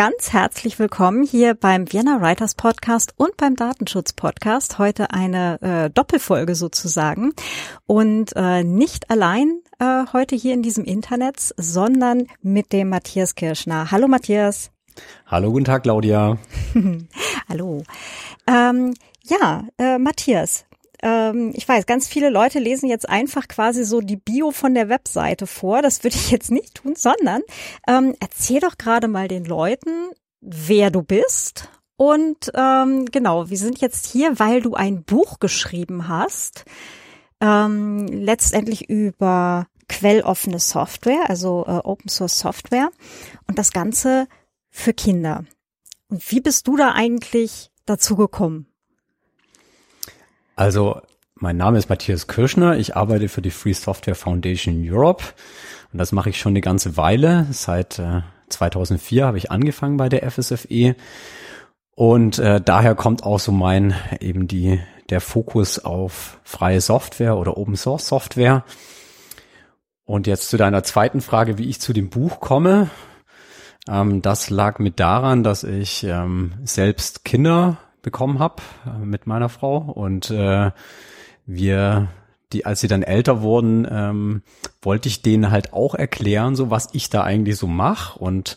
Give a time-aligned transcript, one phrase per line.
[0.00, 4.78] ganz herzlich willkommen hier beim Vienna Writers Podcast und beim Datenschutz Podcast.
[4.78, 7.34] Heute eine äh, Doppelfolge sozusagen
[7.84, 13.90] und äh, nicht allein äh, heute hier in diesem Internet, sondern mit dem Matthias Kirschner.
[13.90, 14.70] Hallo Matthias.
[15.26, 16.38] Hallo, guten Tag, Claudia.
[17.50, 17.82] Hallo.
[18.46, 18.94] Ähm,
[19.24, 20.64] ja, äh, Matthias,
[21.02, 24.88] ähm, ich weiß, ganz viele Leute lesen jetzt einfach quasi so die Bio von der
[24.88, 25.82] Webseite vor.
[25.82, 27.42] Das würde ich jetzt nicht tun, sondern
[27.88, 30.10] ähm, erzähl doch gerade mal den Leuten,
[30.40, 31.68] wer du bist.
[31.96, 36.64] Und ähm, genau, wir sind jetzt hier, weil du ein Buch geschrieben hast,
[37.40, 42.90] ähm, letztendlich über quelloffene Software, also äh, Open Source Software
[43.46, 44.28] und das Ganze
[44.70, 45.44] für Kinder.
[46.08, 48.69] Und wie bist du da eigentlich dazu gekommen?
[50.60, 51.00] Also,
[51.36, 52.76] mein Name ist Matthias Kirschner.
[52.76, 55.24] Ich arbeite für die Free Software Foundation Europe.
[55.90, 57.46] Und das mache ich schon eine ganze Weile.
[57.50, 60.96] Seit äh, 2004 habe ich angefangen bei der FSFE.
[61.96, 67.56] Und äh, daher kommt auch so mein, eben die, der Fokus auf freie Software oder
[67.56, 68.62] Open Source Software.
[70.04, 72.90] Und jetzt zu deiner zweiten Frage, wie ich zu dem Buch komme.
[73.88, 79.48] Ähm, das lag mit daran, dass ich ähm, selbst Kinder bekommen habe äh, mit meiner
[79.48, 80.70] Frau und äh,
[81.46, 82.08] wir
[82.52, 84.42] die, als sie dann älter wurden, ähm,
[84.82, 88.56] wollte ich denen halt auch erklären, so was ich da eigentlich so mache und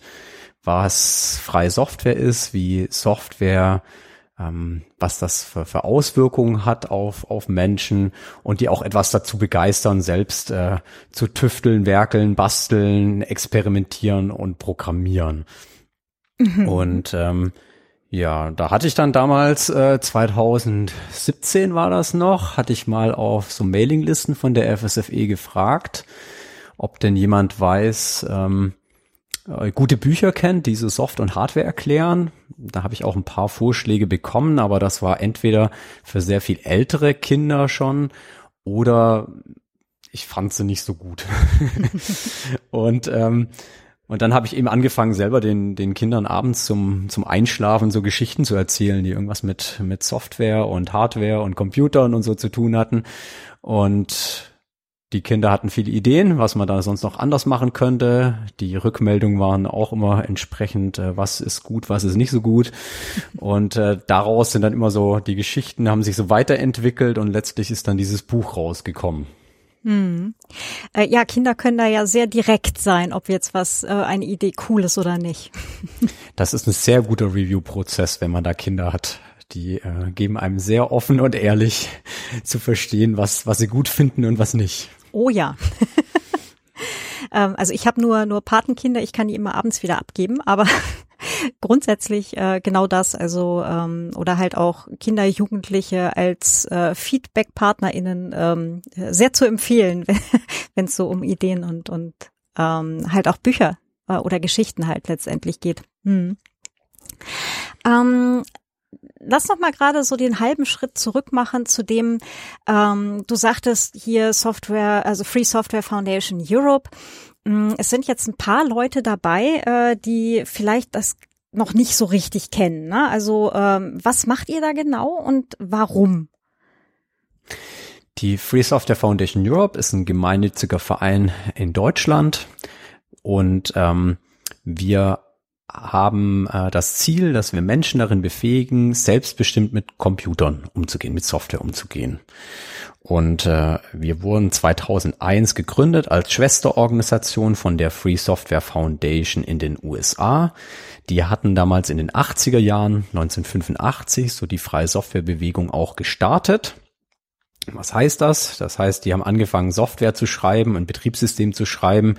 [0.64, 3.83] was freie Software ist, wie Software,
[4.39, 9.38] ähm, was das für, für Auswirkungen hat auf, auf Menschen und die auch etwas dazu
[9.38, 10.77] begeistern, selbst äh,
[11.11, 15.45] zu tüfteln, werkeln, basteln, experimentieren und programmieren.
[16.39, 16.67] Mhm.
[16.67, 17.52] Und ähm,
[18.14, 23.52] ja, da hatte ich dann damals, äh, 2017 war das noch, hatte ich mal auf
[23.52, 26.05] so Mailinglisten von der FSFE gefragt,
[26.78, 28.73] ob denn jemand weiß, ähm,
[29.47, 32.30] äh, gute Bücher kennt, die so Soft- und Hardware erklären.
[32.55, 35.72] Da habe ich auch ein paar Vorschläge bekommen, aber das war entweder
[36.03, 38.11] für sehr viel ältere Kinder schon
[38.64, 39.27] oder
[40.11, 41.26] ich fand sie nicht so gut.
[42.70, 43.48] und ähm,
[44.08, 48.02] und dann habe ich eben angefangen, selber den, den Kindern abends zum, zum Einschlafen so
[48.02, 52.49] Geschichten zu erzählen, die irgendwas mit, mit Software und Hardware und Computern und so zu
[52.49, 53.03] tun hatten.
[53.61, 54.53] Und
[55.14, 58.39] die Kinder hatten viele Ideen, was man da sonst noch anders machen könnte.
[58.59, 62.71] Die Rückmeldungen waren auch immer entsprechend, äh, was ist gut, was ist nicht so gut.
[63.37, 67.71] Und äh, daraus sind dann immer so, die Geschichten haben sich so weiterentwickelt und letztlich
[67.71, 69.27] ist dann dieses Buch rausgekommen.
[69.83, 70.33] Hm.
[70.94, 74.54] Äh, ja, Kinder können da ja sehr direkt sein, ob jetzt was äh, eine Idee
[74.70, 75.52] cool ist oder nicht.
[76.36, 79.20] das ist ein sehr guter Review-Prozess, wenn man da Kinder hat.
[79.52, 81.89] Die äh, geben einem sehr offen und ehrlich
[82.44, 84.89] zu verstehen, was, was sie gut finden und was nicht.
[85.11, 85.55] Oh ja.
[87.32, 90.66] ähm, also ich habe nur nur Patenkinder, ich kann die immer abends wieder abgeben, aber
[91.61, 98.82] grundsätzlich äh, genau das, also ähm, oder halt auch Kinder, Jugendliche als äh, Feedback-PartnerInnen ähm,
[98.95, 100.06] sehr zu empfehlen,
[100.76, 102.14] wenn es so um Ideen und und
[102.58, 105.82] ähm, halt auch Bücher äh, oder Geschichten halt letztendlich geht.
[106.04, 106.38] Hm.
[107.86, 108.44] Ähm,
[109.20, 112.20] lass noch mal gerade so den halben Schritt zurück machen zu dem,
[112.67, 116.89] ähm, du sagtest hier Software, also Free Software Foundation Europe.
[117.45, 121.15] Mm, es sind jetzt ein paar Leute dabei, äh, die vielleicht das
[121.52, 122.87] noch nicht so richtig kennen.
[122.87, 123.09] Ne?
[123.09, 126.30] Also ähm, was macht ihr da genau und warum?
[128.19, 132.48] Die Free Software Foundation Europe ist ein gemeinnütziger Verein in Deutschland
[133.21, 134.18] und ähm,
[134.63, 135.19] wir
[135.74, 141.62] haben äh, das Ziel, dass wir Menschen darin befähigen, selbstbestimmt mit Computern umzugehen, mit Software
[141.62, 142.19] umzugehen.
[143.01, 149.78] Und äh, wir wurden 2001 gegründet als Schwesterorganisation von der Free Software Foundation in den
[149.83, 150.54] USA.
[151.10, 156.75] Die hatten damals in den 80er Jahren, 1985, so die freie Softwarebewegung auch gestartet.
[157.72, 158.57] Was heißt das?
[158.57, 162.16] Das heißt, die haben angefangen, Software zu schreiben, ein Betriebssystem zu schreiben,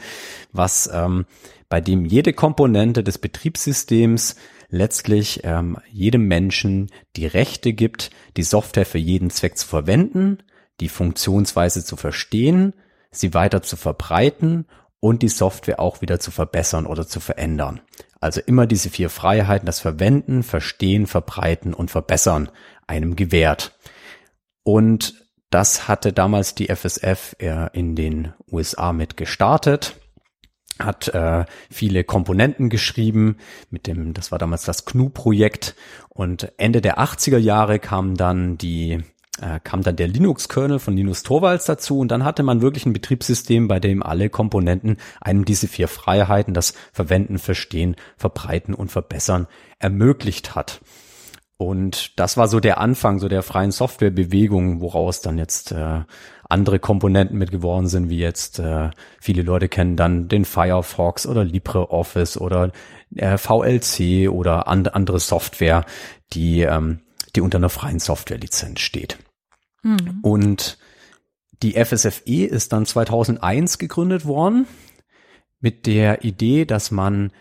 [0.52, 1.24] was ähm,
[1.68, 4.36] bei dem jede Komponente des Betriebssystems
[4.68, 10.38] letztlich ähm, jedem Menschen die Rechte gibt, die Software für jeden Zweck zu verwenden
[10.80, 12.74] die Funktionsweise zu verstehen,
[13.10, 14.66] sie weiter zu verbreiten
[15.00, 17.80] und die Software auch wieder zu verbessern oder zu verändern.
[18.20, 22.50] Also immer diese vier Freiheiten, das Verwenden, Verstehen, Verbreiten und Verbessern
[22.86, 23.78] einem gewährt.
[24.62, 25.14] Und
[25.50, 29.96] das hatte damals die FSF äh, in den USA mit gestartet,
[30.78, 33.36] hat äh, viele Komponenten geschrieben
[33.70, 35.74] mit dem, das war damals das GNU-Projekt
[36.08, 39.02] und Ende der 80er Jahre kam dann die
[39.40, 42.92] äh, kam dann der Linux-Kernel von Linus Torvalds dazu und dann hatte man wirklich ein
[42.92, 49.48] Betriebssystem, bei dem alle Komponenten einem diese vier Freiheiten, das Verwenden, Verstehen, Verbreiten und Verbessern
[49.78, 50.80] ermöglicht hat.
[51.56, 56.02] Und das war so der Anfang so der freien Softwarebewegung, woraus dann jetzt äh,
[56.54, 58.90] andere Komponenten mit geworden sind, wie jetzt äh,
[59.20, 62.72] viele Leute kennen dann den Firefox oder LibreOffice oder
[63.14, 65.84] äh, VLC oder and andere Software,
[66.32, 67.00] die ähm,
[67.36, 69.18] die unter einer freien Softwarelizenz steht.
[69.82, 70.20] Mhm.
[70.22, 70.78] Und
[71.62, 74.66] die FSFE ist dann 2001 gegründet worden
[75.60, 77.32] mit der Idee, dass man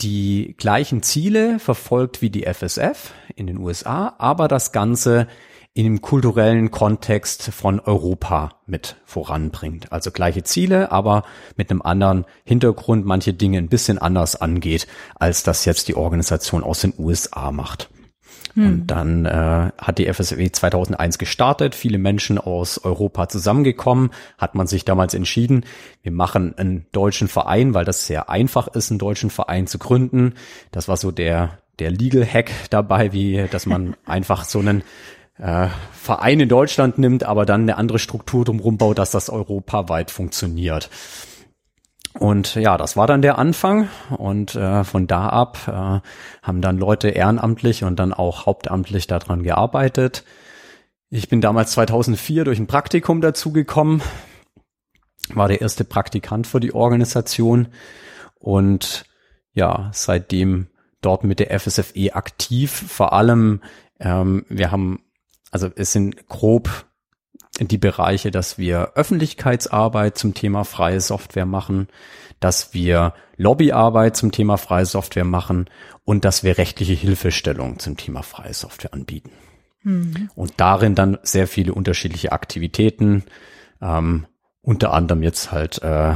[0.00, 5.28] die gleichen Ziele verfolgt wie die FSF in den USA, aber das Ganze
[5.74, 9.90] in dem kulturellen Kontext von Europa mit voranbringt.
[9.90, 11.24] Also gleiche Ziele, aber
[11.56, 16.62] mit einem anderen Hintergrund, manche Dinge ein bisschen anders angeht, als das jetzt die Organisation
[16.62, 17.88] aus den USA macht.
[18.54, 18.66] Hm.
[18.66, 24.66] Und dann äh, hat die FSW 2001 gestartet, viele Menschen aus Europa zusammengekommen, hat man
[24.66, 25.64] sich damals entschieden,
[26.02, 30.34] wir machen einen deutschen Verein, weil das sehr einfach ist, einen deutschen Verein zu gründen.
[30.70, 34.82] Das war so der der Legal Hack dabei, wie dass man einfach so einen
[35.38, 40.10] äh, Verein in Deutschland nimmt, aber dann eine andere Struktur drumherum baut, dass das europaweit
[40.10, 40.90] funktioniert.
[42.18, 46.00] Und ja, das war dann der Anfang und äh, von da ab äh,
[46.42, 50.24] haben dann Leute ehrenamtlich und dann auch hauptamtlich daran gearbeitet.
[51.08, 54.02] Ich bin damals 2004 durch ein Praktikum dazugekommen,
[55.34, 57.68] war der erste Praktikant für die Organisation
[58.38, 59.04] und
[59.54, 60.68] ja, seitdem
[61.00, 62.70] dort mit der FSFE aktiv.
[62.88, 63.60] Vor allem,
[64.00, 65.00] ähm, wir haben,
[65.52, 66.86] also es sind grob
[67.60, 71.88] die Bereiche, dass wir Öffentlichkeitsarbeit zum Thema freie Software machen,
[72.40, 75.68] dass wir Lobbyarbeit zum Thema freie Software machen
[76.04, 79.30] und dass wir rechtliche Hilfestellung zum Thema freie Software anbieten.
[79.82, 80.30] Mhm.
[80.34, 83.24] Und darin dann sehr viele unterschiedliche Aktivitäten,
[83.80, 84.26] ähm,
[84.62, 86.14] unter anderem jetzt halt äh,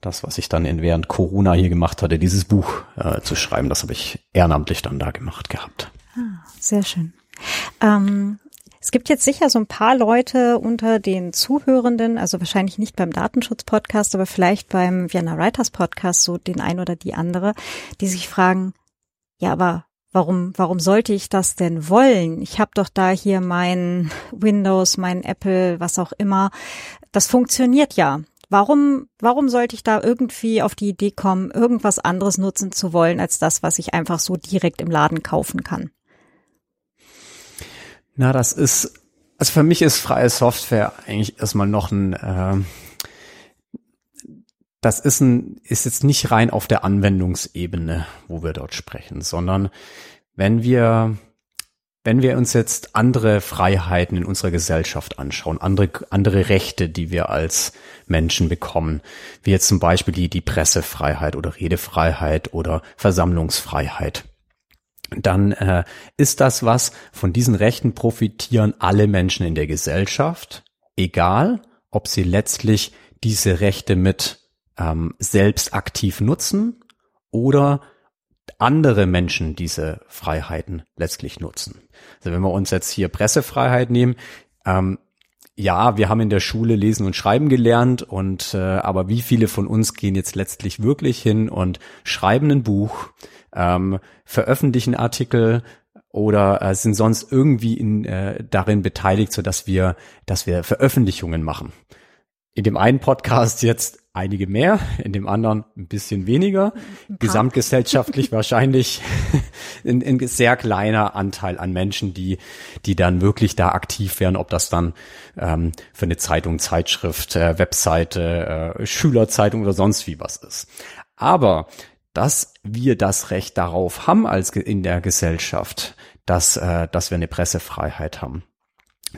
[0.00, 3.68] das, was ich dann in, während Corona hier gemacht hatte, dieses Buch äh, zu schreiben,
[3.68, 5.90] das habe ich ehrenamtlich dann da gemacht gehabt.
[6.16, 7.14] Ah, sehr schön.
[7.80, 8.38] Ähm,
[8.84, 13.14] es gibt jetzt sicher so ein paar Leute unter den Zuhörenden, also wahrscheinlich nicht beim
[13.14, 17.54] Datenschutz-Podcast, aber vielleicht beim Vienna Writers Podcast, so den ein oder die andere,
[18.02, 18.74] die sich fragen,
[19.38, 22.42] ja, aber warum, warum sollte ich das denn wollen?
[22.42, 26.50] Ich habe doch da hier mein Windows, mein Apple, was auch immer.
[27.10, 28.20] Das funktioniert ja.
[28.50, 33.18] Warum, warum sollte ich da irgendwie auf die Idee kommen, irgendwas anderes nutzen zu wollen,
[33.18, 35.90] als das, was ich einfach so direkt im Laden kaufen kann?
[38.16, 39.00] Na, das ist,
[39.38, 42.56] also für mich ist freie Software eigentlich erstmal noch ein, äh,
[44.80, 49.70] das ist ein, ist jetzt nicht rein auf der Anwendungsebene, wo wir dort sprechen, sondern
[50.36, 51.16] wenn wir,
[52.04, 57.30] wenn wir uns jetzt andere Freiheiten in unserer Gesellschaft anschauen, andere, andere Rechte, die wir
[57.30, 57.72] als
[58.06, 59.00] Menschen bekommen,
[59.42, 64.24] wie jetzt zum Beispiel die, die Pressefreiheit oder Redefreiheit oder Versammlungsfreiheit,
[65.20, 65.84] dann äh,
[66.16, 70.64] ist das was, von diesen Rechten profitieren alle Menschen in der Gesellschaft,
[70.96, 74.40] egal ob sie letztlich diese Rechte mit
[74.78, 76.80] ähm, selbst aktiv nutzen
[77.30, 77.80] oder
[78.58, 81.88] andere Menschen diese Freiheiten letztlich nutzen.
[82.18, 84.16] Also wenn wir uns jetzt hier Pressefreiheit nehmen,
[84.66, 84.98] ähm,
[85.56, 89.46] ja, wir haben in der Schule lesen und schreiben gelernt und äh, aber wie viele
[89.46, 93.10] von uns gehen jetzt letztlich wirklich hin und schreiben ein Buch,
[93.54, 95.62] ähm, veröffentlichen Artikel
[96.10, 101.42] oder äh, sind sonst irgendwie in, äh, darin beteiligt, so dass wir, dass wir Veröffentlichungen
[101.42, 101.72] machen.
[102.54, 106.72] In dem einen Podcast jetzt einige mehr, in dem anderen ein bisschen weniger.
[107.18, 109.02] Gesamtgesellschaftlich wahrscheinlich
[109.84, 112.38] ein, ein, sehr kleiner Anteil an Menschen, die,
[112.86, 114.94] die dann wirklich da aktiv werden, ob das dann
[115.36, 120.68] ähm, für eine Zeitung, Zeitschrift, äh, Webseite, äh, Schülerzeitung oder sonst wie was ist.
[121.16, 121.66] Aber
[122.12, 125.94] dass wir das Recht darauf haben als in der Gesellschaft,
[126.26, 128.42] dass, äh, dass wir eine Pressefreiheit haben.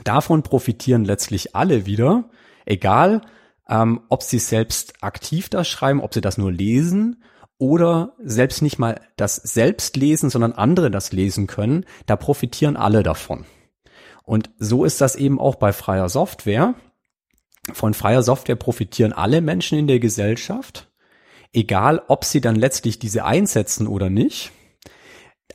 [0.05, 2.29] Davon profitieren letztlich alle wieder,
[2.67, 3.23] egal
[3.69, 7.23] ähm, ob sie selbst aktiv das schreiben, ob sie das nur lesen
[7.59, 13.03] oder selbst nicht mal das selbst lesen, sondern andere das lesen können, da profitieren alle
[13.03, 13.47] davon.
[14.25, 16.75] Und so ist das eben auch bei freier Software.
[17.73, 20.91] Von freier Software profitieren alle Menschen in der Gesellschaft
[21.57, 24.53] egal ob sie dann letztlich diese einsetzen oder nicht.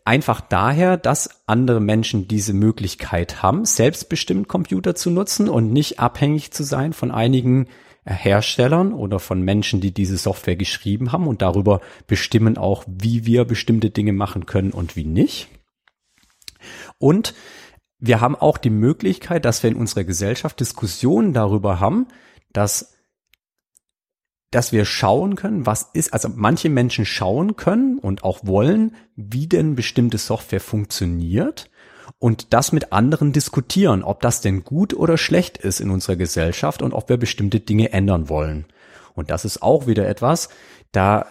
[0.03, 6.51] Einfach daher, dass andere Menschen diese Möglichkeit haben, selbstbestimmt Computer zu nutzen und nicht abhängig
[6.51, 7.67] zu sein von einigen
[8.03, 13.46] Herstellern oder von Menschen, die diese Software geschrieben haben und darüber bestimmen auch, wie wir
[13.46, 15.50] bestimmte Dinge machen können und wie nicht.
[16.98, 17.36] Und
[18.00, 22.08] wir haben auch die Möglichkeit, dass wir in unserer Gesellschaft Diskussionen darüber haben,
[22.53, 22.98] dass
[24.51, 29.48] dass wir schauen können, was ist, also manche Menschen schauen können und auch wollen, wie
[29.48, 31.70] denn bestimmte Software funktioniert
[32.20, 36.81] und das mit anderen diskutieren, ob das denn gut oder schlecht ist in unserer Gesellschaft
[36.81, 38.65] und ob wir bestimmte Dinge ändern wollen.
[39.15, 40.50] Und das ist auch wieder etwas,
[40.91, 41.27] da,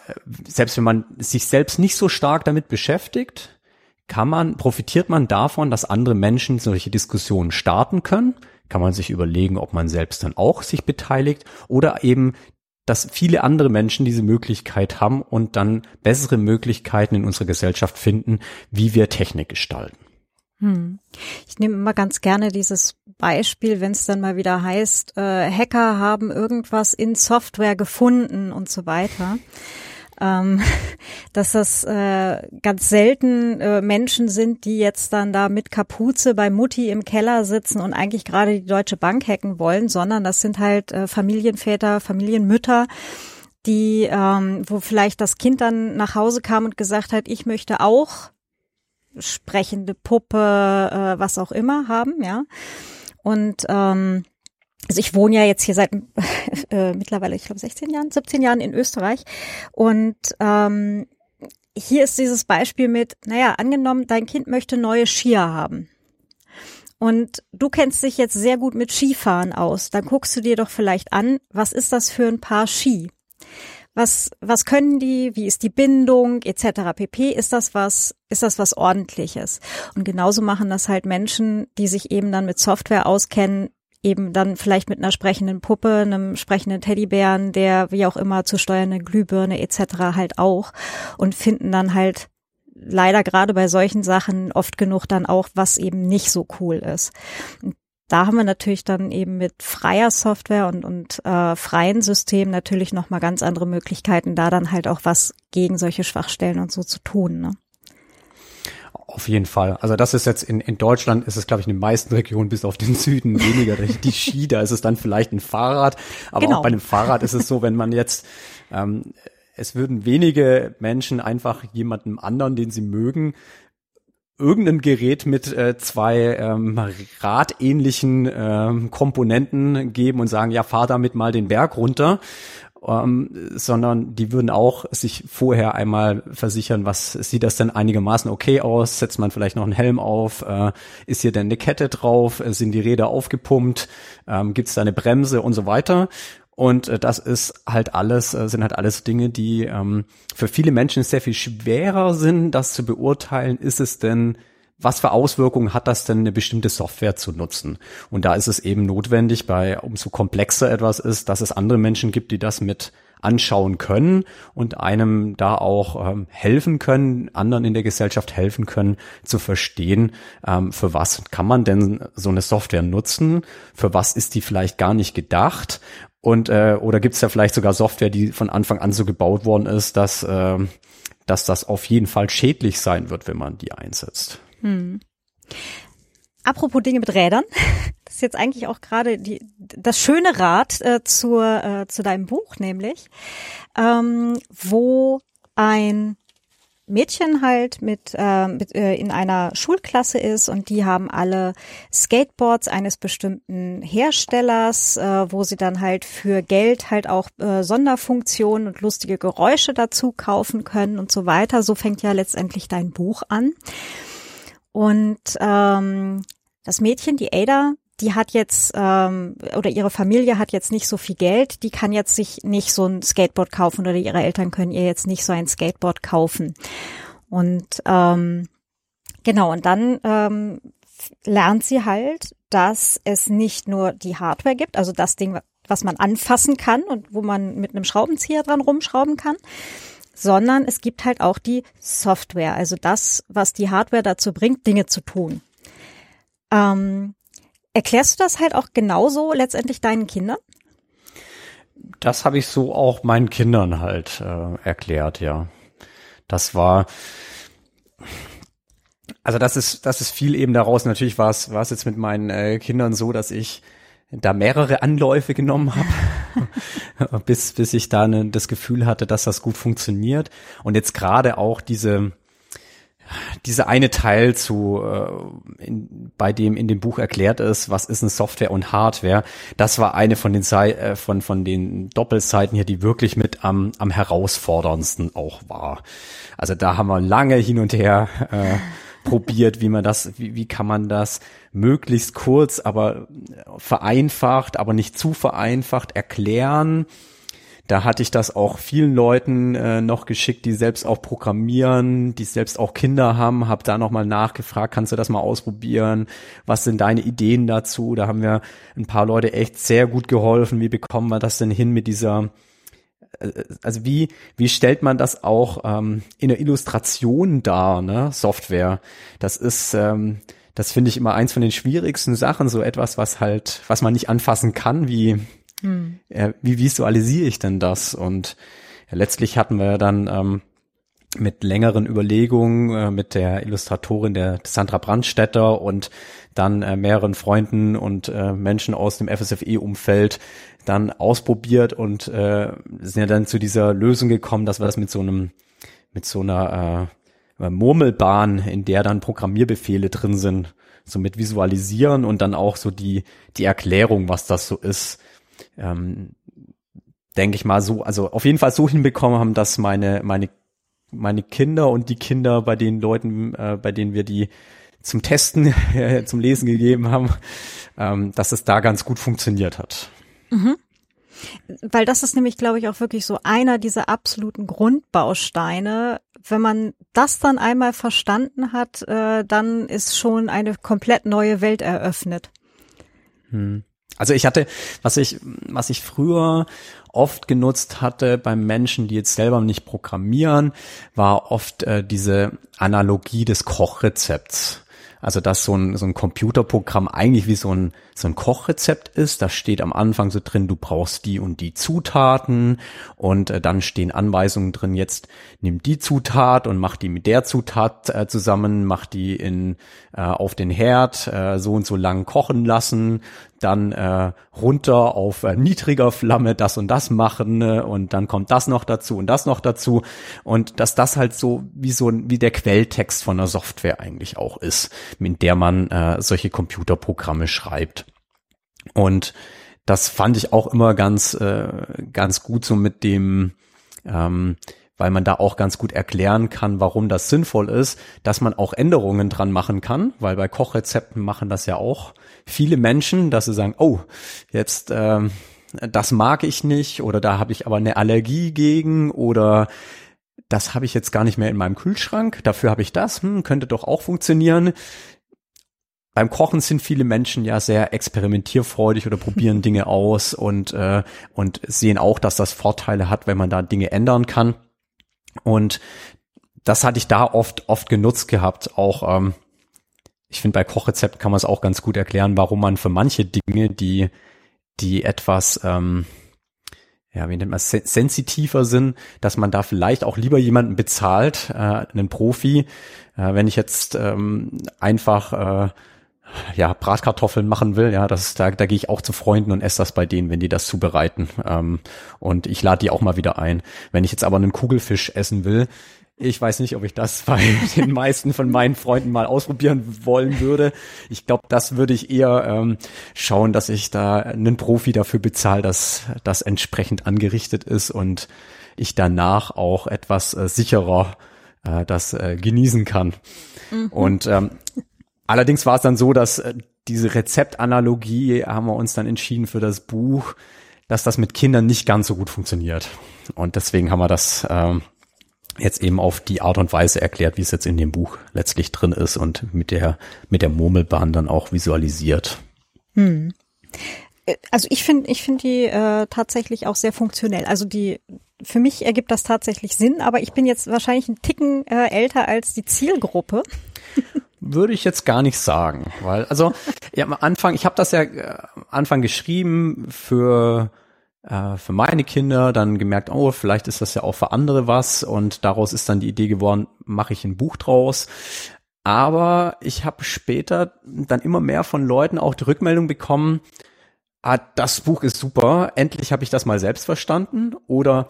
[0.47, 3.61] selbst wenn man sich selbst nicht so stark damit beschäftigt,
[4.07, 8.35] kann man, profitiert man davon, dass andere Menschen solche Diskussionen starten können?
[8.69, 12.33] Kann man sich überlegen, ob man selbst dann auch sich beteiligt oder eben
[12.91, 18.41] dass viele andere Menschen diese Möglichkeit haben und dann bessere Möglichkeiten in unserer Gesellschaft finden,
[18.73, 19.97] wie wir Technik gestalten.
[20.59, 20.99] Hm.
[21.47, 25.99] Ich nehme immer ganz gerne dieses Beispiel, wenn es dann mal wieder heißt, äh, Hacker
[25.99, 29.39] haben irgendwas in Software gefunden und so weiter.
[30.21, 30.61] Ähm,
[31.33, 36.51] dass das äh, ganz selten äh, Menschen sind, die jetzt dann da mit Kapuze bei
[36.51, 40.59] Mutti im Keller sitzen und eigentlich gerade die Deutsche Bank hacken wollen, sondern das sind
[40.59, 42.87] halt äh, Familienväter, Familienmütter,
[43.67, 47.81] die, ähm, wo vielleicht das Kind dann nach Hause kam und gesagt hat, ich möchte
[47.81, 48.31] auch
[49.19, 50.39] sprechende Puppe,
[50.93, 52.45] äh, was auch immer haben, ja.
[53.23, 54.25] Und ähm,
[54.91, 55.93] also ich wohne ja jetzt hier seit
[56.71, 59.23] äh, mittlerweile, ich glaube, 16 Jahren, 17 Jahren in Österreich.
[59.71, 61.07] Und ähm,
[61.79, 65.89] hier ist dieses Beispiel mit, naja, angenommen, dein Kind möchte neue Skier haben.
[66.99, 69.91] Und du kennst dich jetzt sehr gut mit Skifahren aus.
[69.91, 73.13] Dann guckst du dir doch vielleicht an, was ist das für ein Paar Ski?
[73.95, 75.37] Was, was können die?
[75.37, 76.97] Wie ist die Bindung etc.
[76.97, 77.31] pp.
[77.31, 79.61] Ist das was, ist das was ordentliches?
[79.95, 83.71] Und genauso machen das halt Menschen, die sich eben dann mit Software auskennen,
[84.03, 88.59] eben dann vielleicht mit einer sprechenden Puppe, einem sprechenden Teddybären, der wie auch immer zu
[88.59, 89.79] steuernde Glühbirne etc.
[90.15, 90.73] halt auch
[91.19, 92.29] und finden dann halt
[92.75, 97.13] leider gerade bei solchen Sachen oft genug dann auch, was eben nicht so cool ist.
[97.63, 97.77] Und
[98.09, 102.93] da haben wir natürlich dann eben mit freier Software und, und äh, freien Systemen natürlich
[102.93, 106.99] nochmal ganz andere Möglichkeiten, da dann halt auch was gegen solche Schwachstellen und so zu
[107.05, 107.41] tun.
[107.41, 107.53] Ne?
[109.13, 109.77] Auf jeden Fall.
[109.81, 112.49] Also das ist jetzt in, in Deutschland ist es, glaube ich, in den meisten Regionen
[112.49, 114.47] bis auf den Süden weniger die Ski.
[114.47, 115.97] Da ist es dann vielleicht ein Fahrrad.
[116.31, 116.59] Aber genau.
[116.59, 118.27] auch bei einem Fahrrad ist es so, wenn man jetzt
[118.71, 119.13] ähm,
[119.57, 123.35] es würden wenige Menschen einfach jemandem anderen, den sie mögen,
[124.39, 126.81] irgendein Gerät mit äh, zwei ähm,
[127.21, 132.21] radähnlichen ähm, Komponenten geben und sagen, ja, fahr damit mal den Berg runter.
[132.87, 138.63] Ähm, sondern die würden auch sich vorher einmal versichern, was sieht das denn einigermaßen okay
[138.63, 138.99] aus?
[138.99, 140.43] Setzt man vielleicht noch einen Helm auf?
[140.43, 140.73] Äh,
[141.07, 142.43] ist hier denn eine Kette drauf?
[142.47, 143.89] Sind die Räder aufgepumpt?
[144.27, 146.09] Ähm, Gibt es da eine Bremse und so weiter?
[146.61, 150.73] Und äh, das ist halt alles, äh, sind halt alles Dinge, die ähm, für viele
[150.73, 153.59] Menschen sehr viel schwerer sind, das zu beurteilen.
[153.59, 154.37] Ist es denn,
[154.81, 157.79] was für Auswirkungen hat das denn, eine bestimmte Software zu nutzen?
[158.11, 162.13] Und da ist es eben notwendig, bei umso komplexer etwas ist, dass es andere Menschen
[162.13, 167.75] gibt, die das mit anschauen können und einem da auch ähm, helfen können, anderen in
[167.75, 170.13] der Gesellschaft helfen können, zu verstehen,
[170.47, 173.43] ähm, für was kann man denn so eine Software nutzen,
[173.75, 175.81] für was ist die vielleicht gar nicht gedacht
[176.21, 179.45] und äh, oder gibt es da vielleicht sogar Software, die von Anfang an so gebaut
[179.45, 180.59] worden ist, dass, äh,
[181.27, 184.41] dass das auf jeden Fall schädlich sein wird, wenn man die einsetzt.
[184.61, 185.01] Hm.
[186.43, 187.45] Apropos Dinge mit Rädern,
[188.05, 192.27] das ist jetzt eigentlich auch gerade die, das schöne Rad äh, zur, äh, zu deinem
[192.27, 193.07] Buch, nämlich,
[193.77, 195.21] ähm, wo
[195.55, 196.17] ein
[196.91, 201.55] Mädchen halt mit, äh, mit äh, in einer Schulklasse ist und die haben alle
[201.93, 208.67] Skateboards eines bestimmten Herstellers, äh, wo sie dann halt für Geld halt auch äh, Sonderfunktionen
[208.67, 211.63] und lustige Geräusche dazu kaufen können und so weiter.
[211.63, 213.53] So fängt ja letztendlich dein Buch an.
[214.73, 216.23] Und ähm,
[216.65, 220.97] das Mädchen, die Ada, die hat jetzt ähm, oder ihre Familie hat jetzt nicht so
[220.97, 224.73] viel Geld, die kann jetzt sich nicht so ein Skateboard kaufen oder ihre Eltern können
[224.73, 226.55] ihr jetzt nicht so ein Skateboard kaufen.
[227.29, 228.49] Und ähm,
[229.23, 230.61] genau, und dann ähm,
[231.25, 235.97] lernt sie halt, dass es nicht nur die Hardware gibt, also das Ding, was man
[235.97, 239.37] anfassen kann und wo man mit einem Schraubenzieher dran rumschrauben kann,
[240.21, 244.87] sondern es gibt halt auch die Software, also das, was die Hardware dazu bringt, Dinge
[244.87, 245.41] zu tun.
[246.51, 247.15] Ähm,
[247.73, 250.39] Erklärst du das halt auch genauso letztendlich deinen Kindern?
[252.01, 255.49] Das habe ich so auch meinen Kindern halt äh, erklärt, ja.
[256.27, 256.87] Das war,
[259.23, 260.85] also das ist, das ist viel eben daraus.
[260.85, 263.63] Natürlich war es, war es jetzt mit meinen äh, Kindern so, dass ich
[264.11, 269.43] da mehrere Anläufe genommen habe, bis, bis ich da ne, das Gefühl hatte, dass das
[269.43, 270.31] gut funktioniert.
[270.65, 272.13] Und jetzt gerade auch diese,
[273.47, 278.03] dieser eine Teil zu, äh, in, bei dem in dem Buch erklärt ist, was ist
[278.03, 279.23] eine Software und Hardware,
[279.57, 283.71] das war eine von den äh, von von den Doppelseiten hier, die wirklich mit am
[283.79, 285.83] am herausforderndsten auch war.
[286.37, 288.59] Also da haben wir lange hin und her äh,
[289.05, 291.21] probiert, wie man das, wie, wie kann man das
[291.53, 293.09] möglichst kurz, aber
[293.59, 296.87] vereinfacht, aber nicht zu vereinfacht erklären
[297.71, 302.25] da hatte ich das auch vielen Leuten äh, noch geschickt, die selbst auch programmieren, die
[302.25, 306.09] selbst auch Kinder haben, habe da nochmal nachgefragt, kannst du das mal ausprobieren?
[306.47, 307.95] Was sind deine Ideen dazu?
[307.95, 308.41] Da haben wir
[308.77, 310.59] ein paar Leute echt sehr gut geholfen.
[310.59, 312.31] Wie bekommen wir das denn hin mit dieser
[313.63, 318.11] also wie, wie stellt man das auch ähm, in der Illustration dar, ne?
[318.13, 318.81] Software.
[319.19, 320.21] Das ist, ähm,
[320.55, 323.93] das finde ich immer eins von den schwierigsten Sachen, so etwas, was halt, was man
[323.93, 325.19] nicht anfassen kann, wie
[325.63, 326.01] hm.
[326.09, 327.95] Ja, wie visualisiere ich denn das?
[327.95, 328.37] Und
[328.91, 330.43] ja, letztlich hatten wir dann ähm,
[331.17, 335.91] mit längeren Überlegungen äh, mit der Illustratorin der Sandra Brandstätter und
[336.35, 340.21] dann äh, mehreren Freunden und äh, Menschen aus dem FSFE-Umfeld
[340.71, 344.89] dann ausprobiert und äh, sind ja dann zu dieser Lösung gekommen, dass wir das mit
[344.89, 345.33] so einem
[345.93, 346.89] mit so einer
[347.41, 352.71] äh, Murmelbahn, in der dann Programmierbefehle drin sind, so mit visualisieren und dann auch so
[352.71, 353.03] die
[353.37, 355.01] die Erklärung, was das so ist,
[355.59, 356.11] ähm,
[357.17, 360.31] denke ich mal so, also auf jeden Fall so hinbekommen haben, dass meine, meine,
[360.93, 364.29] meine Kinder und die Kinder bei den Leuten, äh, bei denen wir die
[364.83, 365.53] zum Testen,
[366.07, 367.11] zum Lesen gegeben haben,
[367.77, 369.91] ähm, dass es da ganz gut funktioniert hat.
[370.31, 370.57] Mhm.
[371.63, 376.01] Weil das ist nämlich, glaube ich, auch wirklich so einer dieser absoluten Grundbausteine.
[376.27, 381.63] Wenn man das dann einmal verstanden hat, äh, dann ist schon eine komplett neue Welt
[381.63, 382.31] eröffnet.
[383.31, 383.65] Hm.
[383.97, 384.47] Also ich hatte,
[384.81, 386.47] was ich, was ich früher
[386.93, 390.53] oft genutzt hatte beim Menschen, die jetzt selber nicht programmieren,
[390.95, 394.63] war oft äh, diese Analogie des Kochrezepts.
[395.03, 399.23] Also dass so ein, so ein Computerprogramm eigentlich wie so ein, so ein Kochrezept ist.
[399.23, 402.59] Da steht am Anfang so drin, du brauchst die und die Zutaten
[402.97, 405.09] und äh, dann stehen Anweisungen drin, jetzt
[405.41, 409.57] nimm die Zutat und mach die mit der Zutat äh, zusammen, mach die in
[409.93, 413.01] äh, auf den Herd äh, so und so lang kochen lassen,
[413.41, 418.31] dann äh, runter auf äh, niedriger Flamme das und das machen äh, und dann kommt
[418.31, 419.83] das noch dazu und das noch dazu
[420.25, 424.37] und dass das halt so wie so wie der Quelltext von der Software eigentlich auch
[424.37, 427.87] ist, mit der man äh, solche Computerprogramme schreibt.
[428.75, 429.15] Und
[429.67, 431.49] das fand ich auch immer ganz äh,
[431.93, 433.33] ganz gut so mit dem
[433.85, 434.37] ähm,
[434.81, 438.55] weil man da auch ganz gut erklären kann, warum das sinnvoll ist, dass man auch
[438.55, 441.93] Änderungen dran machen kann, weil bei Kochrezepten machen das ja auch
[442.25, 443.81] viele Menschen, dass sie sagen, oh,
[444.33, 445.11] jetzt ähm,
[445.53, 449.49] das mag ich nicht oder da habe ich aber eine Allergie gegen oder
[450.31, 453.23] das habe ich jetzt gar nicht mehr in meinem Kühlschrank, dafür habe ich das, hm,
[453.23, 454.55] könnte doch auch funktionieren.
[455.93, 460.83] Beim Kochen sind viele Menschen ja sehr experimentierfreudig oder probieren Dinge aus und, äh,
[461.15, 464.35] und sehen auch, dass das Vorteile hat, wenn man da Dinge ändern kann.
[465.25, 465.61] Und
[466.45, 468.57] das hatte ich da oft, oft genutzt gehabt.
[468.57, 469.15] Auch, ähm,
[470.09, 473.05] ich finde, bei Kochrezepten kann man es auch ganz gut erklären, warum man für manche
[473.05, 473.91] Dinge, die,
[474.61, 475.87] die etwas, ähm,
[476.93, 481.31] ja, wie nennt man es, sensitiver sind, dass man da vielleicht auch lieber jemanden bezahlt,
[481.31, 482.47] äh, einen Profi.
[482.97, 485.51] Äh, wenn ich jetzt ähm, einfach äh,
[486.37, 489.59] ja, Bratkartoffeln machen will, ja, das da, da gehe ich auch zu Freunden und esse
[489.59, 491.09] das bei denen, wenn die das zubereiten.
[491.25, 491.61] Ähm,
[491.99, 493.43] und ich lade die auch mal wieder ein.
[493.73, 495.49] Wenn ich jetzt aber einen Kugelfisch essen will,
[496.03, 497.21] ich weiß nicht, ob ich das bei
[497.57, 500.53] den meisten von meinen Freunden mal ausprobieren wollen würde.
[500.89, 502.57] Ich glaube, das würde ich eher ähm,
[502.95, 508.09] schauen, dass ich da einen Profi dafür bezahle, dass das entsprechend angerichtet ist und
[508.57, 510.97] ich danach auch etwas äh, sicherer
[511.45, 512.95] äh, das äh, genießen kann.
[513.51, 513.67] Mhm.
[513.69, 514.31] Und ähm,
[515.11, 516.35] Allerdings war es dann so, dass äh,
[516.69, 520.15] diese Rezeptanalogie haben wir uns dann entschieden für das Buch,
[520.69, 522.69] dass das mit Kindern nicht ganz so gut funktioniert.
[523.17, 524.63] Und deswegen haben wir das ähm,
[525.37, 528.53] jetzt eben auf die Art und Weise erklärt, wie es jetzt in dem Buch letztlich
[528.53, 529.79] drin ist und mit der
[530.11, 532.19] mit der Murmelbahn dann auch visualisiert.
[532.75, 533.13] Hm.
[534.07, 537.25] Äh, also ich finde ich finde die äh, tatsächlich auch sehr funktionell.
[537.25, 537.81] Also die
[538.23, 542.07] für mich ergibt das tatsächlich Sinn, aber ich bin jetzt wahrscheinlich einen Ticken äh, älter
[542.07, 543.25] als die Zielgruppe.
[544.21, 546.33] Würde ich jetzt gar nicht sagen, weil also
[546.75, 550.51] ja, am Anfang, ich habe das ja äh, am Anfang geschrieben für
[551.03, 554.85] äh, für meine Kinder, dann gemerkt, oh, vielleicht ist das ja auch für andere was
[554.85, 557.87] und daraus ist dann die Idee geworden, mache ich ein Buch draus.
[558.63, 563.21] Aber ich habe später dann immer mehr von Leuten auch die Rückmeldung bekommen,
[564.03, 567.89] ah, das Buch ist super, endlich habe ich das mal selbst verstanden oder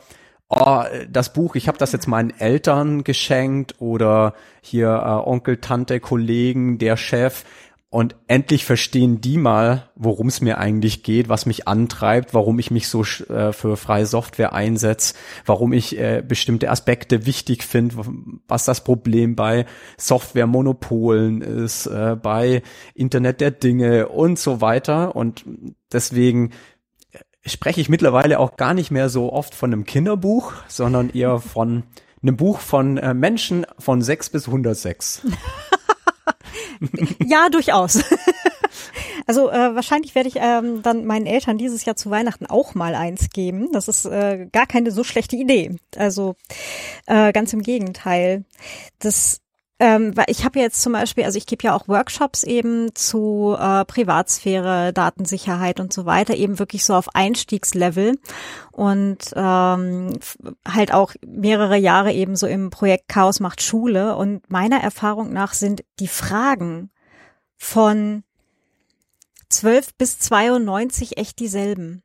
[0.51, 6.01] oh, das Buch, ich habe das jetzt meinen Eltern geschenkt oder hier äh, Onkel, Tante,
[6.01, 7.45] Kollegen, der Chef.
[7.93, 12.71] Und endlich verstehen die mal, worum es mir eigentlich geht, was mich antreibt, warum ich
[12.71, 17.97] mich so äh, für freie Software einsetze, warum ich äh, bestimmte Aspekte wichtig finde,
[18.47, 22.63] was das Problem bei Softwaremonopolen ist, äh, bei
[22.95, 25.17] Internet der Dinge und so weiter.
[25.17, 25.45] Und
[25.93, 26.51] deswegen
[27.45, 31.85] spreche ich mittlerweile auch gar nicht mehr so oft von einem Kinderbuch, sondern eher von
[32.23, 35.23] einem Buch von äh, Menschen von 6 bis 106.
[37.27, 38.05] ja, durchaus.
[39.27, 42.97] Also äh, wahrscheinlich werde ich ähm, dann meinen Eltern dieses Jahr zu Weihnachten auch mal
[42.97, 43.71] eins geben.
[43.71, 45.77] Das ist äh, gar keine so schlechte Idee.
[45.97, 46.35] Also
[47.07, 48.45] äh, ganz im Gegenteil.
[48.99, 49.41] Das
[49.81, 53.57] ähm, weil ich habe jetzt zum Beispiel, also ich gebe ja auch Workshops eben zu
[53.59, 58.19] äh, Privatsphäre, Datensicherheit und so weiter, eben wirklich so auf Einstiegslevel
[58.73, 60.19] und ähm,
[60.69, 64.17] halt auch mehrere Jahre eben so im Projekt Chaos macht Schule.
[64.17, 66.91] Und meiner Erfahrung nach sind die Fragen
[67.57, 68.23] von
[69.49, 72.03] 12 bis 92 echt dieselben.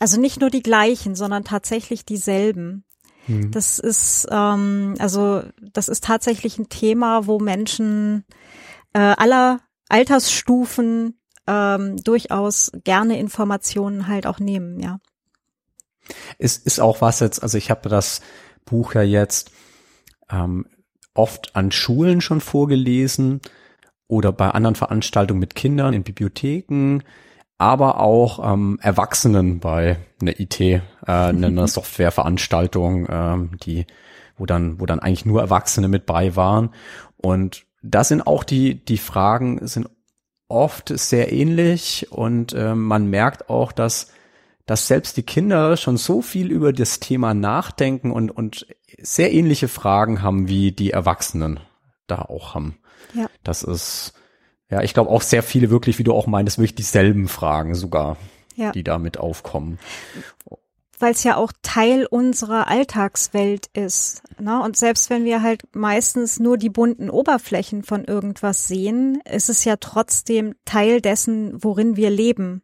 [0.00, 2.84] Also nicht nur die gleichen, sondern tatsächlich dieselben.
[3.26, 3.50] Mhm.
[3.50, 8.24] Das ist ähm, also das ist tatsächlich ein Thema, wo Menschen
[8.92, 14.98] äh, aller Altersstufen ähm, durchaus gerne Informationen halt auch nehmen, ja.
[16.38, 18.20] Ist, ist auch was jetzt, also ich habe das
[18.64, 19.50] Buch ja jetzt
[20.30, 20.66] ähm,
[21.14, 23.40] oft an Schulen schon vorgelesen
[24.06, 27.00] oder bei anderen Veranstaltungen mit Kindern in Bibliotheken
[27.58, 33.86] aber auch ähm, Erwachsenen bei einer IT, äh, einer Softwareveranstaltung, ähm, die,
[34.36, 36.70] wo dann, wo dann eigentlich nur Erwachsene mit bei waren.
[37.16, 39.88] Und da sind auch die, die Fragen sind
[40.48, 44.12] oft sehr ähnlich und äh, man merkt auch, dass,
[44.64, 48.66] dass selbst die Kinder schon so viel über das Thema nachdenken und, und
[48.98, 51.60] sehr ähnliche Fragen haben, wie die Erwachsenen
[52.06, 52.78] da auch haben.
[53.14, 53.26] Ja.
[53.42, 54.14] Das ist,
[54.70, 58.16] ja, ich glaube auch sehr viele wirklich, wie du auch meintest, wirklich dieselben Fragen sogar,
[58.56, 58.72] ja.
[58.72, 59.78] die damit aufkommen.
[60.98, 64.22] Weil es ja auch Teil unserer Alltagswelt ist.
[64.40, 64.60] Ne?
[64.62, 69.64] Und selbst wenn wir halt meistens nur die bunten Oberflächen von irgendwas sehen, ist es
[69.64, 72.62] ja trotzdem Teil dessen, worin wir leben.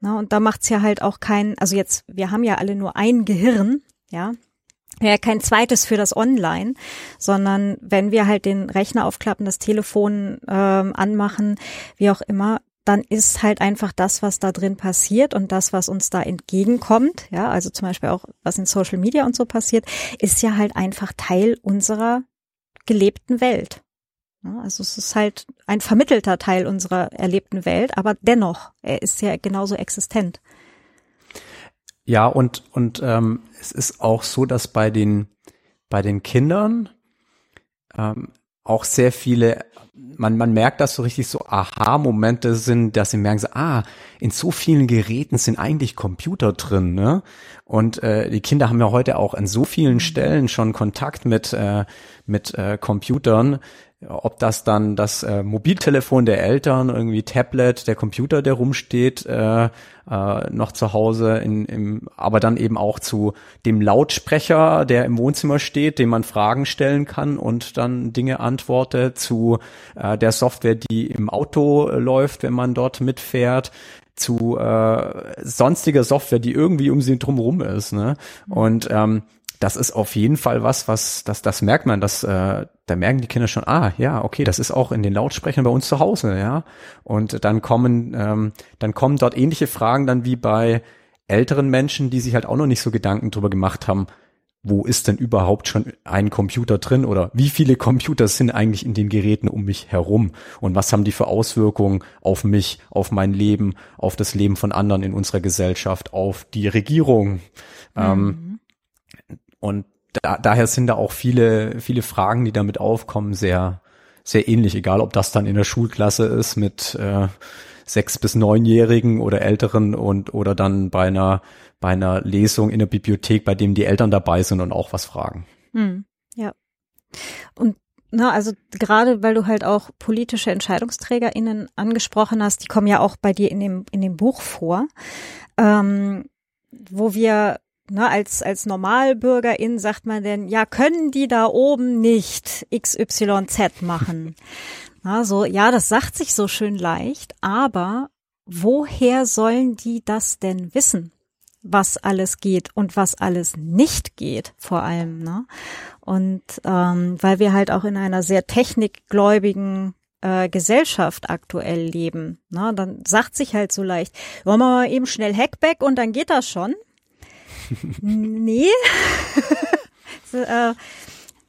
[0.00, 0.14] Ne?
[0.16, 3.24] Und da macht's ja halt auch kein, also jetzt, wir haben ja alle nur ein
[3.24, 4.32] Gehirn, ja,
[5.00, 6.74] ja kein zweites für das Online,
[7.18, 11.56] sondern wenn wir halt den Rechner aufklappen, das Telefon ähm, anmachen,
[11.96, 15.88] wie auch immer, dann ist halt einfach das, was da drin passiert und das, was
[15.88, 19.86] uns da entgegenkommt, ja, also zum Beispiel auch was in Social Media und so passiert,
[20.20, 22.22] ist ja halt einfach Teil unserer
[22.86, 23.82] gelebten Welt.
[24.44, 29.22] Ja, also es ist halt ein vermittelter Teil unserer erlebten Welt, aber dennoch, er ist
[29.22, 30.42] ja genauso existent.
[32.04, 35.28] Ja, und, und ähm, es ist auch so, dass bei den,
[35.88, 36.90] bei den Kindern
[37.96, 38.28] ähm,
[38.62, 43.40] auch sehr viele, man, man merkt, dass so richtig so Aha-Momente sind, dass sie merken,
[43.40, 43.82] so, ah,
[44.20, 47.22] in so vielen Geräten sind eigentlich Computer drin, ne?
[47.64, 51.52] Und äh, die Kinder haben ja heute auch an so vielen Stellen schon Kontakt mit,
[51.52, 51.84] äh,
[52.26, 53.60] mit äh, Computern,
[54.08, 59.64] ob das dann das äh, Mobiltelefon der Eltern, irgendwie Tablet, der Computer, der rumsteht, äh,
[60.10, 63.32] äh, noch zu Hause, in, im, aber dann eben auch zu
[63.64, 69.18] dem Lautsprecher, der im Wohnzimmer steht, dem man Fragen stellen kann und dann Dinge antwortet,
[69.18, 69.58] zu
[69.94, 73.70] äh, der Software, die im Auto äh, läuft, wenn man dort mitfährt,
[74.16, 77.92] zu äh, sonstiger Software, die irgendwie um sie drumherum ist.
[77.92, 78.16] Ne?
[78.48, 79.22] Und ähm,
[79.60, 83.20] das ist auf jeden Fall was, was das, das merkt man, dass äh, da merken
[83.20, 85.98] die Kinder schon, ah, ja, okay, das ist auch in den Lautsprechern bei uns zu
[85.98, 86.64] Hause, ja.
[87.02, 90.82] Und dann kommen, ähm, dann kommen dort ähnliche Fragen dann wie bei
[91.28, 94.06] älteren Menschen, die sich halt auch noch nicht so Gedanken drüber gemacht haben,
[94.64, 98.94] wo ist denn überhaupt schon ein Computer drin oder wie viele Computer sind eigentlich in
[98.94, 103.34] den Geräten um mich herum und was haben die für Auswirkungen auf mich, auf mein
[103.34, 107.40] Leben, auf das Leben von anderen in unserer Gesellschaft, auf die Regierung.
[107.94, 108.28] Ähm, mhm.
[108.28, 108.60] Ähm,
[109.64, 113.80] und da, daher sind da auch viele, viele Fragen, die damit aufkommen, sehr,
[114.22, 117.28] sehr ähnlich, egal ob das dann in der Schulklasse ist mit äh,
[117.86, 121.40] sechs bis neunjährigen oder älteren und oder dann bei einer
[121.80, 125.06] bei einer Lesung in der Bibliothek, bei dem die Eltern dabei sind und auch was
[125.06, 125.46] fragen.
[125.72, 126.04] Hm,
[126.36, 126.52] ja.
[127.58, 127.76] Und
[128.10, 133.16] na, also gerade weil du halt auch politische EntscheidungsträgerInnen angesprochen hast, die kommen ja auch
[133.16, 134.86] bei dir in dem, in dem Buch vor,
[135.56, 136.26] ähm,
[136.70, 137.60] wo wir
[137.94, 144.34] Ne, als, als Normalbürgerin sagt man denn, ja, können die da oben nicht XYZ machen?
[145.04, 148.10] Na, so, ja, das sagt sich so schön leicht, aber
[148.46, 151.12] woher sollen die das denn wissen?
[151.66, 155.22] was alles geht und was alles nicht geht, vor allem.
[155.22, 155.46] Ne?
[156.00, 162.72] Und ähm, weil wir halt auch in einer sehr technikgläubigen äh, Gesellschaft aktuell leben, ne?
[162.74, 166.28] dann sagt sich halt so leicht, wollen wir mal eben schnell Hackback und dann geht
[166.28, 166.74] das schon.
[168.00, 168.68] Nee.
[170.32, 170.74] so, äh,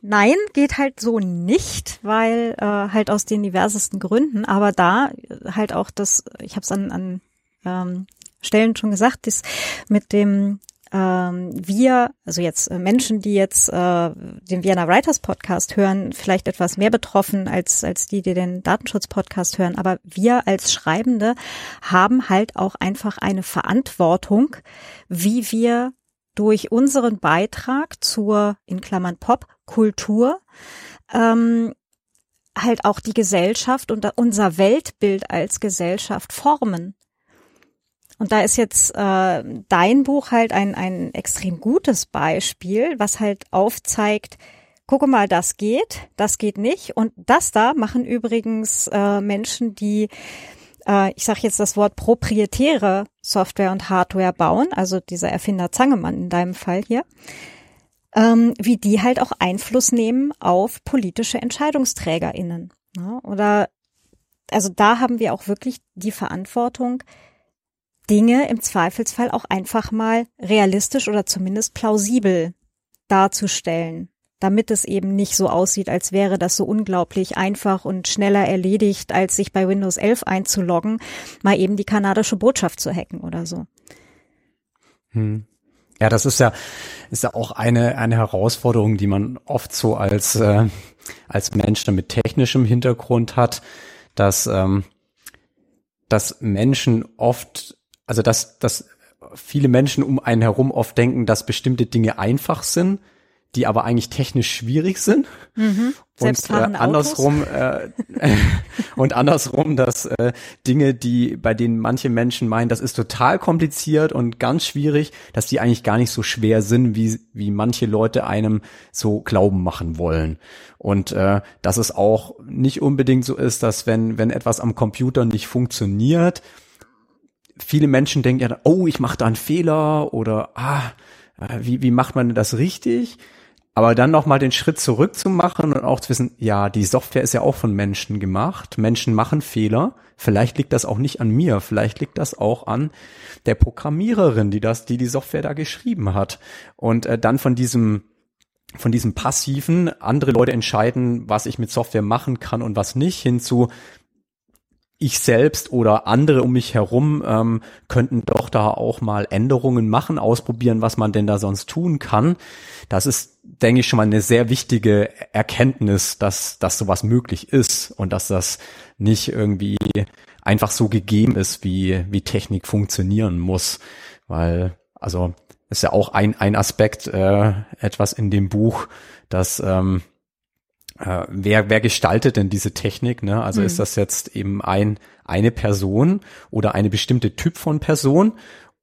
[0.07, 4.45] Nein, geht halt so nicht, weil äh, halt aus den diversesten Gründen.
[4.45, 5.09] Aber da
[5.45, 7.21] halt auch das, ich habe es an, an
[7.65, 8.05] ähm,
[8.39, 9.41] Stellen schon gesagt, das
[9.89, 10.59] mit dem
[10.91, 16.47] ähm, wir, also jetzt äh, Menschen, die jetzt äh, den Vienna Writers Podcast hören, vielleicht
[16.47, 19.75] etwas mehr betroffen als, als die, die den Datenschutz Podcast hören.
[19.75, 21.33] Aber wir als Schreibende
[21.81, 24.55] haben halt auch einfach eine Verantwortung,
[25.09, 25.93] wie wir
[26.35, 30.39] durch unseren Beitrag zur, in Klammern Popkultur,
[31.13, 31.73] ähm,
[32.57, 36.95] halt auch die Gesellschaft und unser Weltbild als Gesellschaft formen.
[38.17, 43.43] Und da ist jetzt äh, dein Buch halt ein, ein extrem gutes Beispiel, was halt
[43.51, 44.37] aufzeigt,
[44.87, 46.95] gucke mal, das geht, das geht nicht.
[46.95, 50.09] Und das da machen übrigens äh, Menschen, die
[50.87, 56.15] äh, ich sage jetzt das Wort proprietäre Software und Hardware bauen, also dieser Erfinder Zangemann
[56.15, 57.03] in deinem Fall hier,
[58.15, 62.73] ähm, wie die halt auch Einfluss nehmen auf politische EntscheidungsträgerInnen.
[62.97, 63.19] Ne?
[63.23, 63.69] Oder
[64.51, 67.03] also da haben wir auch wirklich die Verantwortung,
[68.09, 72.53] Dinge im Zweifelsfall auch einfach mal realistisch oder zumindest plausibel
[73.07, 74.09] darzustellen
[74.45, 79.11] damit es eben nicht so aussieht, als wäre das so unglaublich einfach und schneller erledigt,
[79.11, 80.99] als sich bei Windows 11 einzuloggen,
[81.41, 83.65] mal eben die kanadische Botschaft zu hacken oder so.
[85.09, 85.47] Hm.
[85.99, 86.53] Ja, das ist ja,
[87.09, 90.67] ist ja auch eine, eine Herausforderung, die man oft so als, äh,
[91.27, 93.63] als Mensch mit technischem Hintergrund hat,
[94.13, 94.83] dass, ähm,
[96.07, 98.89] dass Menschen oft, also dass, dass
[99.33, 102.99] viele Menschen um einen herum oft denken, dass bestimmte Dinge einfach sind
[103.55, 105.27] die aber eigentlich technisch schwierig sind.
[105.55, 105.93] Mhm.
[106.19, 107.89] Und äh, andersrum äh,
[108.95, 110.33] und andersrum, dass äh,
[110.65, 115.47] Dinge, die bei denen manche Menschen meinen, das ist total kompliziert und ganz schwierig, dass
[115.47, 119.97] die eigentlich gar nicht so schwer sind, wie wie manche Leute einem so glauben machen
[119.97, 120.37] wollen.
[120.77, 125.25] Und äh, dass es auch nicht unbedingt so ist, dass wenn wenn etwas am Computer
[125.25, 126.41] nicht funktioniert,
[127.57, 130.93] viele Menschen denken ja, oh, ich mache da einen Fehler oder ah,
[131.41, 133.17] äh, wie wie macht man das richtig?
[133.77, 137.21] Aber dann nochmal den Schritt zurück zu machen und auch zu wissen, ja, die Software
[137.21, 138.77] ist ja auch von Menschen gemacht.
[138.77, 139.95] Menschen machen Fehler.
[140.15, 141.59] Vielleicht liegt das auch nicht an mir.
[141.59, 142.91] Vielleicht liegt das auch an
[143.45, 146.39] der Programmiererin, die das, die die Software da geschrieben hat.
[146.77, 148.05] Und äh, dann von diesem
[148.77, 153.21] von diesem passiven, andere Leute entscheiden, was ich mit Software machen kann und was nicht,
[153.21, 153.69] hinzu,
[154.97, 160.17] ich selbst oder andere um mich herum ähm, könnten doch da auch mal Änderungen machen,
[160.17, 162.37] ausprobieren, was man denn da sonst tun kann.
[162.87, 167.91] Das ist, denke ich, schon mal eine sehr wichtige Erkenntnis, dass, dass sowas möglich ist
[167.91, 168.57] und dass das
[168.97, 169.77] nicht irgendwie
[170.41, 173.79] einfach so gegeben ist, wie, wie Technik funktionieren muss.
[174.27, 175.33] Weil, also,
[175.69, 178.87] ist ja auch ein, ein Aspekt, äh, etwas in dem Buch,
[179.27, 180.03] dass ähm,
[180.99, 183.21] äh, wer, wer gestaltet denn diese Technik?
[183.23, 183.43] Ne?
[183.43, 183.67] Also mhm.
[183.67, 188.33] ist das jetzt eben ein, eine Person oder eine bestimmte Typ von Person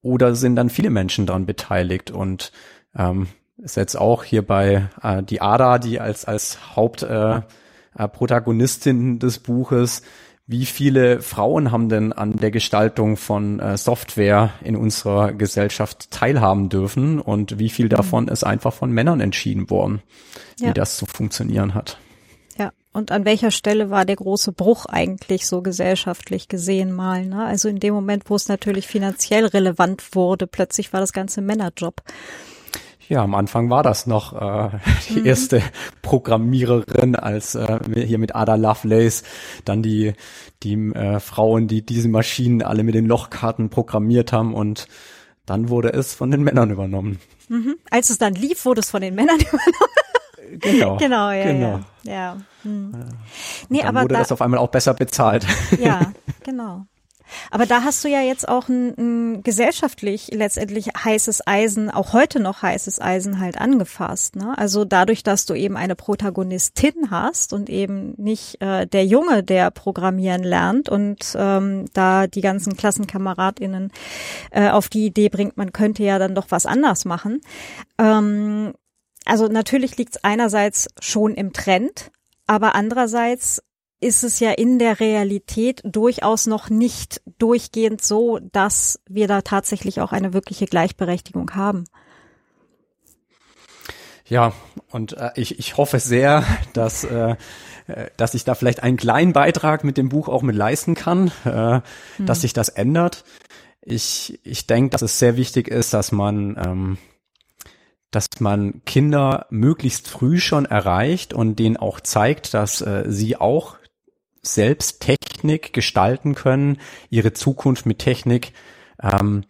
[0.03, 2.11] oder sind dann viele Menschen daran beteiligt?
[2.11, 2.53] Und
[2.97, 9.39] ähm, ist jetzt auch hier bei äh, die Ada, die als, als Hauptprotagonistin äh, des
[9.39, 10.03] Buches,
[10.47, 16.69] wie viele Frauen haben denn an der Gestaltung von äh, Software in unserer Gesellschaft teilhaben
[16.69, 17.91] dürfen und wie viel mhm.
[17.91, 20.03] davon ist einfach von Männern entschieden worden,
[20.59, 20.69] ja.
[20.69, 21.99] wie das zu funktionieren hat.
[22.59, 27.25] Ja, und an welcher Stelle war der große Bruch eigentlich so gesellschaftlich gesehen mal?
[27.25, 27.45] Ne?
[27.45, 32.03] Also in dem Moment, wo es natürlich finanziell relevant wurde, plötzlich war das ganze Männerjob.
[33.13, 34.71] Ja, am Anfang war das noch äh,
[35.11, 35.27] die mhm.
[35.27, 35.63] erste
[36.01, 39.23] Programmiererin als äh, hier mit Ada Lovelace,
[39.67, 40.15] dann die
[40.63, 44.89] die äh, Frauen, die diese Maschinen alle mit den Lochkarten programmiert haben und
[45.45, 47.21] dann wurde es von den Männern übernommen.
[47.51, 47.77] Mhm.
[47.91, 50.61] Als es dann lief, wurde es von den Männern übernommen.
[50.61, 50.97] Genau.
[50.97, 51.45] genau, ja.
[51.45, 51.81] Genau.
[52.05, 52.13] Ja.
[52.13, 52.37] ja.
[52.63, 52.93] Hm.
[53.69, 55.47] Nee, dann aber wurde da, das auf einmal auch besser bezahlt.
[55.79, 56.13] Ja,
[56.45, 56.87] genau.
[57.51, 62.41] Aber da hast du ja jetzt auch ein, ein gesellschaftlich letztendlich heißes Eisen, auch heute
[62.41, 64.37] noch heißes Eisen halt angefasst.
[64.37, 64.57] Ne?
[64.57, 69.71] Also dadurch, dass du eben eine Protagonistin hast und eben nicht äh, der Junge, der
[69.71, 73.93] programmieren lernt und ähm, da die ganzen KlassenkameradInnen
[74.51, 77.41] äh, auf die Idee bringt, man könnte ja dann doch was anders machen.
[77.99, 78.75] Ähm,
[79.25, 82.11] also natürlich liegt es einerseits schon im Trend,
[82.47, 83.63] aber andererseits
[84.03, 90.01] ist es ja in der Realität durchaus noch nicht durchgehend so, dass wir da tatsächlich
[90.01, 91.85] auch eine wirkliche Gleichberechtigung haben.
[94.27, 94.53] Ja,
[94.91, 97.37] und äh, ich, ich hoffe sehr, dass, äh,
[97.87, 101.31] äh dass ich da vielleicht einen kleinen Beitrag mit dem Buch auch mit leisten kann,
[101.45, 101.81] äh,
[102.17, 102.27] hm.
[102.27, 103.25] dass sich das ändert.
[103.83, 106.99] Ich, ich denke, dass es sehr wichtig ist, dass man ähm,
[108.13, 113.77] dass man Kinder möglichst früh schon erreicht und denen auch zeigt, dass äh, sie auch
[114.43, 116.79] selbst Technik gestalten können,
[117.11, 118.53] ihre Zukunft mit Technik
[119.01, 119.45] ähm,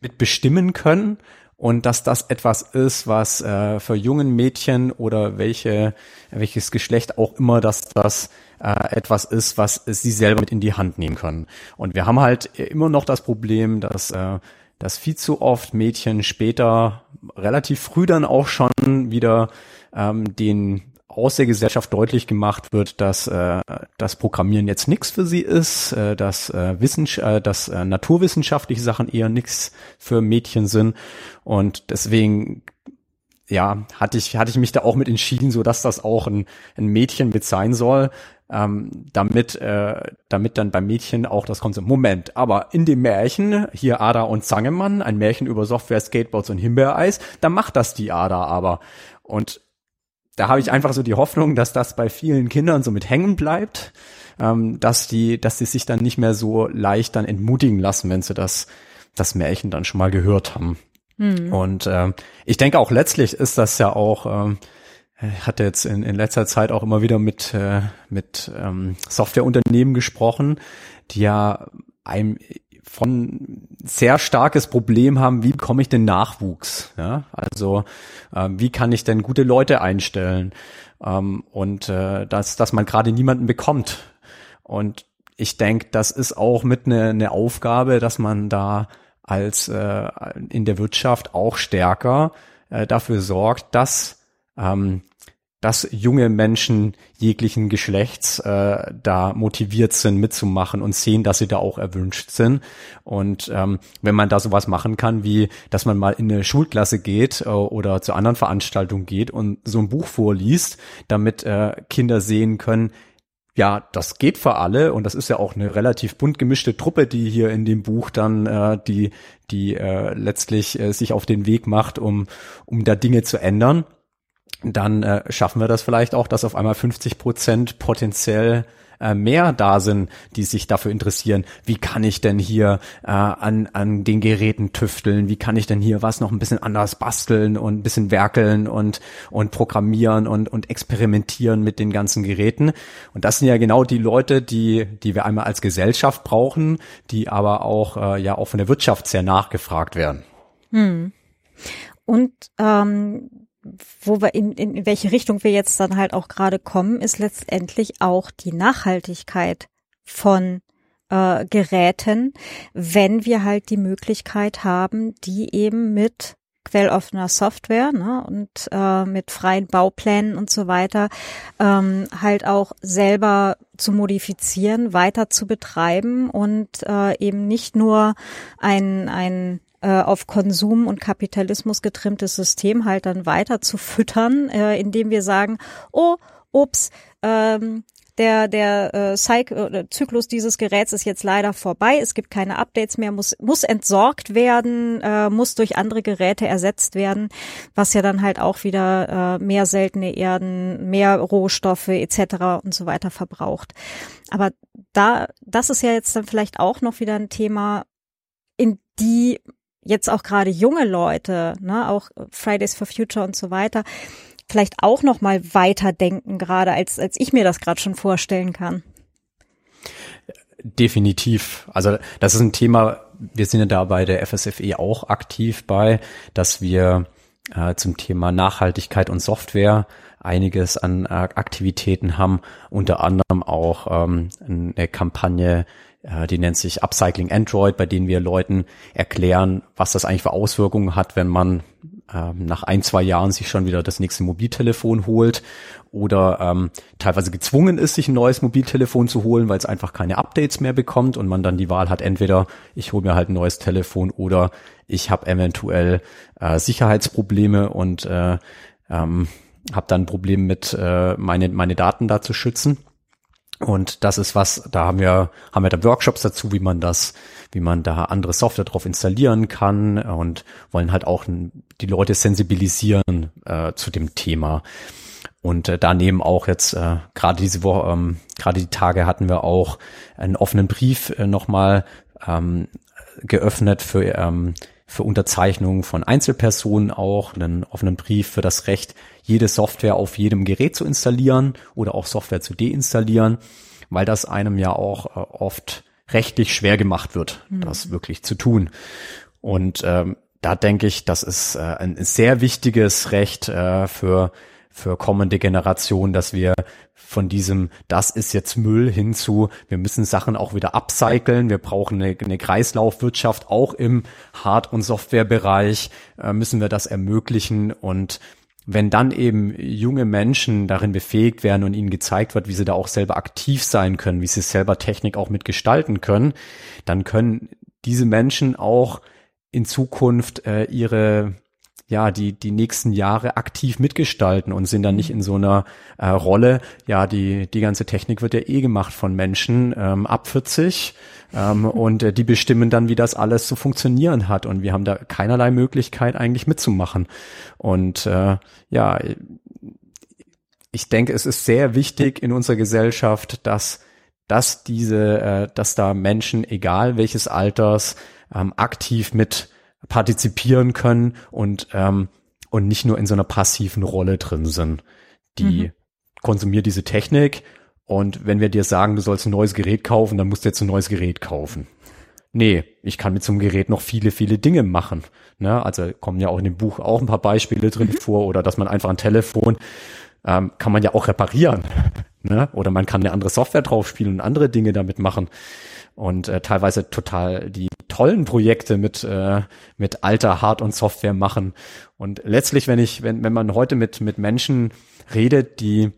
[0.00, 1.18] mit bestimmen können
[1.56, 5.94] und dass das etwas ist, was äh, für jungen Mädchen oder welche
[6.30, 8.30] welches Geschlecht auch immer, dass das
[8.60, 11.46] äh, etwas ist, was sie selber mit in die Hand nehmen können.
[11.76, 14.38] Und wir haben halt immer noch das Problem, dass äh,
[14.78, 17.04] dass viel zu oft Mädchen später
[17.36, 18.70] relativ früh dann auch schon
[19.10, 19.48] wieder
[19.94, 23.60] ähm, den aus der Gesellschaft deutlich gemacht wird, dass äh,
[23.98, 28.82] das Programmieren jetzt nichts für sie ist, äh, dass, äh, Wissens äh, dass äh, naturwissenschaftliche
[28.82, 30.96] Sachen eher nichts für Mädchen sind
[31.44, 32.62] und deswegen
[33.48, 36.46] ja, hatte ich, hatte ich mich da auch mit entschieden, so dass das auch ein,
[36.76, 38.10] ein Mädchen mit sein soll,
[38.50, 43.66] ähm, damit, äh, damit dann beim Mädchen auch das so, Moment, aber in dem Märchen,
[43.72, 48.12] hier Ada und Zangemann, ein Märchen über Software, Skateboards und Himbeereis, da macht das die
[48.12, 48.80] Ada aber.
[49.22, 49.60] Und
[50.36, 53.36] da habe ich einfach so die Hoffnung, dass das bei vielen Kindern so mit hängen
[53.36, 53.92] bleibt,
[54.38, 58.22] ähm, dass die, dass sie sich dann nicht mehr so leicht dann entmutigen lassen, wenn
[58.22, 58.66] sie das,
[59.14, 60.76] das Märchen dann schon mal gehört haben.
[61.16, 61.52] Mhm.
[61.52, 62.12] Und äh,
[62.44, 64.58] ich denke auch letztlich ist das ja auch, ähm,
[65.20, 69.94] ich hatte jetzt in, in letzter Zeit auch immer wieder mit, äh, mit ähm, Softwareunternehmen
[69.94, 70.58] gesprochen,
[71.12, 71.68] die ja
[72.02, 72.38] einem
[72.84, 76.92] von sehr starkes Problem haben, wie bekomme ich den Nachwuchs?
[76.96, 77.24] Ja?
[77.32, 77.84] Also
[78.34, 80.52] äh, wie kann ich denn gute Leute einstellen?
[81.04, 83.98] Ähm, und äh, dass, dass man gerade niemanden bekommt.
[84.62, 88.88] Und ich denke, das ist auch mit eine ne Aufgabe, dass man da
[89.22, 90.08] als äh,
[90.50, 92.32] in der Wirtschaft auch stärker
[92.70, 94.22] äh, dafür sorgt, dass
[94.56, 95.02] ähm,
[95.64, 101.56] dass junge Menschen jeglichen Geschlechts äh, da motiviert sind mitzumachen und sehen, dass sie da
[101.56, 102.60] auch erwünscht sind.
[103.02, 106.98] Und ähm, wenn man da sowas machen kann, wie dass man mal in eine Schulklasse
[106.98, 110.76] geht äh, oder zu anderen Veranstaltungen geht und so ein Buch vorliest,
[111.08, 112.92] damit äh, Kinder sehen können,
[113.56, 117.06] ja, das geht für alle und das ist ja auch eine relativ bunt gemischte Truppe,
[117.06, 119.12] die hier in dem Buch dann äh, die
[119.50, 122.26] die äh, letztlich äh, sich auf den Weg macht, um
[122.66, 123.86] um da Dinge zu ändern
[124.64, 128.64] dann äh, schaffen wir das vielleicht auch, dass auf einmal 50 Prozent potenziell
[129.00, 131.44] äh, mehr da sind, die sich dafür interessieren.
[131.64, 135.28] Wie kann ich denn hier äh, an, an den Geräten tüfteln?
[135.28, 138.66] Wie kann ich denn hier was noch ein bisschen anders basteln und ein bisschen werkeln
[138.66, 139.00] und,
[139.30, 142.72] und programmieren und, und experimentieren mit den ganzen Geräten?
[143.12, 146.78] Und das sind ja genau die Leute, die, die wir einmal als Gesellschaft brauchen,
[147.10, 150.22] die aber auch, äh, ja auch von der Wirtschaft sehr nachgefragt werden.
[150.70, 151.12] Hm.
[152.06, 153.30] Und ähm,
[154.00, 158.00] wo wir in, in welche Richtung wir jetzt dann halt auch gerade kommen, ist letztendlich
[158.00, 159.66] auch die Nachhaltigkeit
[160.04, 160.60] von
[161.08, 162.34] äh, Geräten,
[162.72, 169.30] wenn wir halt die Möglichkeit haben, die eben mit quelloffener Software ne, und äh, mit
[169.30, 171.08] freien Bauplänen und so weiter
[171.60, 178.14] ähm, halt auch selber zu modifizieren, weiter zu betreiben und äh, eben nicht nur
[178.58, 184.78] ein, ein äh, auf Konsum und Kapitalismus getrimmtes System halt dann weiter zu füttern, äh,
[184.80, 185.58] indem wir sagen,
[185.92, 186.16] oh,
[186.52, 186.88] ups,
[187.22, 187.84] ähm,
[188.16, 191.98] der der äh, Cycle, Zyklus dieses Geräts ist jetzt leider vorbei.
[192.00, 196.94] Es gibt keine Updates mehr, muss muss entsorgt werden, äh, muss durch andere Geräte ersetzt
[196.94, 197.28] werden,
[197.74, 202.62] was ja dann halt auch wieder äh, mehr seltene Erden, mehr Rohstoffe etc.
[202.62, 203.74] und so weiter verbraucht.
[204.30, 204.50] Aber
[204.92, 207.84] da das ist ja jetzt dann vielleicht auch noch wieder ein Thema,
[208.56, 209.40] in die
[209.84, 213.84] jetzt auch gerade junge Leute, ne, auch Fridays for Future und so weiter,
[214.50, 218.82] vielleicht auch noch mal weiterdenken gerade als als ich mir das gerade schon vorstellen kann.
[220.62, 221.68] Definitiv.
[221.72, 223.00] Also das ist ein Thema.
[223.18, 226.00] Wir sind ja da bei der FSFE auch aktiv bei,
[226.32, 227.06] dass wir
[227.54, 229.86] äh, zum Thema Nachhaltigkeit und Software
[230.20, 235.66] einiges an äh, Aktivitäten haben, unter anderem auch ähm, eine Kampagne,
[236.28, 240.94] die nennt sich Upcycling Android, bei denen wir Leuten erklären, was das eigentlich für Auswirkungen
[240.94, 241.62] hat, wenn man
[242.12, 245.42] ähm, nach ein, zwei Jahren sich schon wieder das nächste Mobiltelefon holt
[245.90, 250.18] oder ähm, teilweise gezwungen ist, sich ein neues Mobiltelefon zu holen, weil es einfach keine
[250.18, 253.34] Updates mehr bekommt und man dann die Wahl hat, entweder ich hole mir halt ein
[253.34, 254.50] neues Telefon oder
[254.86, 256.02] ich habe eventuell
[256.40, 258.38] äh, Sicherheitsprobleme und äh,
[258.90, 259.28] ähm,
[259.72, 262.78] habe dann ein Problem mit äh, meine, meine Daten da zu schützen.
[263.60, 267.14] Und das ist was, da haben wir, haben wir da Workshops dazu, wie man das,
[267.52, 271.24] wie man da andere Software drauf installieren kann und wollen halt auch
[271.80, 274.62] die Leute sensibilisieren äh, zu dem Thema.
[275.40, 279.44] Und äh, daneben auch jetzt äh, gerade diese Woche, ähm, gerade die Tage hatten wir
[279.44, 279.78] auch
[280.16, 281.84] einen offenen Brief äh, nochmal
[282.26, 282.68] ähm,
[283.22, 284.54] geöffnet für ähm,
[284.86, 290.44] für Unterzeichnung von Einzelpersonen auch, einen offenen Brief für das Recht, jede Software auf jedem
[290.44, 293.38] Gerät zu installieren oder auch Software zu deinstallieren,
[293.90, 297.62] weil das einem ja auch äh, oft rechtlich schwer gemacht wird, mhm.
[297.62, 298.70] das wirklich zu tun.
[299.40, 304.32] Und ähm, da denke ich, das ist äh, ein sehr wichtiges Recht äh, für
[304.76, 306.52] für kommende Generationen, dass wir
[307.14, 312.02] von diesem, das ist jetzt Müll hinzu, wir müssen Sachen auch wieder upcyclen, wir brauchen
[312.02, 314.02] eine, eine Kreislaufwirtschaft, auch im
[314.34, 317.72] Hard- und Softwarebereich äh, müssen wir das ermöglichen.
[317.72, 318.18] Und
[318.66, 322.72] wenn dann eben junge Menschen darin befähigt werden und ihnen gezeigt wird, wie sie da
[322.72, 326.34] auch selber aktiv sein können, wie sie selber Technik auch mitgestalten können,
[326.84, 327.50] dann können
[327.84, 329.00] diese Menschen auch
[329.52, 331.34] in Zukunft äh, ihre
[331.94, 335.64] ja, die, die nächsten Jahre aktiv mitgestalten und sind dann nicht in so einer
[335.96, 340.26] äh, Rolle, ja, die, die ganze Technik wird ja eh gemacht von Menschen ähm, ab
[340.26, 340.94] 40
[341.32, 344.84] ähm, und äh, die bestimmen dann, wie das alles zu funktionieren hat und wir haben
[344.84, 347.06] da keinerlei Möglichkeit eigentlich mitzumachen.
[347.58, 348.38] Und äh,
[348.70, 348.98] ja,
[350.72, 353.78] ich denke, es ist sehr wichtig in unserer Gesellschaft, dass
[354.26, 357.94] dass diese, äh, dass da Menschen, egal welches Alters,
[358.34, 359.50] ähm, aktiv mit
[359.88, 362.08] partizipieren können und, ähm,
[362.50, 364.84] und nicht nur in so einer passiven Rolle drin sind.
[365.38, 365.72] Die mhm.
[366.22, 367.42] konsumiert diese Technik
[367.84, 370.60] und wenn wir dir sagen, du sollst ein neues Gerät kaufen, dann musst du jetzt
[370.60, 371.66] ein neues Gerät kaufen.
[372.32, 375.04] Nee, ich kann mit so einem Gerät noch viele, viele Dinge machen.
[375.38, 375.64] Ne?
[375.64, 377.98] Also kommen ja auch in dem Buch auch ein paar Beispiele drin mhm.
[377.98, 379.56] vor oder dass man einfach ein Telefon
[380.26, 381.64] ähm, kann man ja auch reparieren.
[382.26, 382.48] Ne?
[382.54, 385.28] Oder man kann eine andere Software drauf spielen und andere Dinge damit machen
[385.94, 389.42] und äh, teilweise total die tollen Projekte mit äh,
[389.76, 391.54] mit alter Hard- und Software machen.
[391.96, 394.72] Und letztlich, wenn ich, wenn wenn man heute mit mit Menschen
[395.14, 395.92] redet, die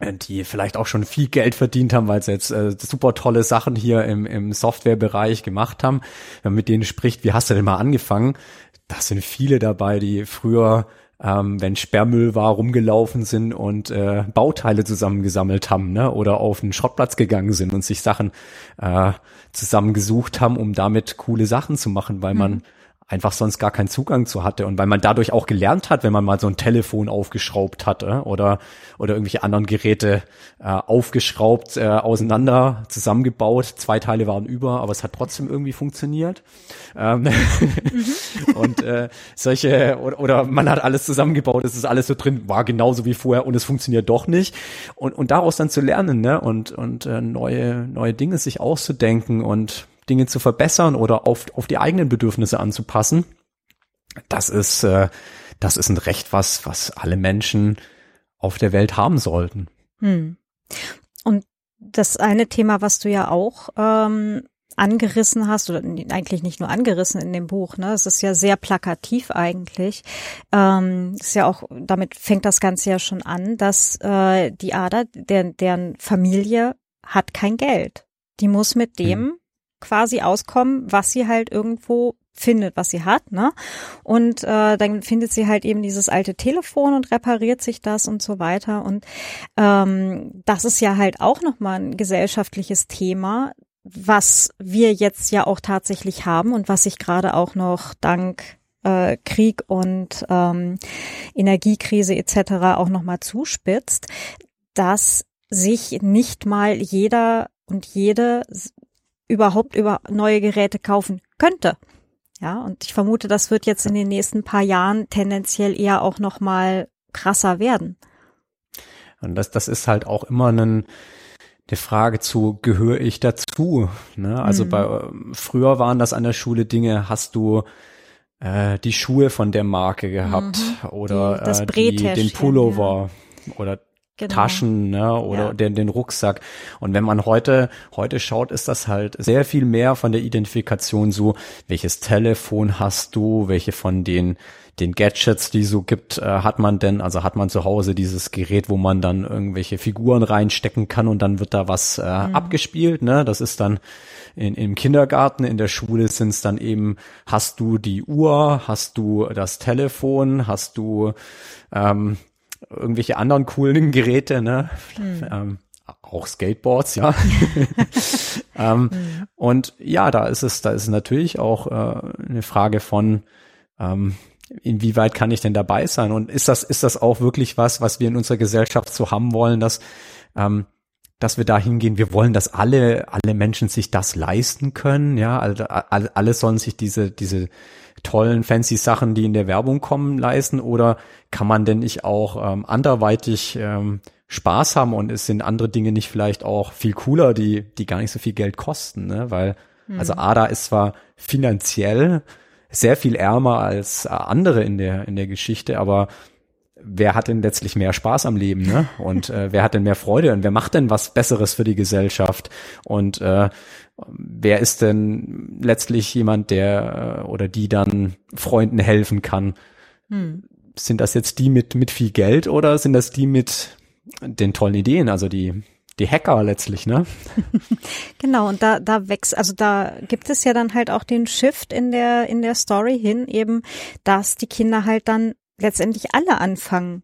[0.00, 3.42] äh, die vielleicht auch schon viel Geld verdient haben, weil sie jetzt äh, super tolle
[3.42, 6.00] Sachen hier im, im Softwarebereich gemacht haben.
[6.42, 8.36] Wenn man mit denen spricht, wie hast du denn mal angefangen?
[8.88, 10.86] Da sind viele dabei, die früher
[11.24, 16.12] ähm, wenn Sperrmüll war, rumgelaufen sind und äh, Bauteile zusammengesammelt haben, ne?
[16.12, 18.30] Oder auf einen Schrottplatz gegangen sind und sich Sachen
[18.76, 19.12] äh,
[19.52, 22.38] zusammengesucht haben, um damit coole Sachen zu machen, weil mhm.
[22.38, 22.62] man
[23.06, 26.12] einfach sonst gar keinen Zugang zu hatte und weil man dadurch auch gelernt hat, wenn
[26.12, 28.58] man mal so ein Telefon aufgeschraubt hat äh, oder
[28.98, 30.22] oder irgendwelche anderen Geräte
[30.58, 36.42] äh, aufgeschraubt, äh, auseinander zusammengebaut, zwei Teile waren über, aber es hat trotzdem irgendwie funktioniert.
[36.96, 38.54] Ähm mhm.
[38.54, 42.64] und äh, solche oder, oder man hat alles zusammengebaut, es ist alles so drin, war
[42.64, 44.54] genauso wie vorher und es funktioniert doch nicht
[44.94, 49.44] und und daraus dann zu lernen, ne und und äh, neue neue Dinge sich auszudenken
[49.44, 53.24] und Dinge zu verbessern oder auf, auf die eigenen Bedürfnisse anzupassen.
[54.28, 55.08] Das ist, äh,
[55.60, 57.76] das ist ein Recht, was, was alle Menschen
[58.38, 59.68] auf der Welt haben sollten.
[60.00, 60.36] Hm.
[61.24, 61.44] Und
[61.78, 64.42] das eine Thema, was du ja auch ähm,
[64.76, 67.92] angerissen hast, oder eigentlich nicht nur angerissen in dem Buch, ne?
[67.92, 70.02] Es ist ja sehr plakativ eigentlich.
[70.52, 75.04] Ähm, ist ja auch, damit fängt das Ganze ja schon an, dass äh, die Ader,
[75.14, 78.06] der, deren Familie hat kein Geld.
[78.40, 79.38] Die muss mit dem, hm
[79.84, 83.52] quasi auskommen, was sie halt irgendwo findet, was sie hat, ne?
[84.02, 88.22] Und äh, dann findet sie halt eben dieses alte Telefon und repariert sich das und
[88.22, 88.84] so weiter.
[88.84, 89.04] Und
[89.56, 93.52] ähm, das ist ja halt auch nochmal ein gesellschaftliches Thema,
[93.84, 98.42] was wir jetzt ja auch tatsächlich haben und was sich gerade auch noch dank
[98.82, 100.78] äh, Krieg und ähm,
[101.34, 102.52] Energiekrise etc.
[102.76, 104.08] auch nochmal zuspitzt,
[104.74, 108.42] dass sich nicht mal jeder und jede
[109.28, 111.76] überhaupt über neue Geräte kaufen könnte.
[112.40, 116.18] Ja, und ich vermute, das wird jetzt in den nächsten paar Jahren tendenziell eher auch
[116.18, 117.96] noch mal krasser werden.
[119.20, 120.86] Und das, das ist halt auch immer ein,
[121.70, 123.88] die Frage zu, gehöre ich dazu?
[124.16, 124.42] Ne?
[124.42, 124.68] Also mhm.
[124.68, 125.00] bei
[125.32, 127.62] früher waren das an der Schule Dinge, hast du
[128.40, 130.88] äh, die Schuhe von der Marke gehabt mhm.
[130.90, 133.08] oder die, äh, die, den Pullover
[133.46, 133.52] ja.
[133.56, 133.80] oder
[134.16, 134.32] Genau.
[134.32, 135.52] Taschen ne, oder ja.
[135.54, 136.40] den, den Rucksack.
[136.78, 141.10] Und wenn man heute, heute schaut, ist das halt sehr viel mehr von der Identifikation
[141.10, 141.34] so,
[141.66, 144.36] welches Telefon hast du, welche von den
[144.80, 148.30] den Gadgets, die so gibt, äh, hat man denn, also hat man zu Hause dieses
[148.32, 152.34] Gerät, wo man dann irgendwelche Figuren reinstecken kann und dann wird da was äh, mhm.
[152.34, 153.24] abgespielt, ne?
[153.24, 153.78] Das ist dann
[154.34, 156.96] in, im Kindergarten, in der Schule sind es dann eben,
[157.26, 161.12] hast du die Uhr, hast du das Telefon, hast du
[161.72, 162.16] ähm,
[162.70, 164.70] irgendwelche anderen coolen Geräte, ne?
[164.96, 165.26] Hm.
[165.30, 165.58] Ähm,
[166.02, 167.14] auch Skateboards, ja.
[168.56, 169.28] ähm, mhm.
[169.34, 173.24] Und ja, da ist es, da ist natürlich auch äh, eine Frage von,
[173.78, 174.14] ähm,
[174.62, 176.12] inwieweit kann ich denn dabei sein?
[176.12, 179.32] Und ist das, ist das auch wirklich was, was wir in unserer Gesellschaft so haben
[179.32, 179.80] wollen, dass,
[180.36, 180.66] ähm,
[181.18, 185.38] dass wir da hingehen, wir wollen, dass alle, alle Menschen sich das leisten können, ja,
[185.38, 187.48] also alle, alle sollen sich diese, diese
[188.04, 190.98] tollen, fancy Sachen, die in der Werbung kommen, leisten oder
[191.32, 195.90] kann man denn nicht auch ähm, anderweitig ähm, Spaß haben und es sind andere Dinge
[195.90, 199.30] nicht vielleicht auch viel cooler, die, die gar nicht so viel Geld kosten, ne?
[199.30, 199.56] Weil,
[199.88, 199.98] mhm.
[199.98, 202.22] also Ada ist zwar finanziell
[202.70, 206.08] sehr viel ärmer als andere in der, in der Geschichte, aber
[206.84, 208.88] wer hat denn letztlich mehr Spaß am Leben, ne?
[208.98, 211.74] Und äh, wer hat denn mehr Freude und wer macht denn was Besseres für die
[211.74, 212.50] Gesellschaft?
[212.84, 213.48] Und äh,
[214.06, 219.54] wer ist denn letztlich jemand, der äh, oder die dann Freunden helfen kann?
[220.08, 220.44] Hm.
[220.78, 223.76] Sind das jetzt die mit mit viel Geld oder sind das die mit
[224.20, 225.62] den tollen Ideen, also die
[225.98, 227.06] die Hacker letztlich, ne?
[228.18, 231.72] genau, und da, da wächst, also da gibt es ja dann halt auch den Shift
[231.72, 233.62] in der, in der Story hin, eben,
[234.02, 237.02] dass die Kinder halt dann letztendlich alle anfangen,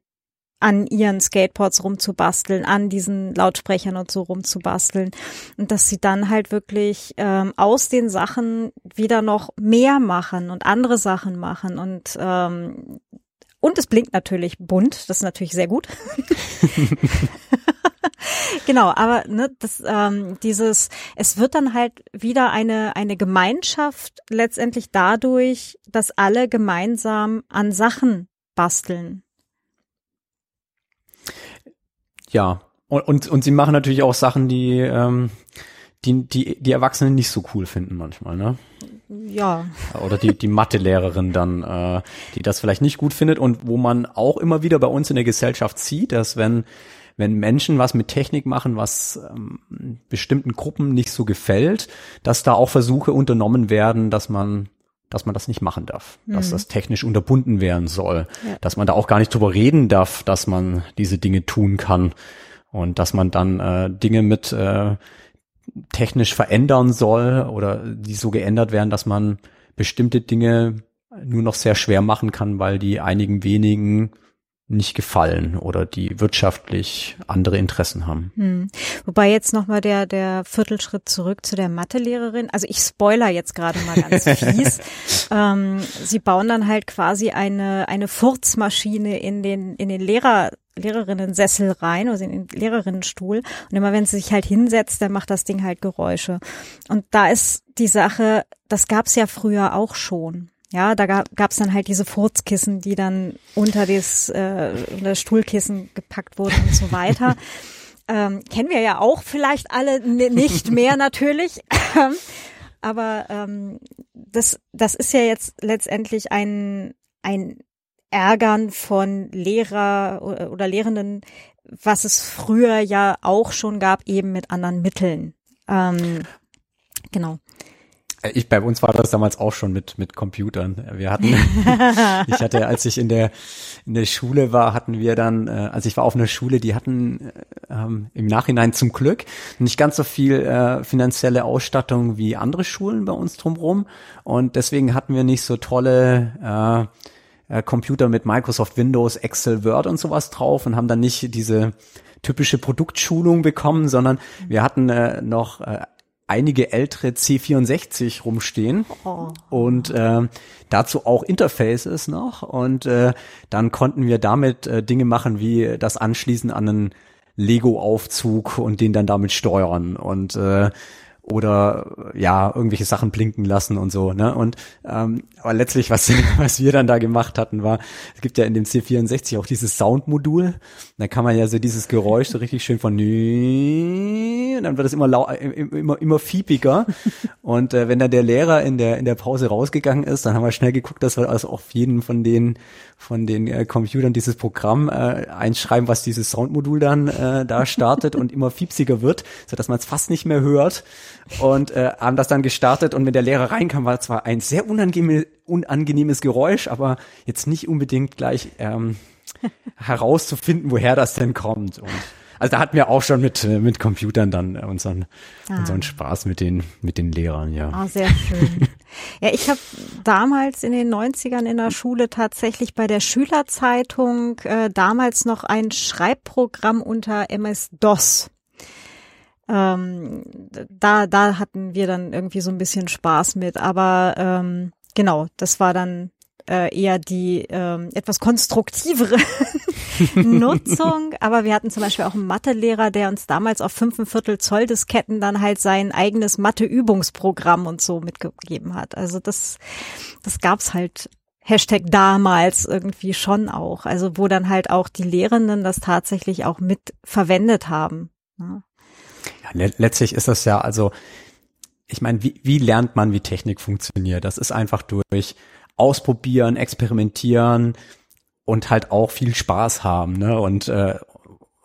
[0.60, 5.10] an ihren Skateboards rumzubasteln, an diesen Lautsprechern und so rumzubasteln.
[5.56, 10.66] Und dass sie dann halt wirklich ähm, aus den Sachen wieder noch mehr machen und
[10.66, 13.00] andere Sachen machen und ähm,
[13.62, 15.86] und es blinkt natürlich bunt, das ist natürlich sehr gut.
[18.66, 24.90] genau, aber ne, das, ähm, dieses, es wird dann halt wieder eine eine Gemeinschaft letztendlich
[24.90, 28.29] dadurch, dass alle gemeinsam an Sachen
[28.60, 29.22] basteln.
[32.28, 35.30] Ja, und, und, und sie machen natürlich auch Sachen, die, ähm,
[36.04, 38.58] die, die, die Erwachsenen nicht so cool finden manchmal, ne?
[39.08, 39.64] Ja.
[40.04, 42.02] Oder die, die Mathelehrerin dann, äh,
[42.34, 45.16] die das vielleicht nicht gut findet und wo man auch immer wieder bei uns in
[45.16, 46.64] der Gesellschaft sieht, dass wenn,
[47.16, 49.60] wenn Menschen was mit Technik machen, was ähm,
[50.10, 51.88] bestimmten Gruppen nicht so gefällt,
[52.22, 54.68] dass da auch Versuche unternommen werden, dass man
[55.10, 56.34] dass man das nicht machen darf, mhm.
[56.34, 58.56] dass das technisch unterbunden werden soll, ja.
[58.60, 62.12] dass man da auch gar nicht drüber reden darf, dass man diese Dinge tun kann
[62.70, 64.96] und dass man dann äh, Dinge mit äh,
[65.92, 69.38] technisch verändern soll oder die so geändert werden, dass man
[69.76, 70.82] bestimmte Dinge
[71.24, 74.12] nur noch sehr schwer machen kann, weil die einigen wenigen
[74.70, 78.32] nicht gefallen oder die wirtschaftlich andere Interessen haben.
[78.36, 78.70] Hm.
[79.04, 82.48] Wobei jetzt nochmal der, der Viertelschritt zurück zu der Mathelehrerin.
[82.50, 84.78] Also ich spoiler jetzt gerade mal ganz fies.
[85.30, 91.72] ähm, sie bauen dann halt quasi eine, eine Furzmaschine in den, in den Lehrer, Lehrerinnensessel
[91.72, 93.38] rein, also in den Lehrerinnenstuhl.
[93.70, 96.38] Und immer wenn sie sich halt hinsetzt, dann macht das Ding halt Geräusche.
[96.88, 100.49] Und da ist die Sache, das gab's ja früher auch schon.
[100.72, 105.90] Ja, da gab es dann halt diese Furzkissen, die dann unter das, äh, das Stuhlkissen
[105.94, 107.36] gepackt wurden und so weiter.
[108.08, 111.60] ähm, kennen wir ja auch vielleicht alle nicht mehr natürlich.
[112.82, 113.80] Aber ähm,
[114.14, 117.58] das, das ist ja jetzt letztendlich ein, ein
[118.10, 121.20] Ärgern von Lehrer oder Lehrenden,
[121.64, 125.34] was es früher ja auch schon gab, eben mit anderen Mitteln.
[125.68, 126.22] Ähm,
[127.12, 127.38] genau.
[128.22, 130.76] Ich, bei uns war das damals auch schon mit, mit Computern.
[130.92, 131.28] Wir hatten,
[132.26, 133.30] ich hatte, als ich in der,
[133.86, 136.74] in der Schule war, hatten wir dann, äh, also ich war auf einer Schule, die
[136.74, 137.32] hatten
[137.70, 139.24] ähm, im Nachhinein zum Glück
[139.58, 143.86] nicht ganz so viel äh, finanzielle Ausstattung wie andere Schulen bei uns drumherum.
[144.22, 146.88] Und deswegen hatten wir nicht so tolle
[147.48, 151.34] äh, äh, Computer mit Microsoft Windows, Excel, Word und sowas drauf und haben dann nicht
[151.34, 151.72] diese
[152.22, 155.80] typische Produktschulung bekommen, sondern wir hatten äh, noch äh,
[156.30, 159.28] einige ältere C64 rumstehen oh.
[159.50, 160.28] und äh,
[160.68, 163.12] dazu auch Interfaces noch und äh,
[163.50, 166.90] dann konnten wir damit äh, Dinge machen wie das Anschließen an einen
[167.34, 170.70] Lego-Aufzug und den dann damit steuern und äh,
[171.22, 176.60] oder ja irgendwelche Sachen blinken lassen und so ne und ähm, aber letztlich was was
[176.60, 177.80] wir dann da gemacht hatten war
[178.14, 180.54] es gibt ja in dem C64 auch dieses Soundmodul
[181.00, 184.92] da kann man ja so dieses Geräusch so richtig schön von und dann wird es
[184.92, 186.86] immer lau immer immer fiepiger.
[187.42, 190.44] Und äh, wenn dann der Lehrer in der in der Pause rausgegangen ist dann haben
[190.44, 192.58] wir schnell geguckt dass wir also auf jeden von den
[192.98, 198.14] von den äh, Computern dieses Programm äh, einschreiben was dieses Soundmodul dann äh, da startet
[198.14, 200.84] und immer fiepsiger wird so dass man es fast nicht mehr hört.
[201.40, 204.68] Und äh, haben das dann gestartet und wenn der Lehrer reinkam, war zwar ein sehr
[204.68, 208.96] unangenehm, unangenehmes Geräusch, aber jetzt nicht unbedingt gleich ähm,
[209.76, 211.78] herauszufinden, woher das denn kommt.
[211.78, 211.90] Und
[212.38, 215.06] also da hatten wir auch schon mit mit Computern dann unseren
[215.48, 215.58] ah.
[215.58, 217.70] unseren Spaß mit den mit den Lehrern, ja.
[217.72, 218.68] Ah, sehr schön.
[219.20, 219.60] ja, ich habe
[220.04, 225.70] damals in den 90ern in der Schule tatsächlich bei der Schülerzeitung äh, damals noch ein
[225.70, 228.30] Schreibprogramm unter MS DOS
[229.50, 230.22] ähm,
[230.68, 233.56] da, da hatten wir dann irgendwie so ein bisschen Spaß mit.
[233.56, 236.10] Aber ähm, genau, das war dann
[236.50, 239.16] äh, eher die ähm, etwas konstruktivere
[240.16, 241.14] Nutzung.
[241.20, 245.20] Aber wir hatten zum Beispiel auch einen Mathelehrer, der uns damals auf fünfeinviertel Zoll Disketten
[245.20, 248.96] dann halt sein eigenes Mathe-Übungsprogramm und so mitgegeben hat.
[248.96, 249.58] Also das,
[250.24, 253.86] das gab's halt Hashtag damals irgendwie schon auch.
[253.86, 258.10] Also wo dann halt auch die Lehrenden das tatsächlich auch mit verwendet haben.
[258.36, 258.62] Ne?
[259.44, 260.90] Ja, letztlich ist das ja also,
[261.86, 264.24] ich meine, wie, wie lernt man, wie Technik funktioniert?
[264.24, 265.36] Das ist einfach durch
[265.80, 267.74] ausprobieren, experimentieren
[268.44, 270.38] und halt auch viel Spaß haben, ne?
[270.38, 270.98] Und äh,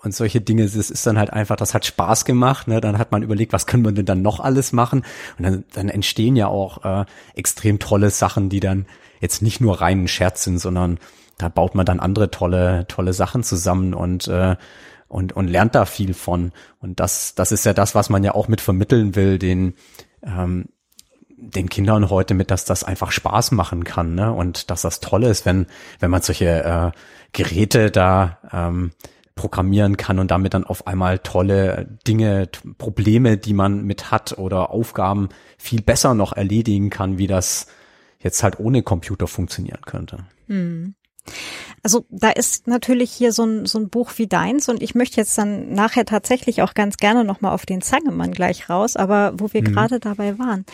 [0.01, 2.79] und solche Dinge, das ist dann halt einfach, das hat Spaß gemacht, ne?
[2.79, 5.03] Dann hat man überlegt, was können wir denn dann noch alles machen?
[5.37, 8.85] Und dann, dann entstehen ja auch äh, extrem tolle Sachen, die dann
[9.19, 10.99] jetzt nicht nur reinen Scherz sind, sondern
[11.39, 14.55] da baut man dann andere tolle, tolle Sachen zusammen und äh,
[15.07, 16.51] und, und lernt da viel von.
[16.79, 19.75] Und das, das ist ja das, was man ja auch mit vermitteln will, den,
[20.23, 20.65] ähm,
[21.37, 24.31] den Kindern heute mit, dass das einfach Spaß machen kann, ne?
[24.31, 25.67] Und dass das toll ist, wenn,
[25.99, 26.91] wenn man solche äh,
[27.33, 28.91] Geräte da ähm,
[29.35, 34.69] programmieren kann und damit dann auf einmal tolle Dinge, Probleme, die man mit hat oder
[34.69, 37.67] Aufgaben viel besser noch erledigen kann, wie das
[38.19, 40.19] jetzt halt ohne Computer funktionieren könnte.
[40.47, 40.95] Hm.
[41.83, 45.17] Also da ist natürlich hier so ein, so ein Buch wie deins und ich möchte
[45.17, 49.53] jetzt dann nachher tatsächlich auch ganz gerne nochmal auf den Zangemann gleich raus, aber wo
[49.53, 49.73] wir mhm.
[49.73, 50.65] gerade dabei waren.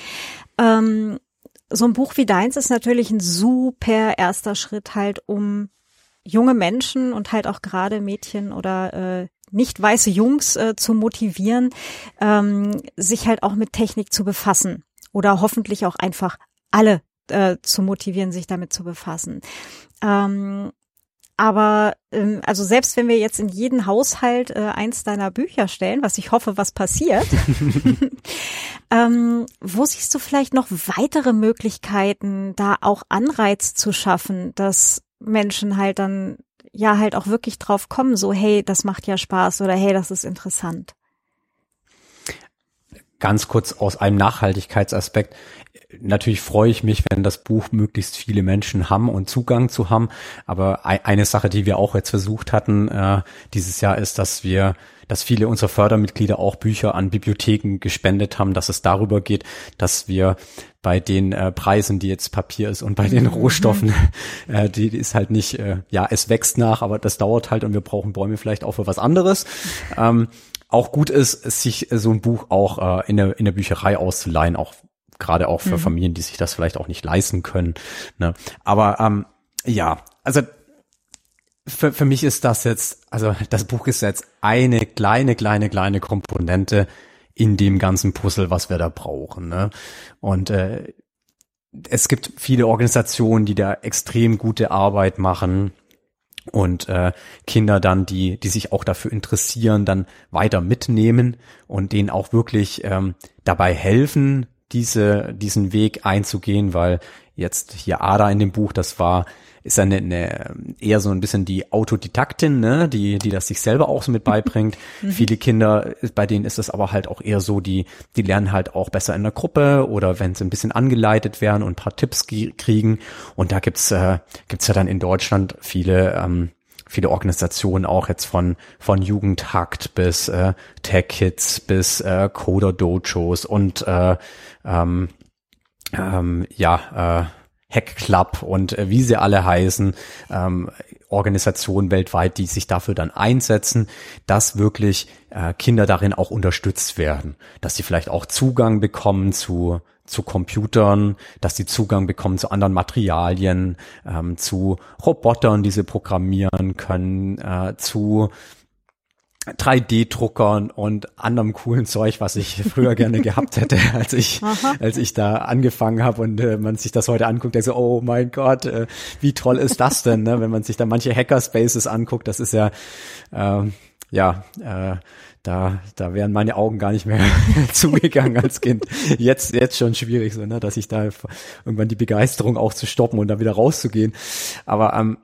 [0.57, 1.19] Ähm,
[1.69, 5.69] so ein Buch wie deins ist natürlich ein super erster Schritt halt, um
[6.23, 11.69] junge Menschen und halt auch gerade Mädchen oder äh, nicht weiße Jungs äh, zu motivieren,
[12.19, 16.37] ähm, sich halt auch mit Technik zu befassen oder hoffentlich auch einfach
[16.71, 17.01] alle
[17.31, 19.41] äh, zu motivieren, sich damit zu befassen.
[20.03, 20.71] Ähm,
[21.37, 26.03] aber ähm, also selbst wenn wir jetzt in jeden Haushalt äh, eins deiner Bücher stellen,
[26.03, 27.25] was ich hoffe, was passiert,
[28.91, 35.77] ähm, wo siehst du vielleicht noch weitere Möglichkeiten, da auch Anreiz zu schaffen, dass Menschen
[35.77, 36.37] halt dann
[36.73, 40.11] ja halt auch wirklich drauf kommen, so hey, das macht ja Spaß oder hey, das
[40.11, 40.93] ist interessant.
[43.19, 45.35] Ganz kurz aus einem Nachhaltigkeitsaspekt
[45.99, 50.09] natürlich freue ich mich, wenn das Buch möglichst viele Menschen haben und Zugang zu haben.
[50.45, 53.21] Aber eine Sache, die wir auch jetzt versucht hatten äh,
[53.53, 54.75] dieses Jahr, ist, dass wir,
[55.07, 59.43] dass viele unserer Fördermitglieder auch Bücher an Bibliotheken gespendet haben, dass es darüber geht,
[59.77, 60.37] dass wir
[60.81, 63.31] bei den äh, Preisen, die jetzt Papier ist und bei den mhm.
[63.31, 63.93] Rohstoffen,
[64.47, 67.63] äh, die, die ist halt nicht, äh, ja, es wächst nach, aber das dauert halt
[67.63, 69.45] und wir brauchen Bäume vielleicht auch für was anderes.
[69.97, 70.29] Ähm,
[70.69, 74.55] auch gut ist, sich so ein Buch auch äh, in, der, in der Bücherei auszuleihen,
[74.55, 74.73] auch
[75.21, 75.79] gerade auch für mhm.
[75.79, 77.75] Familien, die sich das vielleicht auch nicht leisten können.
[78.17, 78.33] Ne?
[78.63, 79.25] Aber ähm,
[79.65, 80.41] ja, also
[81.67, 85.99] für, für mich ist das jetzt, also das Buch ist jetzt eine kleine, kleine, kleine
[85.99, 86.87] Komponente
[87.33, 89.47] in dem ganzen Puzzle, was wir da brauchen.
[89.47, 89.69] Ne?
[90.19, 90.93] Und äh,
[91.89, 95.71] es gibt viele Organisationen, die da extrem gute Arbeit machen
[96.51, 97.13] und äh,
[97.45, 102.83] Kinder dann, die, die sich auch dafür interessieren, dann weiter mitnehmen und denen auch wirklich
[102.83, 106.99] ähm, dabei helfen, diese, diesen Weg einzugehen, weil
[107.35, 109.25] jetzt hier Ada in dem Buch, das war,
[109.63, 113.89] ist eine, eine eher so ein bisschen die Autodidaktin, ne, die, die das sich selber
[113.89, 114.77] auch so mit beibringt.
[115.01, 115.11] Mhm.
[115.11, 118.75] Viele Kinder, bei denen ist es aber halt auch eher so, die, die lernen halt
[118.75, 121.95] auch besser in der Gruppe oder wenn sie ein bisschen angeleitet werden und ein paar
[121.95, 122.99] Tipps kriegen.
[123.35, 126.49] Und da gibt's, äh, gibt's ja dann in Deutschland viele, ähm,
[126.91, 133.45] viele Organisationen auch jetzt von von Jugendhakt bis äh, Tech Kids bis äh, Coder Dojos
[133.45, 134.17] und äh,
[134.65, 135.09] ähm,
[135.93, 137.25] ähm, ja äh,
[137.73, 139.95] Hack Club und äh, wie sie alle heißen,
[140.29, 140.69] ähm,
[141.09, 143.87] Organisationen weltweit, die sich dafür dann einsetzen,
[144.27, 149.81] dass wirklich äh, Kinder darin auch unterstützt werden, dass sie vielleicht auch Zugang bekommen zu
[150.03, 156.75] zu Computern, dass sie Zugang bekommen zu anderen Materialien, ähm, zu Robotern, die sie programmieren
[156.75, 158.29] können, äh, zu
[159.47, 164.41] 3D-Druckern und anderem coolen Zeug, was ich früher gerne gehabt hätte, als ich,
[164.79, 168.01] als ich da angefangen habe und äh, man sich das heute anguckt, der so, oh
[168.01, 168.85] mein Gott, äh,
[169.19, 170.39] wie toll ist das denn, ne?
[170.41, 172.69] wenn man sich da manche Hackerspaces anguckt, das ist ja,
[173.31, 173.63] äh,
[174.11, 174.97] ja, äh,
[175.43, 177.19] da, da wären meine Augen gar nicht mehr
[177.73, 178.85] zugegangen als Kind.
[179.17, 181.09] Jetzt, jetzt schon schwierig, so, ne, dass ich da
[181.65, 184.13] irgendwann die Begeisterung auch zu stoppen und da wieder rauszugehen.
[184.67, 185.17] Aber ähm,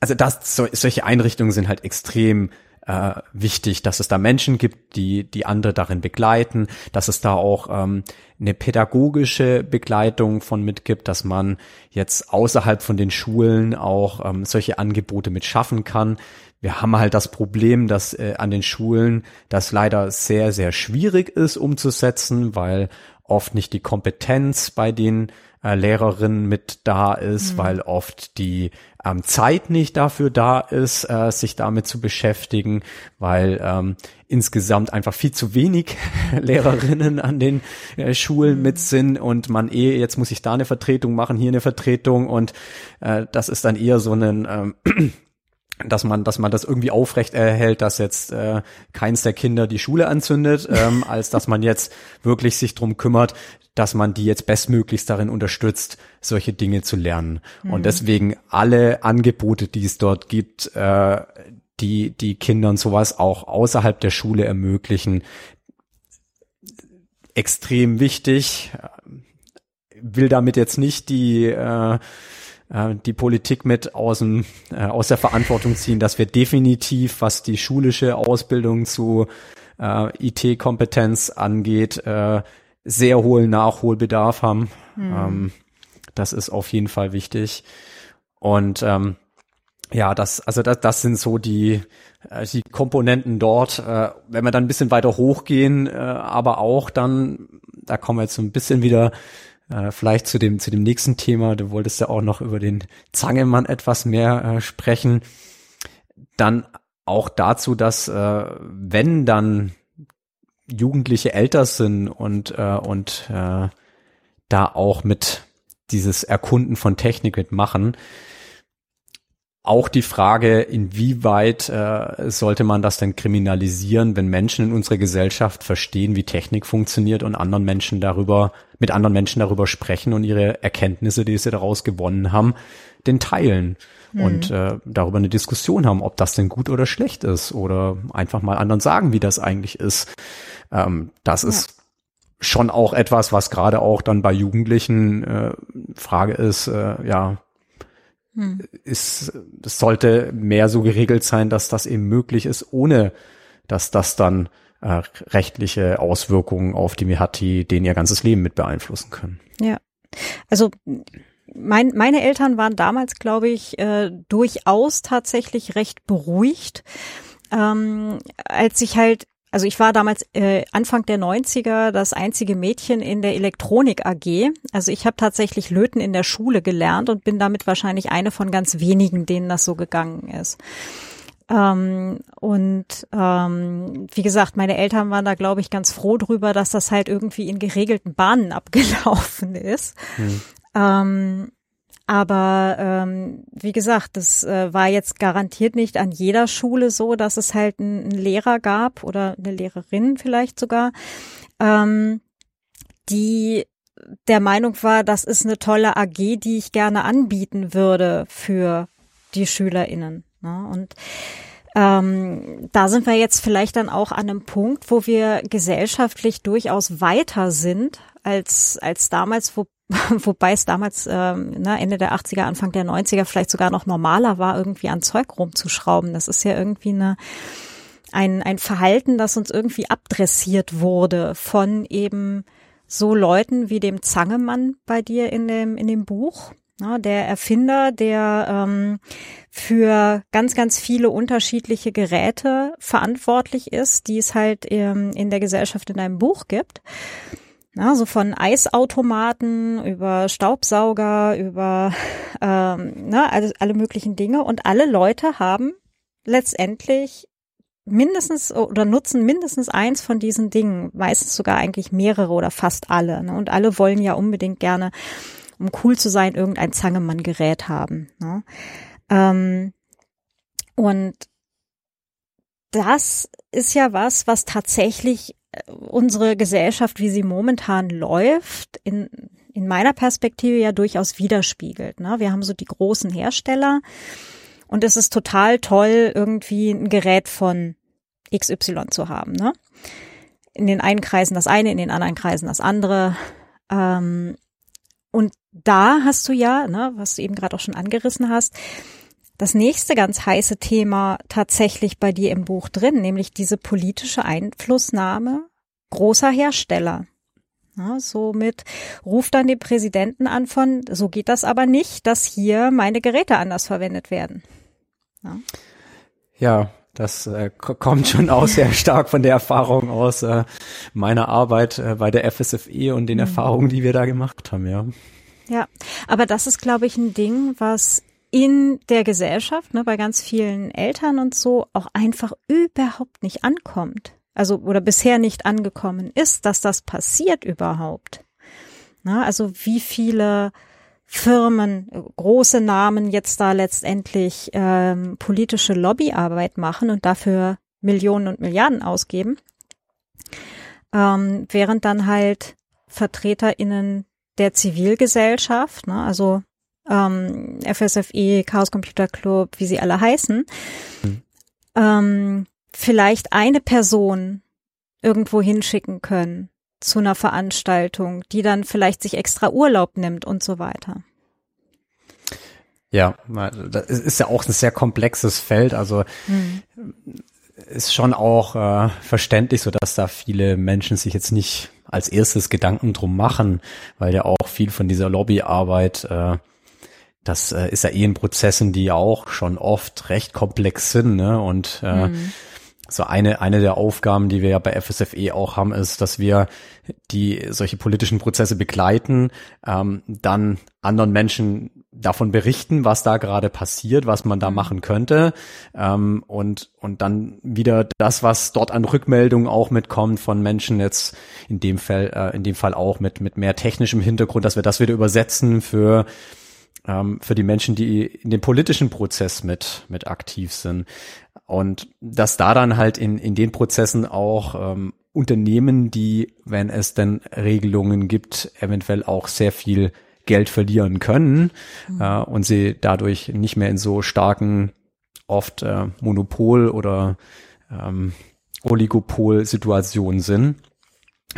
[0.00, 2.50] also das, so, solche Einrichtungen sind halt extrem
[2.86, 7.34] äh, wichtig, dass es da Menschen gibt, die die andere darin begleiten, dass es da
[7.34, 8.04] auch ähm,
[8.38, 11.56] eine pädagogische Begleitung von mitgibt, dass man
[11.90, 16.18] jetzt außerhalb von den Schulen auch ähm, solche Angebote mit schaffen kann.
[16.60, 21.30] Wir haben halt das Problem, dass äh, an den Schulen das leider sehr, sehr schwierig
[21.30, 22.88] ist umzusetzen, weil
[23.22, 25.32] oft nicht die Kompetenz bei den
[25.64, 27.58] äh, Lehrerinnen mit da ist, mhm.
[27.58, 28.70] weil oft die
[29.04, 32.82] ähm, Zeit nicht dafür da ist, äh, sich damit zu beschäftigen,
[33.18, 33.96] weil ähm,
[34.28, 35.96] insgesamt einfach viel zu wenig
[36.40, 37.62] Lehrerinnen an den
[37.96, 38.80] äh, Schulen mit mhm.
[38.80, 42.52] sind und man eh, jetzt muss ich da eine Vertretung machen, hier eine Vertretung und
[43.00, 44.74] äh, das ist dann eher so ein ähm,
[45.78, 48.62] dass man, dass man das irgendwie aufrecht erhält, dass jetzt äh,
[48.92, 53.34] keins der Kinder die Schule anzündet, ähm, als dass man jetzt wirklich sich drum kümmert,
[53.74, 57.40] dass man die jetzt bestmöglichst darin unterstützt, solche Dinge zu lernen.
[57.62, 57.72] Mhm.
[57.72, 61.22] Und deswegen alle Angebote, die es dort gibt, äh,
[61.80, 65.22] die die Kindern sowas auch außerhalb der Schule ermöglichen,
[67.34, 68.70] extrem wichtig.
[70.00, 71.98] Will damit jetzt nicht die äh,
[72.70, 77.42] äh die Politik mit aus, dem, äh, aus der Verantwortung ziehen, dass wir definitiv, was
[77.42, 79.26] die schulische Ausbildung zu
[79.78, 82.42] äh, IT-Kompetenz angeht, äh,
[82.84, 84.70] sehr hohen Nachholbedarf haben.
[84.96, 85.14] Mhm.
[85.14, 85.52] Ähm,
[86.14, 87.64] das ist auf jeden Fall wichtig.
[88.38, 89.16] Und ähm,
[89.92, 91.80] ja, das, also das, das sind so die,
[92.30, 93.78] äh, die Komponenten dort.
[93.78, 98.24] Äh, wenn wir dann ein bisschen weiter hochgehen, äh, aber auch dann, da kommen wir
[98.24, 99.12] jetzt so ein bisschen wieder
[99.74, 101.56] äh, vielleicht zu dem, zu dem nächsten Thema.
[101.56, 105.22] Du wolltest ja auch noch über den Zangemann etwas mehr äh, sprechen.
[106.36, 106.66] Dann
[107.04, 109.72] auch dazu, dass äh, wenn dann
[110.66, 113.68] Jugendliche älter sind und, äh, und äh,
[114.48, 115.42] da auch mit
[115.90, 117.96] dieses Erkunden von Technik mitmachen.
[119.66, 125.64] Auch die Frage, inwieweit äh, sollte man das denn kriminalisieren, wenn Menschen in unserer Gesellschaft
[125.64, 130.62] verstehen, wie Technik funktioniert und anderen Menschen darüber, mit anderen Menschen darüber sprechen und ihre
[130.62, 132.52] Erkenntnisse, die sie daraus gewonnen haben,
[133.06, 133.78] den teilen
[134.12, 134.20] mhm.
[134.22, 138.42] und äh, darüber eine Diskussion haben, ob das denn gut oder schlecht ist oder einfach
[138.42, 140.14] mal anderen sagen, wie das eigentlich ist.
[140.72, 141.48] Ähm, das ja.
[141.48, 141.82] ist
[142.38, 145.52] schon auch etwas, was gerade auch dann bei Jugendlichen äh,
[145.94, 147.38] Frage ist, äh, ja,
[148.34, 148.60] hm.
[148.84, 153.12] ist, das sollte mehr so geregelt sein, dass das eben möglich ist, ohne
[153.66, 154.48] dass das dann
[154.80, 159.40] äh, rechtliche Auswirkungen auf die Mihati, den ihr ganzes Leben mit beeinflussen können.
[159.60, 159.78] Ja.
[160.50, 160.70] Also
[161.54, 166.84] mein, meine Eltern waren damals, glaube ich, äh, durchaus tatsächlich recht beruhigt,
[167.50, 173.00] ähm, als ich halt also ich war damals äh, Anfang der 90er das einzige Mädchen
[173.00, 174.50] in der Elektronik AG.
[174.72, 178.50] Also ich habe tatsächlich Löten in der Schule gelernt und bin damit wahrscheinlich eine von
[178.50, 180.58] ganz wenigen, denen das so gegangen ist.
[181.48, 186.70] Ähm, und ähm, wie gesagt, meine Eltern waren da, glaube ich, ganz froh drüber, dass
[186.70, 189.96] das halt irgendwie in geregelten Bahnen abgelaufen ist.
[190.16, 190.40] Hm.
[190.74, 191.52] Ähm,
[192.06, 197.36] aber ähm, wie gesagt, das äh, war jetzt garantiert nicht an jeder Schule so, dass
[197.36, 200.92] es halt einen Lehrer gab oder eine Lehrerin vielleicht sogar,
[201.60, 202.20] ähm,
[203.08, 203.64] die
[204.28, 208.88] der Meinung war, das ist eine tolle AG, die ich gerne anbieten würde für
[209.34, 210.24] die SchülerInnen.
[210.42, 210.68] Ne?
[210.72, 210.94] Und
[211.74, 217.00] ähm, da sind wir jetzt vielleicht dann auch an einem Punkt, wo wir gesellschaftlich durchaus
[217.00, 219.66] weiter sind als, als damals, wo
[220.10, 224.38] wobei es damals ähm, ne, Ende der 80er, Anfang der 90er vielleicht sogar noch normaler
[224.38, 226.12] war, irgendwie an Zeug rumzuschrauben.
[226.14, 227.16] Das ist ja irgendwie eine
[228.14, 232.44] ein, ein Verhalten, das uns irgendwie abdressiert wurde von eben
[232.86, 236.52] so Leuten wie dem Zangemann bei dir in dem, in dem Buch.
[236.80, 238.98] Ja, der Erfinder, der ähm,
[239.50, 245.90] für ganz, ganz viele unterschiedliche Geräte verantwortlich ist, die es halt ähm, in der Gesellschaft
[245.90, 246.82] in einem Buch gibt.
[247.76, 251.92] Na, so von Eisautomaten über Staubsauger, über
[252.40, 254.44] ähm, ne, alle, alle möglichen Dinge.
[254.44, 255.72] Und alle Leute haben
[256.24, 257.28] letztendlich
[257.84, 263.22] mindestens oder nutzen mindestens eins von diesen Dingen, meistens sogar eigentlich mehrere oder fast alle.
[263.22, 263.36] Ne?
[263.36, 264.90] Und alle wollen ja unbedingt gerne,
[265.58, 268.08] um cool zu sein, irgendein Zangemann-Gerät haben.
[268.20, 268.42] Ne?
[269.10, 269.72] Ähm,
[270.76, 271.14] und
[272.70, 275.36] das ist ja was, was tatsächlich
[275.66, 279.08] unsere Gesellschaft, wie sie momentan läuft, in,
[279.52, 282.00] in meiner Perspektive ja durchaus widerspiegelt.
[282.00, 282.16] Ne?
[282.18, 283.80] Wir haben so die großen Hersteller
[284.66, 287.76] und es ist total toll, irgendwie ein Gerät von
[288.36, 289.32] XY zu haben.
[289.32, 289.52] Ne?
[290.52, 293.16] In den einen Kreisen das eine, in den anderen Kreisen das andere.
[293.70, 294.36] Ähm,
[295.10, 298.54] und da hast du ja, ne, was du eben gerade auch schon angerissen hast,
[299.38, 305.46] das nächste ganz heiße Thema tatsächlich bei dir im Buch drin, nämlich diese politische Einflussnahme
[305.90, 307.06] großer Hersteller.
[307.76, 308.64] Ja, somit
[309.04, 313.36] ruft dann den Präsidenten an von, so geht das aber nicht, dass hier meine Geräte
[313.36, 314.44] anders verwendet werden.
[315.24, 315.38] Ja,
[316.38, 320.44] ja das äh, kommt schon auch sehr stark von der Erfahrung aus äh,
[320.92, 323.24] meiner Arbeit äh, bei der FSFE und den mhm.
[323.24, 324.86] Erfahrungen, die wir da gemacht haben, ja.
[325.48, 325.66] Ja,
[326.06, 328.02] aber das ist, glaube ich, ein Ding, was
[328.34, 334.16] in der Gesellschaft, ne, bei ganz vielen Eltern und so, auch einfach überhaupt nicht ankommt.
[334.34, 338.24] Also, oder bisher nicht angekommen ist, dass das passiert überhaupt.
[339.04, 340.50] Na, also wie viele
[341.06, 348.82] Firmen, große Namen jetzt da letztendlich ähm, politische Lobbyarbeit machen und dafür Millionen und Milliarden
[348.82, 349.36] ausgeben,
[350.92, 352.56] ähm, während dann halt
[352.88, 354.06] VertreterInnen
[354.38, 356.42] der Zivilgesellschaft, ne, also
[356.88, 360.44] ähm, FSFE, Chaos Computer Club, wie sie alle heißen,
[361.02, 361.22] mhm.
[361.74, 364.42] ähm, vielleicht eine Person
[365.02, 366.48] irgendwo hinschicken können
[366.80, 371.02] zu einer Veranstaltung, die dann vielleicht sich extra Urlaub nimmt und so weiter.
[372.90, 375.74] Ja, das ist ja auch ein sehr komplexes Feld.
[375.74, 376.62] Also mhm.
[377.66, 382.50] ist schon auch äh, verständlich, so dass da viele Menschen sich jetzt nicht als erstes
[382.50, 383.60] Gedanken drum machen,
[383.98, 386.38] weil ja auch viel von dieser Lobbyarbeit äh,
[387.24, 391.40] das äh, ist ja eh in Prozessen, die auch schon oft recht komplex sind, ne?
[391.40, 392.32] Und äh, mhm.
[392.88, 396.48] so eine eine der Aufgaben, die wir ja bei FSFE auch haben, ist, dass wir
[397.10, 399.30] die solche politischen Prozesse begleiten,
[399.66, 404.56] ähm, dann anderen Menschen davon berichten, was da gerade passiert, was man da mhm.
[404.56, 405.32] machen könnte
[405.74, 411.16] ähm, und und dann wieder das, was dort an Rückmeldungen auch mitkommt von Menschen jetzt
[411.48, 414.62] in dem Fall äh, in dem Fall auch mit mit mehr technischem Hintergrund, dass wir
[414.62, 416.04] das wieder übersetzen für
[416.86, 420.86] ähm, für die Menschen, die in dem politischen Prozess mit, mit aktiv sind.
[421.46, 426.94] Und dass da dann halt in, in den Prozessen auch ähm, Unternehmen, die, wenn es
[426.94, 429.92] denn Regelungen gibt, eventuell auch sehr viel
[430.26, 431.50] Geld verlieren können
[431.88, 432.00] mhm.
[432.00, 434.72] äh, und sie dadurch nicht mehr in so starken,
[435.26, 437.16] oft äh, Monopol- oder
[437.70, 438.12] ähm,
[438.62, 440.56] Oligopol-Situationen sind,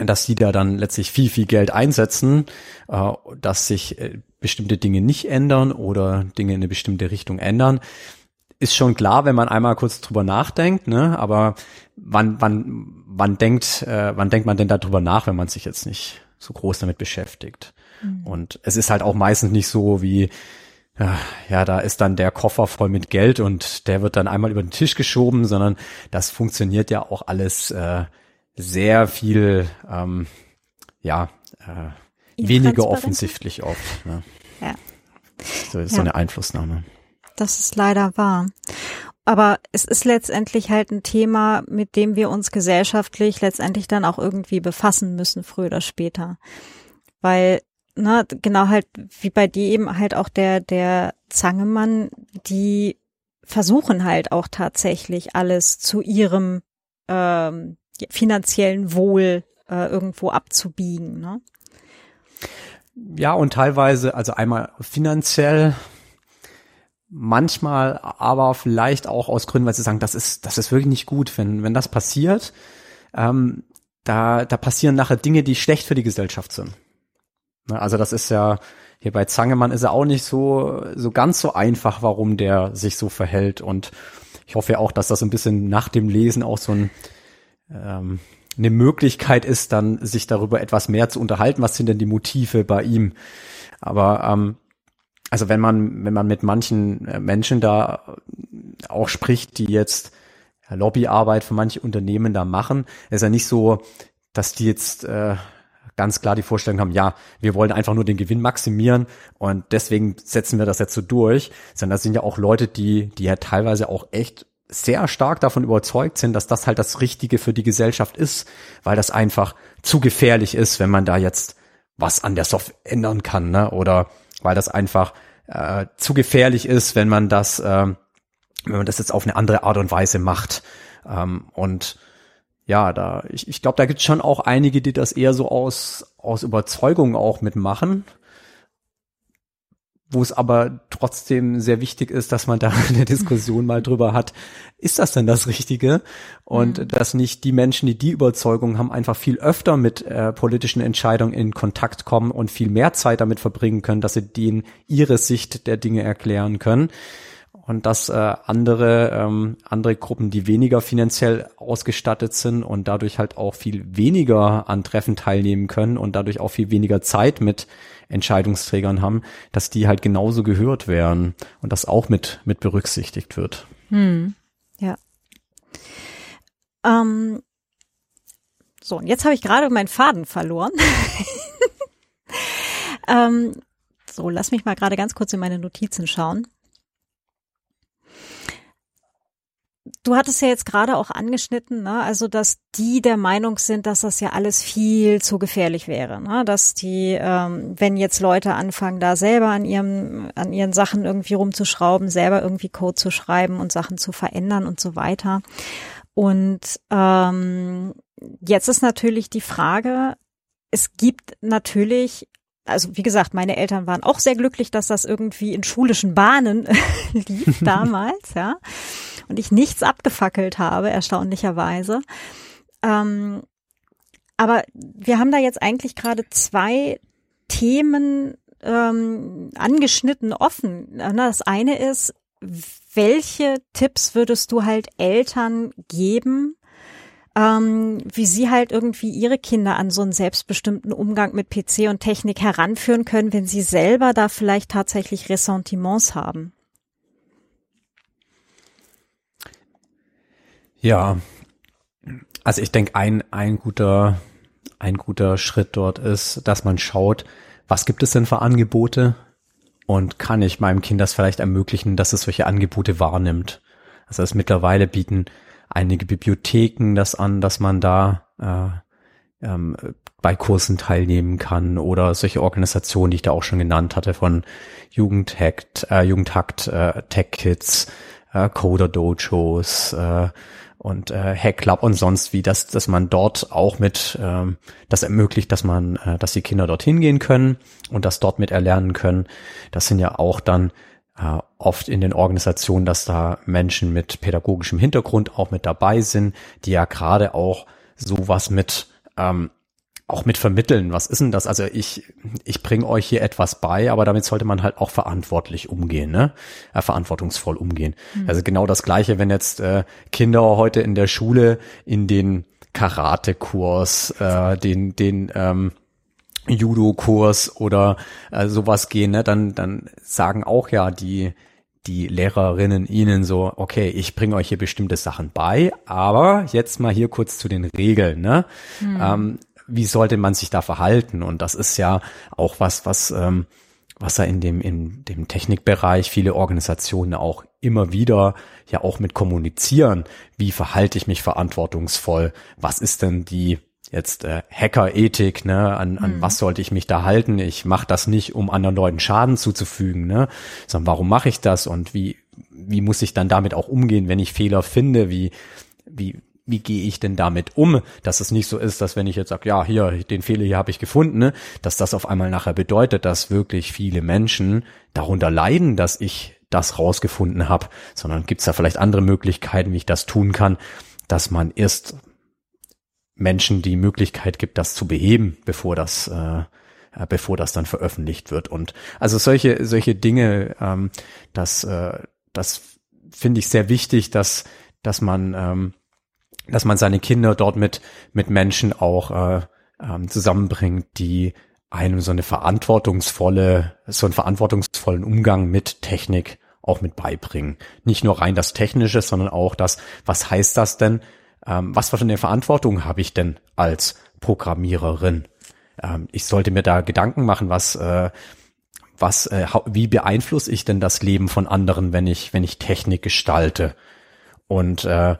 [0.05, 2.47] dass sie da dann letztlich viel, viel Geld einsetzen,
[2.89, 7.81] äh, dass sich äh, bestimmte Dinge nicht ändern oder Dinge in eine bestimmte Richtung ändern.
[8.59, 11.19] Ist schon klar, wenn man einmal kurz drüber nachdenkt, ne?
[11.19, 11.57] Aber
[11.97, 15.87] wann, wann, wann denkt, äh, wann denkt man denn darüber nach, wenn man sich jetzt
[15.87, 17.75] nicht so groß damit beschäftigt?
[18.03, 18.27] Mhm.
[18.27, 20.31] Und es ist halt auch meistens nicht so wie,
[20.99, 21.19] ja,
[21.51, 24.63] ja, da ist dann der Koffer voll mit Geld und der wird dann einmal über
[24.63, 25.77] den Tisch geschoben, sondern
[26.11, 28.05] das funktioniert ja auch alles äh,
[28.57, 30.27] sehr viel, ähm,
[31.01, 31.29] ja,
[31.61, 31.91] äh,
[32.43, 34.07] weniger offensichtlich oft.
[34.07, 34.23] Ne?
[34.61, 34.75] Ja.
[35.71, 35.89] So ja.
[35.89, 36.85] so eine Einflussnahme.
[37.37, 38.47] Das ist leider wahr.
[39.25, 44.19] Aber es ist letztendlich halt ein Thema, mit dem wir uns gesellschaftlich letztendlich dann auch
[44.19, 46.39] irgendwie befassen müssen, früher oder später.
[47.21, 47.61] Weil,
[47.97, 48.87] ne, genau halt,
[49.21, 52.11] wie bei dir eben halt auch der, der Zangemann,
[52.47, 52.99] die
[53.43, 56.63] versuchen halt auch tatsächlich alles zu ihrem
[57.09, 57.79] ähm,
[58.11, 61.21] finanziellen Wohl äh, irgendwo abzubiegen.
[61.21, 61.41] Ne?
[63.17, 65.75] Ja, und teilweise, also einmal finanziell,
[67.09, 71.07] manchmal aber vielleicht auch aus Gründen, weil sie sagen, das ist, das ist wirklich nicht
[71.07, 72.53] gut, wenn, wenn das passiert,
[73.15, 73.65] ähm,
[74.05, 76.73] da, da passieren nachher Dinge, die schlecht für die Gesellschaft sind.
[77.69, 78.59] Ne, also das ist ja,
[78.99, 82.97] hier bei Zangemann ist er auch nicht so, so ganz so einfach, warum der sich
[82.97, 83.91] so verhält und
[84.47, 86.91] ich hoffe ja auch, dass das ein bisschen nach dem Lesen auch so ein,
[87.71, 88.21] ähm,
[88.59, 91.63] eine Möglichkeit ist, dann sich darüber etwas mehr zu unterhalten.
[91.63, 93.13] Was sind denn die Motive bei ihm?
[93.81, 94.57] Aber ähm,
[95.31, 98.17] also wenn man wenn man mit manchen äh, Menschen da
[98.89, 100.13] auch spricht, die jetzt
[100.71, 103.83] Lobbyarbeit für manche Unternehmen da machen, ist ja nicht so,
[104.33, 105.37] dass die jetzt äh,
[105.97, 109.07] ganz klar die Vorstellung haben, ja, wir wollen einfach nur den Gewinn maximieren
[109.39, 113.09] und deswegen setzen wir das jetzt so durch, sondern das sind ja auch Leute, die,
[113.09, 117.39] die ja teilweise auch echt sehr stark davon überzeugt sind, dass das halt das Richtige
[117.39, 118.49] für die Gesellschaft ist,
[118.83, 121.57] weil das einfach zu gefährlich ist, wenn man da jetzt
[121.97, 123.71] was an der Software ändern kann, ne?
[123.71, 124.09] Oder
[124.43, 125.15] weil das einfach
[125.47, 127.87] äh, zu gefährlich ist, wenn man das, äh,
[128.65, 130.63] wenn man das jetzt auf eine andere Art und Weise macht.
[131.09, 131.99] Ähm, und
[132.67, 135.49] ja, da ich, ich glaube, da gibt es schon auch einige, die das eher so
[135.49, 138.05] aus aus Überzeugung auch mitmachen
[140.09, 144.33] wo es aber trotzdem sehr wichtig ist, dass man da eine Diskussion mal drüber hat,
[144.79, 146.03] ist das denn das Richtige?
[146.45, 146.89] Und mhm.
[146.89, 151.33] dass nicht die Menschen, die die Überzeugung haben, einfach viel öfter mit äh, politischen Entscheidungen
[151.33, 155.67] in Kontakt kommen und viel mehr Zeit damit verbringen können, dass sie denen ihre Sicht
[155.67, 156.91] der Dinge erklären können.
[157.67, 163.37] und dass äh, andere ähm, andere Gruppen, die weniger finanziell ausgestattet sind und dadurch halt
[163.37, 167.67] auch viel weniger an Treffen teilnehmen können und dadurch auch viel weniger Zeit mit
[168.09, 173.67] Entscheidungsträgern haben, dass die halt genauso gehört werden und das auch mit mit berücksichtigt wird.
[173.89, 174.35] Hm.
[174.79, 174.97] Ja.
[176.85, 177.43] Ähm,
[178.83, 180.71] so, und jetzt habe ich gerade meinen Faden verloren.
[183.09, 183.55] ähm,
[184.11, 186.47] so, lass mich mal gerade ganz kurz in meine Notizen schauen.
[190.07, 192.01] Du hattest ja jetzt gerade auch angeschnitten, ne?
[192.01, 196.45] also dass die der Meinung sind, dass das ja alles viel zu gefährlich wäre, ne?
[196.45, 201.35] dass die, ähm, wenn jetzt Leute anfangen, da selber an ihrem, an ihren Sachen irgendwie
[201.35, 205.43] rumzuschrauben, selber irgendwie Code zu schreiben und Sachen zu verändern und so weiter.
[206.15, 207.93] Und ähm,
[208.47, 210.15] jetzt ist natürlich die Frage,
[210.71, 212.29] es gibt natürlich
[212.65, 216.69] also wie gesagt, meine Eltern waren auch sehr glücklich, dass das irgendwie in schulischen Bahnen
[217.13, 218.57] lief damals, ja
[219.29, 222.01] und ich nichts abgefackelt habe, erstaunlicherweise.
[222.83, 223.43] Ähm,
[224.37, 227.01] aber wir haben da jetzt eigentlich gerade zwei
[227.49, 230.99] Themen ähm, angeschnitten offen.
[230.99, 232.15] Das eine ist,
[232.95, 236.57] welche Tipps würdest du halt Eltern geben,
[237.37, 242.01] ähm, wie sie halt irgendwie ihre Kinder an so einen selbstbestimmten Umgang mit PC und
[242.01, 246.53] Technik heranführen können, wenn sie selber da vielleicht tatsächlich Ressentiments haben?
[250.87, 251.17] Ja,
[252.45, 254.21] also ich denke, ein, ein guter,
[254.79, 257.25] ein guter Schritt dort ist, dass man schaut,
[257.67, 259.17] was gibt es denn für Angebote
[259.87, 263.63] und kann ich meinem Kind das vielleicht ermöglichen, dass es solche Angebote wahrnimmt.
[264.07, 265.25] Also es mittlerweile bieten
[265.69, 269.77] einige Bibliotheken das an, dass man da äh, ähm,
[270.23, 274.45] bei Kursen teilnehmen kann oder solche Organisationen, die ich da auch schon genannt hatte, von
[274.91, 277.89] Jugendhackt, äh, Jugendhackt, äh, Tech Kids,
[278.33, 280.29] äh, Coder Dojos, äh,
[280.79, 284.57] und äh, Hack Club und sonst wie, dass, dass man dort auch mit ähm,
[284.89, 287.57] das ermöglicht, dass man, äh, dass die Kinder dorthin gehen können
[287.91, 289.27] und das dort mit erlernen können.
[289.71, 290.71] Das sind ja auch dann
[291.19, 296.35] äh, oft in den Organisationen, dass da Menschen mit pädagogischem Hintergrund auch mit dabei sind,
[296.65, 297.67] die ja gerade auch
[297.97, 299.51] sowas mit ähm,
[300.09, 300.93] auch mit vermitteln.
[300.93, 301.47] Was ist denn das?
[301.47, 302.05] Also ich,
[302.45, 306.33] ich bringe euch hier etwas bei, aber damit sollte man halt auch verantwortlich umgehen, ne?
[306.73, 307.95] Äh, verantwortungsvoll umgehen.
[308.15, 308.29] Mhm.
[308.29, 314.13] Also genau das Gleiche, wenn jetzt äh, Kinder heute in der Schule in den Karate-Kurs,
[314.21, 315.73] äh, den, den ähm,
[316.47, 317.97] Judo-Kurs oder
[318.31, 321.33] äh, sowas gehen, ne, dann, dann sagen auch ja die,
[321.87, 326.93] die Lehrerinnen ihnen so, okay, ich bringe euch hier bestimmte Sachen bei, aber jetzt mal
[326.93, 328.21] hier kurz zu den Regeln.
[328.21, 328.45] Ne?
[328.79, 328.99] Hm.
[329.01, 331.23] Ähm, wie sollte man sich da verhalten?
[331.23, 332.01] Und das ist ja
[332.37, 333.47] auch was, was, ähm,
[333.99, 338.35] was ja in dem, in dem Technikbereich viele Organisationen auch immer wieder
[338.69, 340.05] ja auch mit kommunizieren.
[340.37, 342.33] Wie verhalte ich mich verantwortungsvoll?
[342.57, 343.59] Was ist denn die
[343.91, 346.21] jetzt äh, Hacker-Ethik, ne, an, an mhm.
[346.21, 347.39] was sollte ich mich da halten?
[347.39, 350.29] Ich mache das nicht, um anderen Leuten Schaden zuzufügen, ne,
[350.67, 352.17] sondern warum mache ich das und wie
[352.51, 355.09] wie muss ich dann damit auch umgehen, wenn ich Fehler finde?
[355.09, 355.31] Wie
[355.87, 359.17] wie wie gehe ich denn damit um, dass es nicht so ist, dass wenn ich
[359.17, 362.31] jetzt sage, ja, hier, den Fehler hier habe ich gefunden, ne, dass das auf einmal
[362.31, 368.41] nachher bedeutet, dass wirklich viele Menschen darunter leiden, dass ich das rausgefunden habe, sondern gibt
[368.41, 370.57] es da vielleicht andere Möglichkeiten, wie ich das tun kann,
[371.09, 371.97] dass man erst
[373.17, 376.41] Menschen die Möglichkeit gibt, das zu beheben, bevor das äh,
[376.93, 378.49] äh bevor das dann veröffentlicht wird.
[378.49, 380.91] Und also solche solche Dinge, ähm,
[381.33, 381.99] das äh,
[382.33, 382.63] das
[383.11, 384.45] finde ich sehr wichtig, dass
[384.83, 385.75] dass man ähm,
[386.49, 387.81] dass man seine Kinder dort mit,
[388.13, 389.41] mit Menschen auch äh,
[389.81, 391.35] ähm, zusammenbringt, die
[391.71, 397.57] einem so eine verantwortungsvolle, so einen verantwortungsvollen Umgang mit Technik auch mit beibringen.
[397.85, 401.01] Nicht nur rein das Technische, sondern auch das, was heißt das denn?
[401.47, 405.27] Ähm, was für eine Verantwortung habe ich denn als Programmiererin?
[405.83, 408.11] Ähm, ich sollte mir da Gedanken machen, was, äh,
[408.99, 413.03] was, äh, wie beeinflusse ich denn das Leben von anderen, wenn ich, wenn ich Technik
[413.03, 413.77] gestalte?
[414.49, 415.17] Und äh,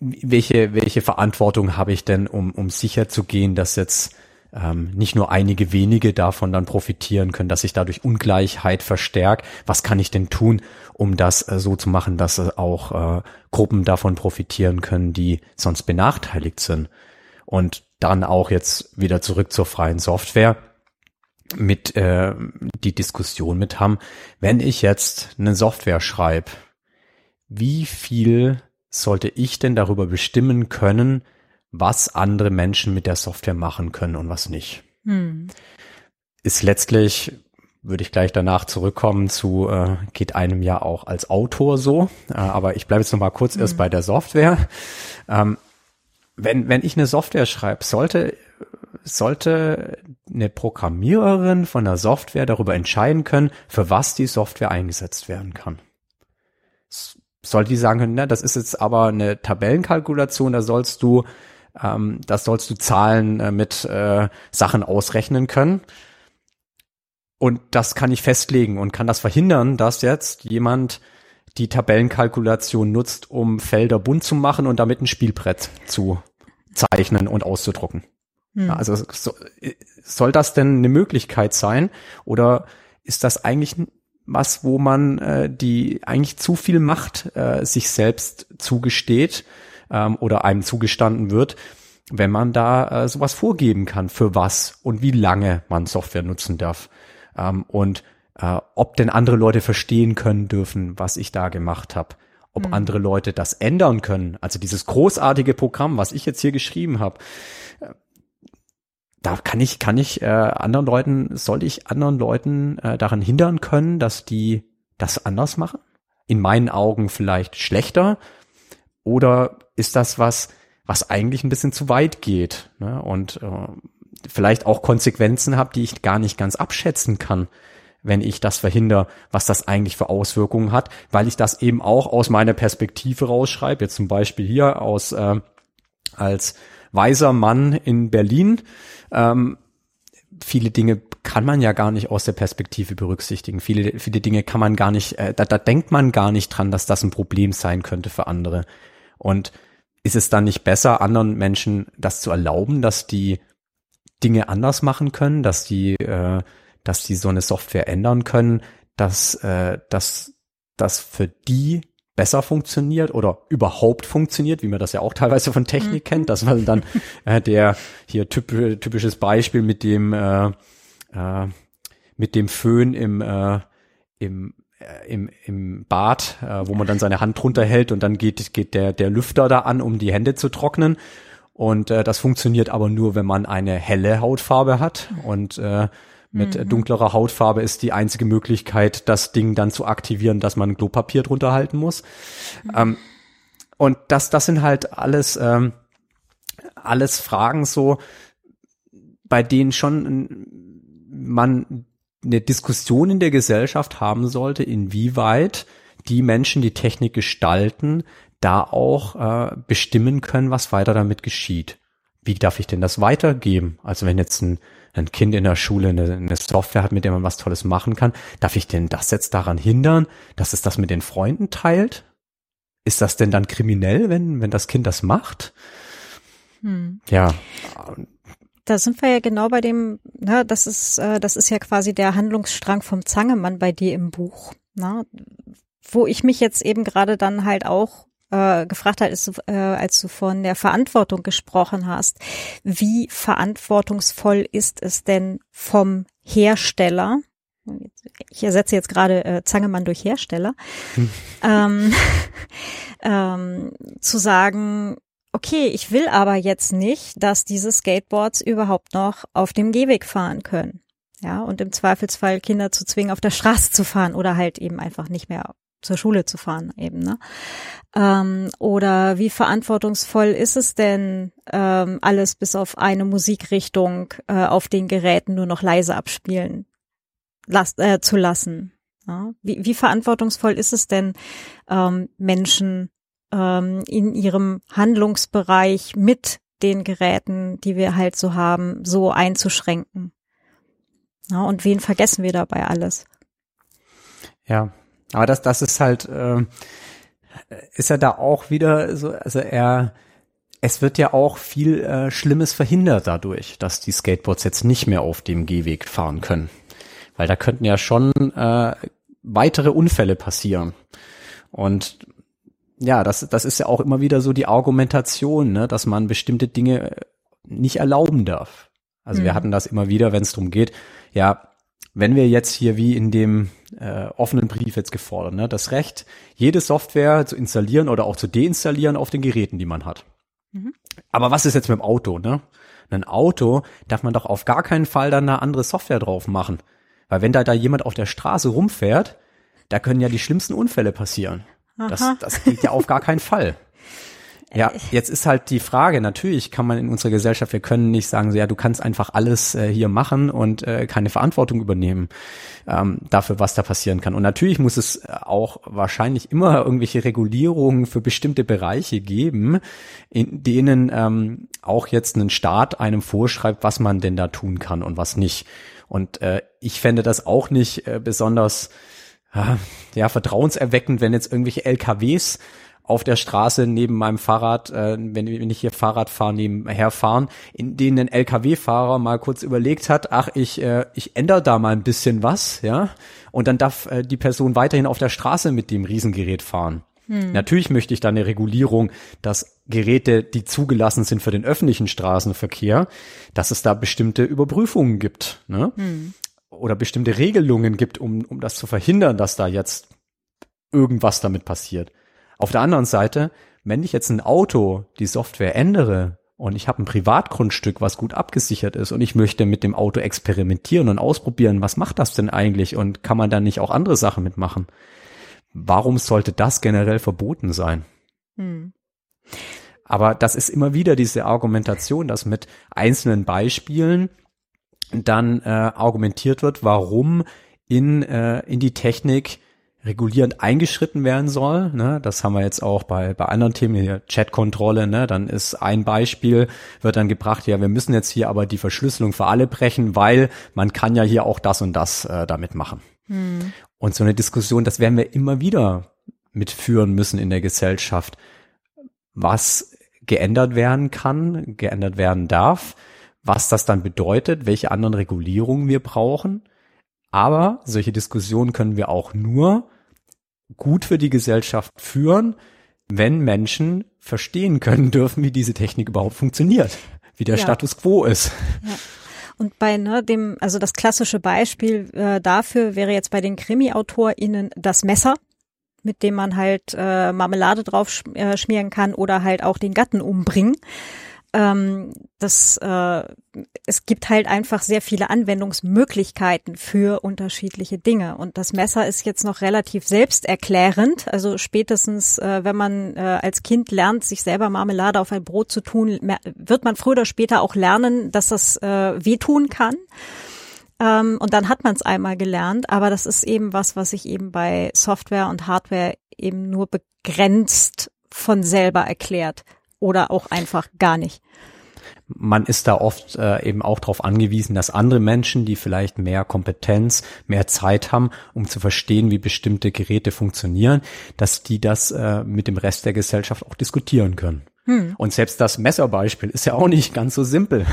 [0.00, 4.14] welche, welche Verantwortung habe ich denn, um, um sicher zu gehen, dass jetzt
[4.52, 9.44] ähm, nicht nur einige wenige davon dann profitieren können, dass sich dadurch Ungleichheit verstärkt.
[9.66, 10.62] Was kann ich denn tun,
[10.94, 15.40] um das äh, so zu machen, dass äh, auch äh, Gruppen davon profitieren können, die
[15.56, 16.88] sonst benachteiligt sind?
[17.44, 20.56] Und dann auch jetzt wieder zurück zur freien Software
[21.54, 22.34] mit äh,
[22.82, 23.98] die Diskussion mit haben,
[24.40, 26.50] wenn ich jetzt eine Software schreibe,
[27.48, 28.60] wie viel
[29.02, 31.22] sollte ich denn darüber bestimmen können,
[31.70, 34.82] was andere Menschen mit der Software machen können und was nicht?
[35.04, 35.48] Hm.
[36.42, 37.32] Ist letztlich
[37.88, 42.10] würde ich gleich danach zurückkommen zu, äh, geht einem ja auch als Autor so.
[42.28, 43.62] Äh, aber ich bleibe jetzt noch mal kurz mhm.
[43.62, 44.68] erst bei der Software.
[45.28, 45.56] Ähm,
[46.36, 48.36] wenn, wenn ich eine Software schreibe, sollte,
[49.04, 49.98] sollte
[50.32, 55.78] eine Programmiererin von der Software darüber entscheiden können, für was die Software eingesetzt werden kann.
[57.46, 61.24] Sollte die sagen können, na, das ist jetzt aber eine Tabellenkalkulation, da sollst du,
[61.80, 65.80] ähm, das sollst du Zahlen äh, mit äh, Sachen ausrechnen können
[67.38, 71.00] und das kann ich festlegen und kann das verhindern, dass jetzt jemand
[71.58, 76.22] die Tabellenkalkulation nutzt, um Felder bunt zu machen und damit ein Spielbrett zu
[76.74, 78.04] zeichnen und auszudrucken.
[78.54, 78.70] Hm.
[78.70, 79.34] Also so,
[80.02, 81.90] soll das denn eine Möglichkeit sein
[82.24, 82.66] oder
[83.04, 83.76] ist das eigentlich
[84.26, 89.44] was, wo man äh, die eigentlich zu viel Macht äh, sich selbst zugesteht
[89.90, 91.56] ähm, oder einem zugestanden wird,
[92.10, 96.58] wenn man da äh, sowas vorgeben kann, für was und wie lange man Software nutzen
[96.58, 96.88] darf
[97.36, 98.02] ähm, und
[98.38, 102.16] äh, ob denn andere Leute verstehen können dürfen, was ich da gemacht habe.
[102.52, 102.74] Ob mhm.
[102.74, 104.38] andere Leute das ändern können.
[104.40, 107.18] Also dieses großartige Programm, was ich jetzt hier geschrieben habe,
[109.26, 113.60] da kann ich, kann ich äh, anderen Leuten, soll ich anderen Leuten äh, daran hindern
[113.60, 114.62] können, dass die
[114.98, 115.80] das anders machen?
[116.28, 118.18] In meinen Augen vielleicht schlechter?
[119.02, 120.50] Oder ist das was,
[120.84, 122.70] was eigentlich ein bisschen zu weit geht?
[122.78, 123.02] Ne?
[123.02, 123.66] Und äh,
[124.28, 127.48] vielleicht auch Konsequenzen habe, die ich gar nicht ganz abschätzen kann,
[128.04, 132.06] wenn ich das verhindere, was das eigentlich für Auswirkungen hat, weil ich das eben auch
[132.06, 135.40] aus meiner Perspektive rausschreibe, jetzt zum Beispiel hier aus äh,
[136.14, 136.54] als
[136.96, 138.62] weiser Mann in Berlin.
[139.12, 139.58] Ähm,
[140.42, 143.60] viele Dinge kann man ja gar nicht aus der Perspektive berücksichtigen.
[143.60, 146.70] Viele, viele Dinge kann man gar nicht, äh, da, da denkt man gar nicht dran,
[146.70, 148.64] dass das ein Problem sein könnte für andere.
[149.18, 149.52] Und
[150.02, 153.40] ist es dann nicht besser, anderen Menschen das zu erlauben, dass die
[154.22, 156.42] Dinge anders machen können, dass die, äh,
[156.84, 158.62] dass die so eine Software ändern können,
[158.96, 160.34] dass, äh, dass
[160.76, 161.80] das für die
[162.16, 166.08] besser funktioniert oder überhaupt funktioniert, wie man das ja auch teilweise von Technik mhm.
[166.08, 166.82] kennt, dass man dann
[167.24, 170.46] äh, der hier typ, typisches Beispiel mit dem äh,
[171.12, 171.48] äh,
[172.16, 173.60] mit dem Föhn im äh,
[174.18, 178.18] im äh, im, im Bad, äh, wo man dann seine Hand drunter hält und dann
[178.18, 180.96] geht, geht der, der Lüfter da an, um die Hände zu trocknen.
[181.54, 185.08] Und äh, das funktioniert aber nur, wenn man eine helle Hautfarbe hat.
[185.24, 185.88] Und äh,
[186.36, 186.68] mit mhm.
[186.68, 191.52] dunklerer Hautfarbe ist die einzige Möglichkeit, das Ding dann zu aktivieren, dass man Klopapier drunter
[191.52, 192.02] halten muss.
[192.64, 192.72] Mhm.
[192.76, 192.96] Ähm,
[193.78, 195.72] und das, das sind halt alles, ähm,
[196.74, 197.98] alles Fragen so,
[199.24, 200.46] bei denen schon
[201.10, 201.86] man
[202.24, 205.66] eine Diskussion in der Gesellschaft haben sollte, inwieweit
[206.08, 208.04] die Menschen, die Technik gestalten,
[208.40, 211.78] da auch äh, bestimmen können, was weiter damit geschieht.
[212.22, 213.78] Wie darf ich denn das weitergeben?
[213.82, 214.58] Also wenn jetzt ein,
[214.96, 217.96] ein Kind in der Schule eine, eine Software hat, mit der man was Tolles machen
[217.96, 222.04] kann, darf ich denn das jetzt daran hindern, dass es das mit den Freunden teilt?
[222.84, 225.52] Ist das denn dann kriminell, wenn, wenn das Kind das macht?
[226.62, 227.00] Hm.
[227.08, 227.34] Ja.
[228.64, 231.94] Da sind wir ja genau bei dem, ne, das ist, äh, das ist ja quasi
[231.94, 235.04] der Handlungsstrang vom Zangemann bei dir im Buch, ne,
[235.90, 240.00] wo ich mich jetzt eben gerade dann halt auch äh, gefragt hat, ist, äh, als
[240.00, 242.18] du von der Verantwortung gesprochen hast.
[242.64, 247.20] Wie verantwortungsvoll ist es denn vom Hersteller?
[248.30, 250.54] Ich ersetze jetzt gerade äh, Zangemann durch Hersteller,
[250.94, 251.10] hm.
[251.42, 251.94] ähm,
[253.02, 254.96] ähm, zu sagen,
[255.32, 260.42] okay, ich will aber jetzt nicht, dass diese Skateboards überhaupt noch auf dem Gehweg fahren
[260.42, 260.80] können.
[261.20, 264.78] Ja, und im Zweifelsfall Kinder zu zwingen, auf der Straße zu fahren oder halt eben
[264.78, 265.54] einfach nicht mehr
[265.86, 266.98] zur Schule zu fahren eben.
[266.98, 267.18] Ne?
[267.94, 274.68] Ähm, oder wie verantwortungsvoll ist es denn, ähm, alles bis auf eine Musikrichtung äh, auf
[274.68, 276.66] den Geräten nur noch leise abspielen
[277.46, 278.72] las äh, zu lassen?
[279.06, 279.32] Ja?
[279.42, 281.14] Wie, wie verantwortungsvoll ist es denn,
[281.68, 282.90] ähm, Menschen
[283.32, 290.12] ähm, in ihrem Handlungsbereich mit den Geräten, die wir halt so haben, so einzuschränken?
[291.30, 293.04] Ja, und wen vergessen wir dabei alles?
[294.44, 294.72] Ja,
[295.12, 296.44] aber das, das ist halt, äh,
[297.74, 299.92] ist er da auch wieder so, also er,
[300.60, 305.02] es wird ja auch viel äh, Schlimmes verhindert dadurch, dass die Skateboards jetzt nicht mehr
[305.02, 306.50] auf dem Gehweg fahren können.
[307.16, 308.74] Weil da könnten ja schon äh,
[309.22, 310.74] weitere Unfälle passieren.
[311.50, 311.98] Und
[312.78, 316.48] ja, das, das ist ja auch immer wieder so die Argumentation, ne, dass man bestimmte
[316.48, 316.96] Dinge
[317.44, 318.70] nicht erlauben darf.
[319.04, 319.26] Also mhm.
[319.26, 320.72] wir hatten das immer wieder, wenn es darum geht,
[321.12, 321.48] ja,
[321.94, 326.06] wenn wir jetzt hier wie in dem äh, offenen Brief jetzt gefordert, ne, das Recht,
[326.34, 330.04] jede Software zu installieren oder auch zu deinstallieren auf den Geräten, die man hat.
[330.52, 330.74] Mhm.
[331.10, 332.40] Aber was ist jetzt mit dem Auto, ne?
[332.88, 336.58] Ein Auto darf man doch auf gar keinen Fall dann eine andere Software drauf machen.
[337.08, 339.16] Weil wenn da da jemand auf der Straße rumfährt,
[339.68, 341.44] da können ja die schlimmsten Unfälle passieren.
[341.76, 343.56] Das, das geht ja auf gar keinen Fall.
[344.54, 348.06] Ja, jetzt ist halt die Frage, natürlich kann man in unserer Gesellschaft, wir können nicht
[348.06, 352.08] sagen, so ja, du kannst einfach alles äh, hier machen und äh, keine Verantwortung übernehmen
[352.68, 354.14] ähm, dafür, was da passieren kann.
[354.14, 359.58] Und natürlich muss es auch wahrscheinlich immer irgendwelche Regulierungen für bestimmte Bereiche geben,
[360.10, 364.84] in denen ähm, auch jetzt ein Staat einem vorschreibt, was man denn da tun kann
[364.84, 365.46] und was nicht.
[365.88, 368.70] Und äh, ich fände das auch nicht äh, besonders
[369.34, 369.56] äh,
[369.96, 372.38] ja, vertrauenserweckend, wenn jetzt irgendwelche LKWs
[372.86, 377.28] auf der Straße neben meinem Fahrrad, äh, wenn, wenn ich hier Fahrrad fahre, nebenher fahren,
[377.52, 381.72] in denen ein LKW-Fahrer mal kurz überlegt hat, ach, ich, äh, ich ändere da mal
[381.72, 382.90] ein bisschen was, ja,
[383.32, 386.82] und dann darf äh, die Person weiterhin auf der Straße mit dem Riesengerät fahren.
[387.08, 387.32] Hm.
[387.32, 388.90] Natürlich möchte ich da eine Regulierung,
[389.22, 392.88] dass Geräte, die zugelassen sind für den öffentlichen Straßenverkehr,
[393.34, 395.72] dass es da bestimmte Überprüfungen gibt, ne?
[395.76, 396.14] Hm.
[396.50, 399.88] Oder bestimmte Regelungen gibt, um, um das zu verhindern, dass da jetzt
[400.72, 401.92] irgendwas damit passiert.
[402.38, 403.30] Auf der anderen Seite,
[403.64, 408.14] wenn ich jetzt ein Auto die Software ändere und ich habe ein Privatgrundstück, was gut
[408.14, 412.30] abgesichert ist und ich möchte mit dem Auto experimentieren und ausprobieren, was macht das denn
[412.30, 414.66] eigentlich und kann man da nicht auch andere Sachen mitmachen?
[415.52, 417.84] Warum sollte das generell verboten sein?
[418.36, 418.72] Hm.
[419.84, 424.10] Aber das ist immer wieder diese Argumentation, dass mit einzelnen Beispielen
[424.92, 427.24] dann äh, argumentiert wird, warum
[427.68, 429.38] in, äh, in die Technik
[429.86, 431.70] regulierend eingeschritten werden soll.
[431.72, 432.00] Ne?
[432.02, 435.06] Das haben wir jetzt auch bei, bei anderen Themen, hier Chatkontrolle, ne?
[435.06, 436.48] dann ist ein Beispiel,
[436.82, 440.28] wird dann gebracht, ja, wir müssen jetzt hier aber die Verschlüsselung für alle brechen, weil
[440.54, 442.80] man kann ja hier auch das und das äh, damit machen.
[443.06, 443.52] Hm.
[443.78, 445.92] Und so eine Diskussion, das werden wir immer wieder
[446.32, 448.18] mitführen müssen in der Gesellschaft,
[449.14, 452.74] was geändert werden kann, geändert werden darf,
[453.22, 456.42] was das dann bedeutet, welche anderen Regulierungen wir brauchen.
[457.10, 459.68] Aber solche Diskussionen können wir auch nur,
[460.56, 462.36] gut für die Gesellschaft führen,
[462.88, 466.76] wenn Menschen verstehen können dürfen, wie diese Technik überhaupt funktioniert,
[467.16, 467.42] wie der ja.
[467.42, 468.30] Status quo ist.
[468.62, 468.74] Ja.
[469.38, 474.50] Und bei ne, dem, also das klassische Beispiel äh, dafür wäre jetzt bei den Krimi-AutorInnen
[474.56, 475.14] das Messer,
[475.82, 479.74] mit dem man halt äh, Marmelade drauf sch äh, schmieren kann oder halt auch den
[479.74, 480.56] Gatten umbringen
[481.32, 483.02] ähm, das, äh,
[483.66, 488.16] es gibt halt einfach sehr viele Anwendungsmöglichkeiten für unterschiedliche Dinge.
[488.16, 491.08] Und das Messer ist jetzt noch relativ selbsterklärend.
[491.12, 495.52] Also spätestens, äh, wenn man äh, als Kind lernt, sich selber Marmelade auf ein Brot
[495.52, 495.98] zu tun,
[496.34, 499.74] wird man früher oder später auch lernen, dass das äh, wehtun kann.
[500.80, 504.06] Ähm, und dann hat man es einmal gelernt, aber das ist eben was, was sich
[504.06, 509.44] eben bei Software und Hardware eben nur begrenzt von selber erklärt
[509.80, 511.22] oder auch einfach gar nicht
[512.08, 516.24] man ist da oft äh, eben auch darauf angewiesen, dass andere Menschen, die vielleicht mehr
[516.24, 520.82] Kompetenz, mehr Zeit haben, um zu verstehen, wie bestimmte Geräte funktionieren,
[521.16, 524.42] dass die das äh, mit dem Rest der Gesellschaft auch diskutieren können.
[524.66, 524.94] Hm.
[524.98, 527.66] Und selbst das Messerbeispiel ist ja auch nicht ganz so simpel.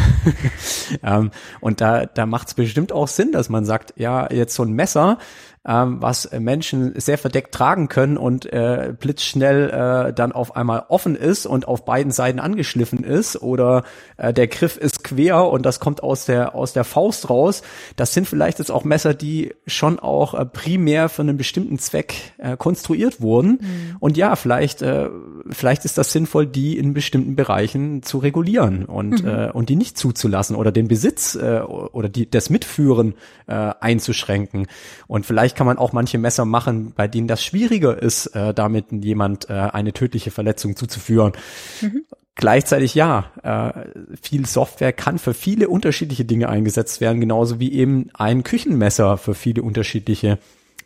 [1.04, 4.64] ähm, und da, da macht es bestimmt auch Sinn, dass man sagt, ja, jetzt so
[4.64, 5.18] ein Messer,
[5.66, 11.16] ähm, was Menschen sehr verdeckt tragen können und äh, blitzschnell äh, dann auf einmal offen
[11.16, 13.84] ist und auf beiden Seiten angeschliffen ist oder
[14.18, 17.62] äh, der Griff ist quer und das kommt aus der aus der Faust raus.
[17.96, 22.14] Das sind vielleicht jetzt auch Messer, die schon auch äh, primär für einen bestimmten Zweck
[22.40, 23.60] äh, konstruiert wurden.
[23.62, 23.98] Mhm.
[24.00, 25.10] Und ja, vielleicht äh,
[25.50, 29.30] vielleicht ist das sinnvoll, die in bestimmten Bereichen zu regulieren und mhm.
[29.30, 33.16] äh, und die nicht zuzulassen oder den Besitz äh, oder die das Mitführen
[33.48, 34.68] äh, einzuschränken.
[35.08, 38.54] Und vielleicht vielleicht kann man auch manche Messer machen, bei denen das schwieriger ist, äh,
[38.54, 41.34] damit jemand äh, eine tödliche Verletzung zuzuführen.
[41.82, 42.04] Mhm.
[42.36, 48.10] Gleichzeitig ja, äh, viel Software kann für viele unterschiedliche Dinge eingesetzt werden, genauso wie eben
[48.16, 50.40] ein Küchenmesser für viele unterschiedliche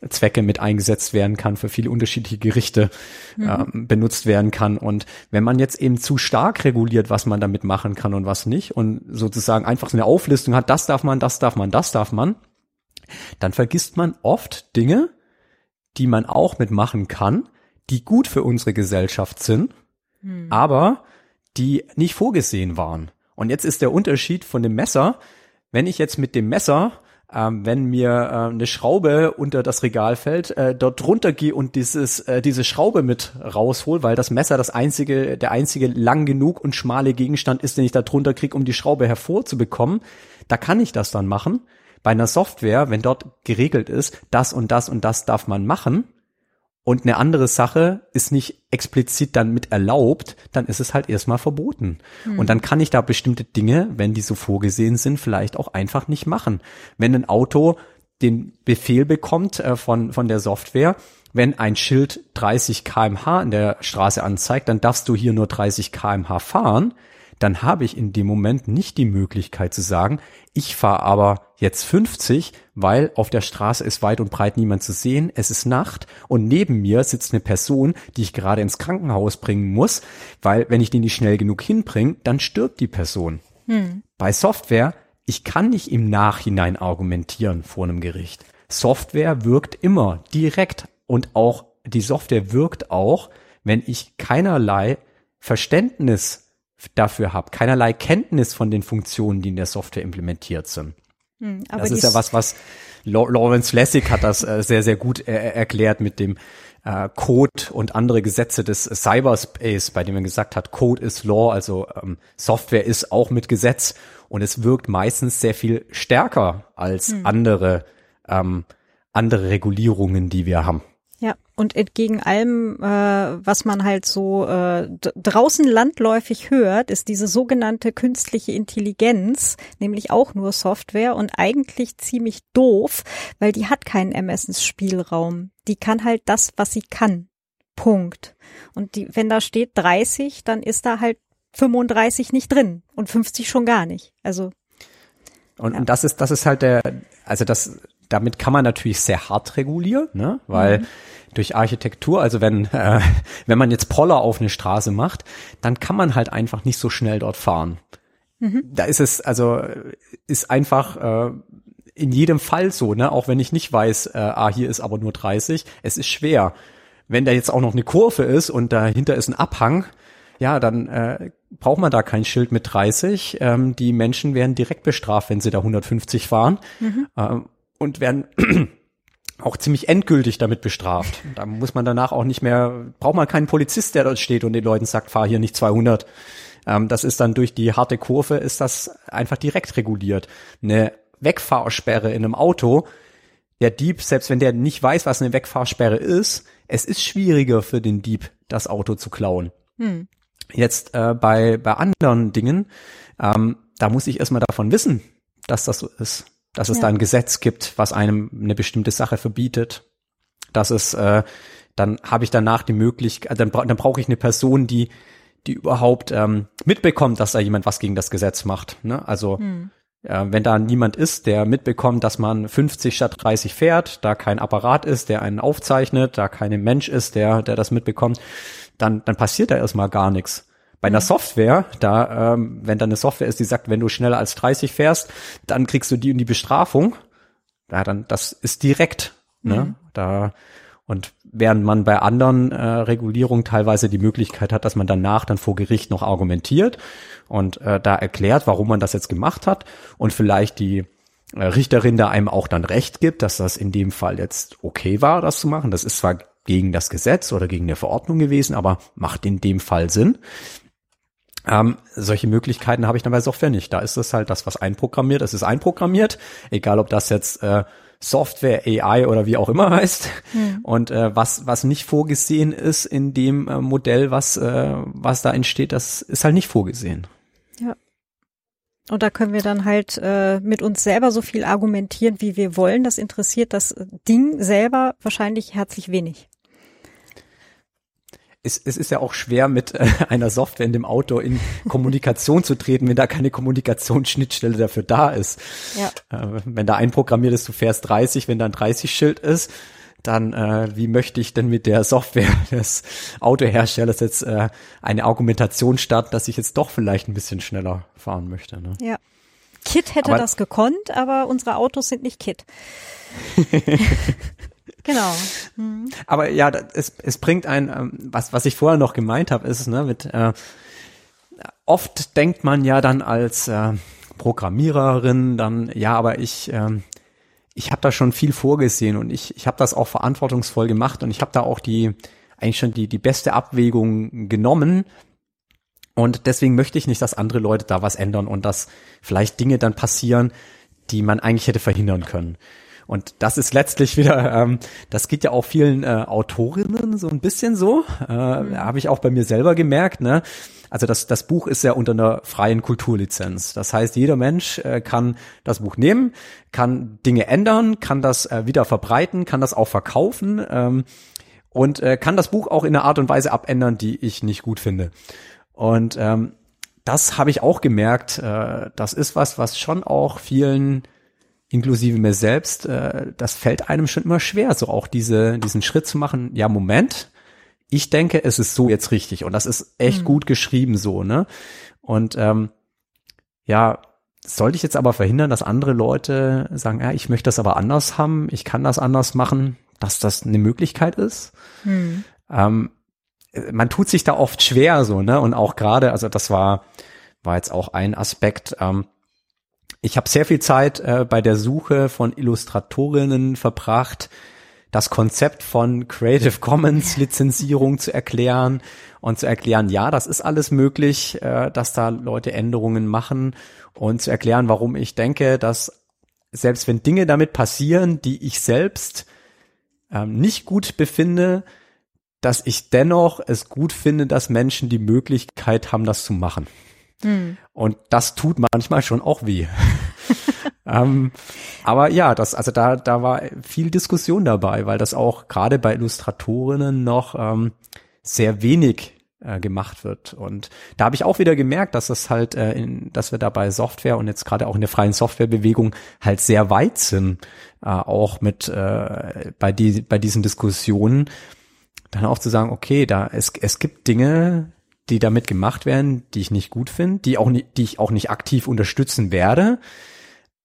[0.10, 2.89] Zwecke mit eingesetzt werden kann, für viele unterschiedliche Gerichte
[3.38, 3.49] mhm.
[3.49, 4.77] äh, benutzt werden kann.
[4.77, 8.45] Und wenn man jetzt eben zu stark reguliert, was man damit machen kann und was
[8.45, 11.91] nicht, und sozusagen einfach so eine Auflistung hat, das darf man, das darf man, das
[11.91, 12.35] darf man,
[13.40, 15.10] dann vergisst man oft Dinge,
[15.98, 17.50] die man auch mitmachen kann,
[17.90, 19.74] die gut für unsere Gesellschaft sind,
[20.22, 20.48] hm.
[20.52, 21.04] aber
[21.58, 23.12] die nicht vorgesehen waren.
[23.36, 25.20] Und jetzt ist der Unterschied von dem Messer,
[25.72, 26.94] wenn ich jetzt mit dem Messer
[27.34, 31.76] ähm, wenn mir äh, eine Schraube unter das Regal fällt, äh, dort drunter gehe und
[31.76, 36.64] dieses, äh, diese Schraube mit raushol, weil das Messer das einzige, der einzige lang genug
[36.64, 40.02] und schmale Gegenstand ist, den ich da drunter kriege, um die Schraube hervorzubekommen,
[40.48, 41.62] da kann ich das dann machen.
[42.03, 46.06] Bei einer Software, wenn dort geregelt ist, das und das und das darf man machen
[46.88, 51.38] und eine andere Sache ist nicht explizit dann mit erlaubt, dann ist es halt erstmal
[51.38, 51.98] verboten.
[52.24, 52.40] Hm.
[52.40, 56.07] Und dann kann ich da bestimmte Dinge, wenn die so vorgesehen sind, vielleicht auch einfach
[56.07, 56.61] nicht machen.
[56.98, 57.78] Wenn ein Auto
[58.22, 60.95] den Befehl bekommt äh, von, von der Software,
[61.34, 65.91] wenn ein Schild 30 kmh in der Straße anzeigt, dann darfst du hier nur 30
[65.91, 66.94] kmh fahren,
[67.39, 70.19] dann habe ich in dem Moment nicht die Möglichkeit zu sagen,
[70.53, 74.93] ich fahre aber jetzt 50, weil auf der Straße ist weit und breit niemand zu
[74.93, 79.38] sehen, es ist Nacht und neben mir sitzt eine Person, die ich gerade ins Krankenhaus
[79.38, 80.01] bringen muss,
[80.41, 83.39] weil wenn ich die nicht schnell genug hinbringe, dann stirbt die Person.
[83.68, 84.03] Hm.
[84.18, 84.93] Bei Software,
[85.26, 88.45] ich kann nicht im Nachhinein argumentieren vor einem Gericht.
[88.69, 93.30] Software wirkt immer direkt und auch die Software wirkt auch,
[93.64, 94.97] wenn ich keinerlei
[95.39, 96.47] Verständnis
[96.95, 100.94] dafür habe, keinerlei Kenntnis von den Funktionen, die in der Software implementiert sind.
[101.40, 102.56] Hm, das ist ja was, was
[103.04, 106.38] Lawrence Lessig hat das äh, sehr, sehr gut äh, erklärt mit dem
[106.84, 111.52] äh, Code und andere Gesetze des Cyberspace, bei dem er gesagt hat, Code ist Law,
[111.52, 113.95] also ähm, Software ist auch mit Gesetz
[114.30, 117.26] und es wirkt meistens sehr viel stärker als hm.
[117.26, 117.86] andere
[118.28, 118.66] ähm,
[119.18, 120.82] andere Regulierungen, die wir haben.
[121.19, 127.27] Ja, und entgegen allem, äh, was man halt so äh, draußen landläufig hört, ist diese
[127.27, 133.03] sogenannte künstliche Intelligenz, nämlich auch nur Software und eigentlich ziemlich doof,
[133.39, 135.49] weil die hat keinen Ermessensspielraum.
[135.68, 137.30] Die kann halt das, was sie kann.
[137.76, 138.35] Punkt.
[138.76, 141.18] Und die, wenn da steht 30, dann ist da halt
[141.53, 144.14] 35 nicht drin und 50 schon gar nicht.
[144.22, 144.52] Also
[145.57, 145.80] und, ja.
[145.80, 146.81] und das ist das ist halt der
[147.26, 147.80] also das
[148.10, 150.40] damit kann man natürlich sehr hart regulieren, ne?
[150.48, 150.86] weil mhm.
[151.34, 153.00] durch Architektur, also wenn, äh,
[153.46, 155.24] wenn man jetzt Poller auf eine Straße macht,
[155.62, 157.80] dann kann man halt einfach nicht so schnell dort fahren.
[158.40, 158.64] Mhm.
[158.72, 159.62] Da ist es, also
[160.28, 161.32] ist einfach äh,
[161.96, 163.12] in jedem Fall so, ne?
[163.12, 166.54] auch wenn ich nicht weiß, äh, ah, hier ist aber nur 30, es ist schwer.
[167.08, 169.86] Wenn da jetzt auch noch eine Kurve ist und dahinter ist ein Abhang,
[170.40, 173.38] ja, dann äh, braucht man da kein Schild mit 30.
[173.40, 176.60] Ähm, die Menschen werden direkt bestraft, wenn sie da 150 fahren.
[176.80, 177.08] Mhm.
[177.18, 177.46] Ähm,
[177.78, 178.26] und werden
[179.40, 181.22] auch ziemlich endgültig damit bestraft.
[181.36, 184.54] Da muss man danach auch nicht mehr, braucht man keinen Polizist, der dort steht und
[184.54, 186.06] den Leuten sagt, fahr hier nicht 200.
[186.66, 190.28] Ähm, das ist dann durch die harte Kurve, ist das einfach direkt reguliert.
[190.62, 192.88] Eine Wegfahrsperre in einem Auto,
[193.62, 197.82] der Dieb, selbst wenn der nicht weiß, was eine Wegfahrsperre ist, es ist schwieriger für
[197.82, 199.52] den Dieb, das Auto zu klauen.
[199.78, 200.08] Hm.
[200.54, 202.68] Jetzt äh, bei, bei anderen Dingen,
[203.20, 205.02] ähm, da muss ich erstmal davon wissen,
[205.48, 206.26] dass das so ist
[206.58, 206.82] dass es ja.
[206.82, 209.84] da ein Gesetz gibt, was einem eine bestimmte Sache verbietet,
[210.54, 211.22] dass es äh,
[211.76, 214.90] dann habe ich danach die Möglichkeit, dann, dann brauche ich eine Person, die
[215.46, 218.84] die überhaupt ähm, mitbekommt, dass da jemand was gegen das Gesetz macht.
[218.84, 219.08] Ne?
[219.08, 219.70] Also hm.
[220.02, 224.40] äh, wenn da niemand ist, der mitbekommt, dass man 50 statt 30 fährt, da kein
[224.40, 228.20] Apparat ist, der einen aufzeichnet, da kein Mensch ist, der der das mitbekommt,
[228.80, 230.48] dann dann passiert da erstmal gar nichts.
[230.82, 231.02] Bei einer.
[231.02, 234.72] Software, da, ähm, wenn da eine Software ist, die sagt, wenn du schneller als 30
[234.72, 235.12] fährst,
[235.45, 236.95] dann kriegst du die und die Bestrafung.
[237.72, 239.56] Ja, dann, das ist direkt, ne?
[239.56, 239.76] Mhm.
[239.94, 240.34] Da,
[240.86, 245.38] und während man bei anderen äh, Regulierungen teilweise die Möglichkeit hat, dass man danach dann
[245.38, 246.78] vor Gericht noch argumentiert
[247.28, 249.66] und äh, da erklärt, warum man das jetzt gemacht hat
[249.98, 250.86] und vielleicht die
[251.36, 255.02] äh, Richterin da einem auch dann recht gibt, dass das in dem Fall jetzt okay
[255.02, 255.72] war, das zu machen.
[255.72, 259.60] Das ist zwar gegen das Gesetz oder gegen eine Verordnung gewesen, aber macht in dem
[259.60, 260.18] Fall Sinn.
[261.49, 263.72] Ähm, solche Möglichkeiten habe ich dann bei Software nicht.
[263.74, 266.18] Da ist es halt das, was einprogrammiert ist, ist einprogrammiert.
[266.52, 267.64] Egal, ob das jetzt äh,
[267.99, 270.10] Software, AI oder wie auch immer heißt.
[270.34, 270.60] Mhm.
[270.64, 275.32] Und äh, was, was nicht vorgesehen ist in dem äh, Modell, was, äh, was da
[275.32, 277.07] entsteht, das ist halt nicht vorgesehen.
[277.60, 277.76] Ja.
[278.90, 282.56] Und da können wir dann halt äh, mit uns selber so viel argumentieren, wie wir
[282.56, 282.84] wollen.
[282.84, 283.76] Das interessiert das
[284.07, 286.30] Ding selber wahrscheinlich herzlich wenig
[288.48, 292.44] es, es ist ja auch schwer, mit äh, einer Software in dem Auto in Kommunikation
[292.44, 295.40] zu treten, wenn da keine Kommunikationsschnittstelle dafür da ist.
[295.78, 295.91] Ja.
[296.10, 299.52] Äh, wenn da einprogrammiert ist, du fährst 30, wenn da ein 30-Schild ist,
[300.03, 302.84] dann äh, wie möchte ich denn mit der Software des
[303.19, 304.49] Autoherstellers jetzt äh,
[304.82, 308.61] eine Argumentation starten, dass ich jetzt doch vielleicht ein bisschen schneller fahren möchte.
[308.61, 308.74] Ne?
[308.82, 308.98] Ja.
[309.65, 312.45] Kit hätte aber, das gekonnt, aber unsere Autos sind nicht Kit.
[314.88, 315.14] Genau.
[315.57, 315.89] Mhm.
[316.07, 319.68] Aber ja, es, es bringt ein, ähm, was, was ich vorher noch gemeint habe, ist,
[319.68, 320.31] ne, mit äh,
[321.65, 323.73] oft denkt man ja dann als äh,
[324.18, 326.84] Programmiererin dann, ja, aber ich, ähm,
[327.53, 331.11] ich habe da schon viel vorgesehen und ich, ich habe das auch verantwortungsvoll gemacht und
[331.11, 331.93] ich habe da auch die
[332.38, 334.85] eigentlich schon die, die beste Abwägung genommen.
[335.95, 338.68] Und deswegen möchte ich nicht, dass andere Leute da was ändern und dass
[339.01, 340.31] vielleicht Dinge dann passieren,
[340.91, 342.38] die man eigentlich hätte verhindern können.
[342.88, 344.59] Und das ist letztlich wieder, ähm,
[344.89, 347.84] das geht ja auch vielen äh, Autorinnen so ein bisschen so.
[348.07, 348.57] Äh, mhm.
[348.57, 350.01] Habe ich auch bei mir selber gemerkt.
[350.01, 350.23] Ne?
[350.69, 353.53] Also das, das Buch ist ja unter einer freien Kulturlizenz.
[353.53, 356.14] Das heißt, jeder Mensch äh, kann das Buch nehmen,
[356.51, 360.85] kann Dinge ändern, kann das äh, wieder verbreiten, kann das auch verkaufen ähm,
[361.49, 364.43] und äh, kann das Buch auch in einer Art und Weise abändern, die ich nicht
[364.43, 364.91] gut finde.
[365.53, 366.34] Und ähm,
[366.85, 368.19] das habe ich auch gemerkt.
[368.19, 370.84] Äh, das ist was, was schon auch vielen
[371.49, 375.88] inklusive mir selbst, äh, das fällt einem schon immer schwer, so auch diese, diesen Schritt
[375.88, 377.11] zu machen, ja, Moment,
[377.69, 380.06] ich denke, es ist so jetzt richtig und das ist echt mhm.
[380.06, 381.28] gut geschrieben so, ne?
[381.82, 382.49] Und ähm,
[383.45, 383.82] ja,
[384.26, 387.98] sollte ich jetzt aber verhindern, dass andere Leute sagen, ja, ich möchte das aber anders
[387.98, 391.32] haben, ich kann das anders machen, dass das eine Möglichkeit ist.
[391.64, 392.03] Mhm.
[392.30, 392.72] Ähm,
[393.52, 395.19] man tut sich da oft schwer so, ne?
[395.19, 396.65] Und auch gerade, also das war,
[397.24, 398.86] war jetzt auch ein Aspekt, ähm,
[399.82, 404.10] ich habe sehr viel Zeit äh, bei der Suche von Illustratorinnen verbracht,
[404.72, 408.62] das Konzept von Creative Commons Lizenzierung zu erklären
[408.99, 413.36] und zu erklären, ja, das ist alles möglich, äh, dass da Leute Änderungen machen
[413.74, 415.84] und zu erklären, warum ich denke, dass
[416.32, 419.06] selbst wenn Dinge damit passieren, die ich selbst
[419.91, 421.44] ähm, nicht gut befinde,
[422.22, 426.48] dass ich dennoch es gut finde, dass Menschen die Möglichkeit haben, das zu machen.
[427.03, 427.38] Hm.
[427.53, 429.48] Und das tut manchmal schon auch weh.
[430.65, 431.11] ähm,
[431.64, 435.74] aber ja, das, also da, da war viel Diskussion dabei, weil das auch gerade bei
[435.74, 437.52] Illustratorinnen noch ähm,
[438.02, 440.14] sehr wenig äh, gemacht wird.
[440.14, 443.30] Und da habe ich auch wieder gemerkt, dass das halt, äh, in, dass wir da
[443.30, 447.26] bei Software und jetzt gerade auch in der freien Softwarebewegung halt sehr weit sind,
[447.64, 451.10] äh, auch mit äh, bei die bei diesen Diskussionen
[451.91, 454.52] dann auch zu sagen, okay, da es es gibt Dinge,
[454.89, 457.91] die damit gemacht werden, die ich nicht gut finde, die auch nicht, die ich auch
[457.91, 459.59] nicht aktiv unterstützen werde.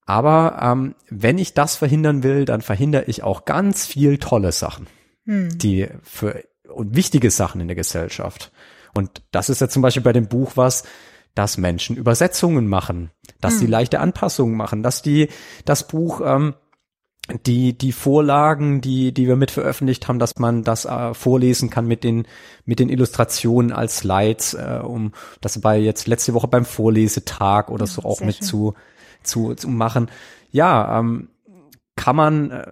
[0.05, 4.86] Aber ähm, wenn ich das verhindern will, dann verhindere ich auch ganz viel tolle Sachen,
[5.24, 5.56] hm.
[5.56, 8.51] die für und wichtige Sachen in der Gesellschaft.
[8.94, 10.85] Und das ist ja zum Beispiel bei dem Buch was,
[11.35, 13.10] dass Menschen Übersetzungen machen,
[13.40, 13.60] dass hm.
[13.60, 15.28] sie leichte Anpassungen machen, dass die
[15.64, 16.55] das Buch ähm,
[17.47, 21.87] die die Vorlagen, die die wir mit veröffentlicht haben, dass man das äh, vorlesen kann
[21.87, 22.27] mit den
[22.65, 27.87] mit den Illustrationen als Slides, äh, um das bei jetzt letzte Woche beim Vorlesetag oder
[27.87, 28.75] so auch mit zu
[29.23, 30.11] zu zu machen.
[30.51, 31.29] Ja, ähm,
[31.97, 32.67] kann man äh,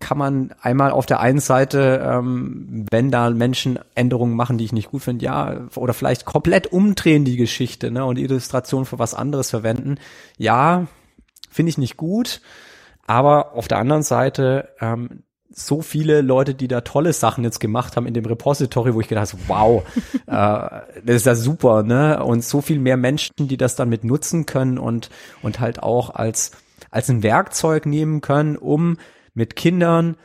[0.00, 4.72] kann man einmal auf der einen Seite, ähm, wenn da Menschen Änderungen machen, die ich
[4.72, 8.98] nicht gut finde, ja, oder vielleicht komplett umdrehen die Geschichte ne, und die Illustration für
[8.98, 9.96] was anderes verwenden.
[10.38, 10.86] Ja,
[11.50, 12.40] finde ich nicht gut
[13.06, 15.22] aber auf der anderen Seite, ähm,
[15.54, 19.08] so viele Leute, die da tolle Sachen jetzt gemacht haben in dem Repository, wo ich
[19.08, 19.82] gedacht habe, wow,
[20.26, 22.22] äh, das ist ja super, ne?
[22.24, 25.10] Und so viel mehr Menschen, die das dann mit nutzen können und,
[25.42, 26.52] und halt auch als,
[26.90, 28.96] als ein Werkzeug nehmen können, um
[29.34, 30.16] mit Kindern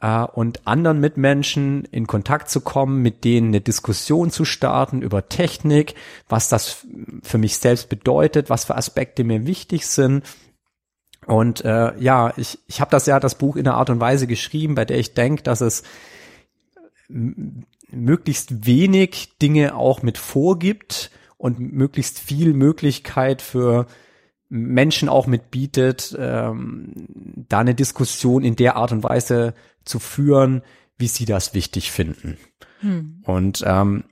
[0.00, 5.28] äh, und anderen Mitmenschen in Kontakt zu kommen, mit denen eine Diskussion zu starten über
[5.28, 5.94] Technik,
[6.28, 6.86] was das
[7.22, 10.22] für mich selbst bedeutet, was für Aspekte mir wichtig sind
[11.28, 14.26] und äh, ja, ich, ich habe das ja das Buch in einer Art und Weise
[14.26, 15.82] geschrieben, bei der ich denke, dass es
[17.08, 23.86] möglichst wenig Dinge auch mit vorgibt und möglichst viel Möglichkeit für
[24.48, 26.94] Menschen auch mit bietet, ähm,
[27.46, 29.52] da eine Diskussion in der Art und Weise
[29.84, 30.62] zu führen,
[30.96, 32.38] wie sie das wichtig finden.
[32.80, 33.22] Hm.
[33.26, 34.04] Und ähm,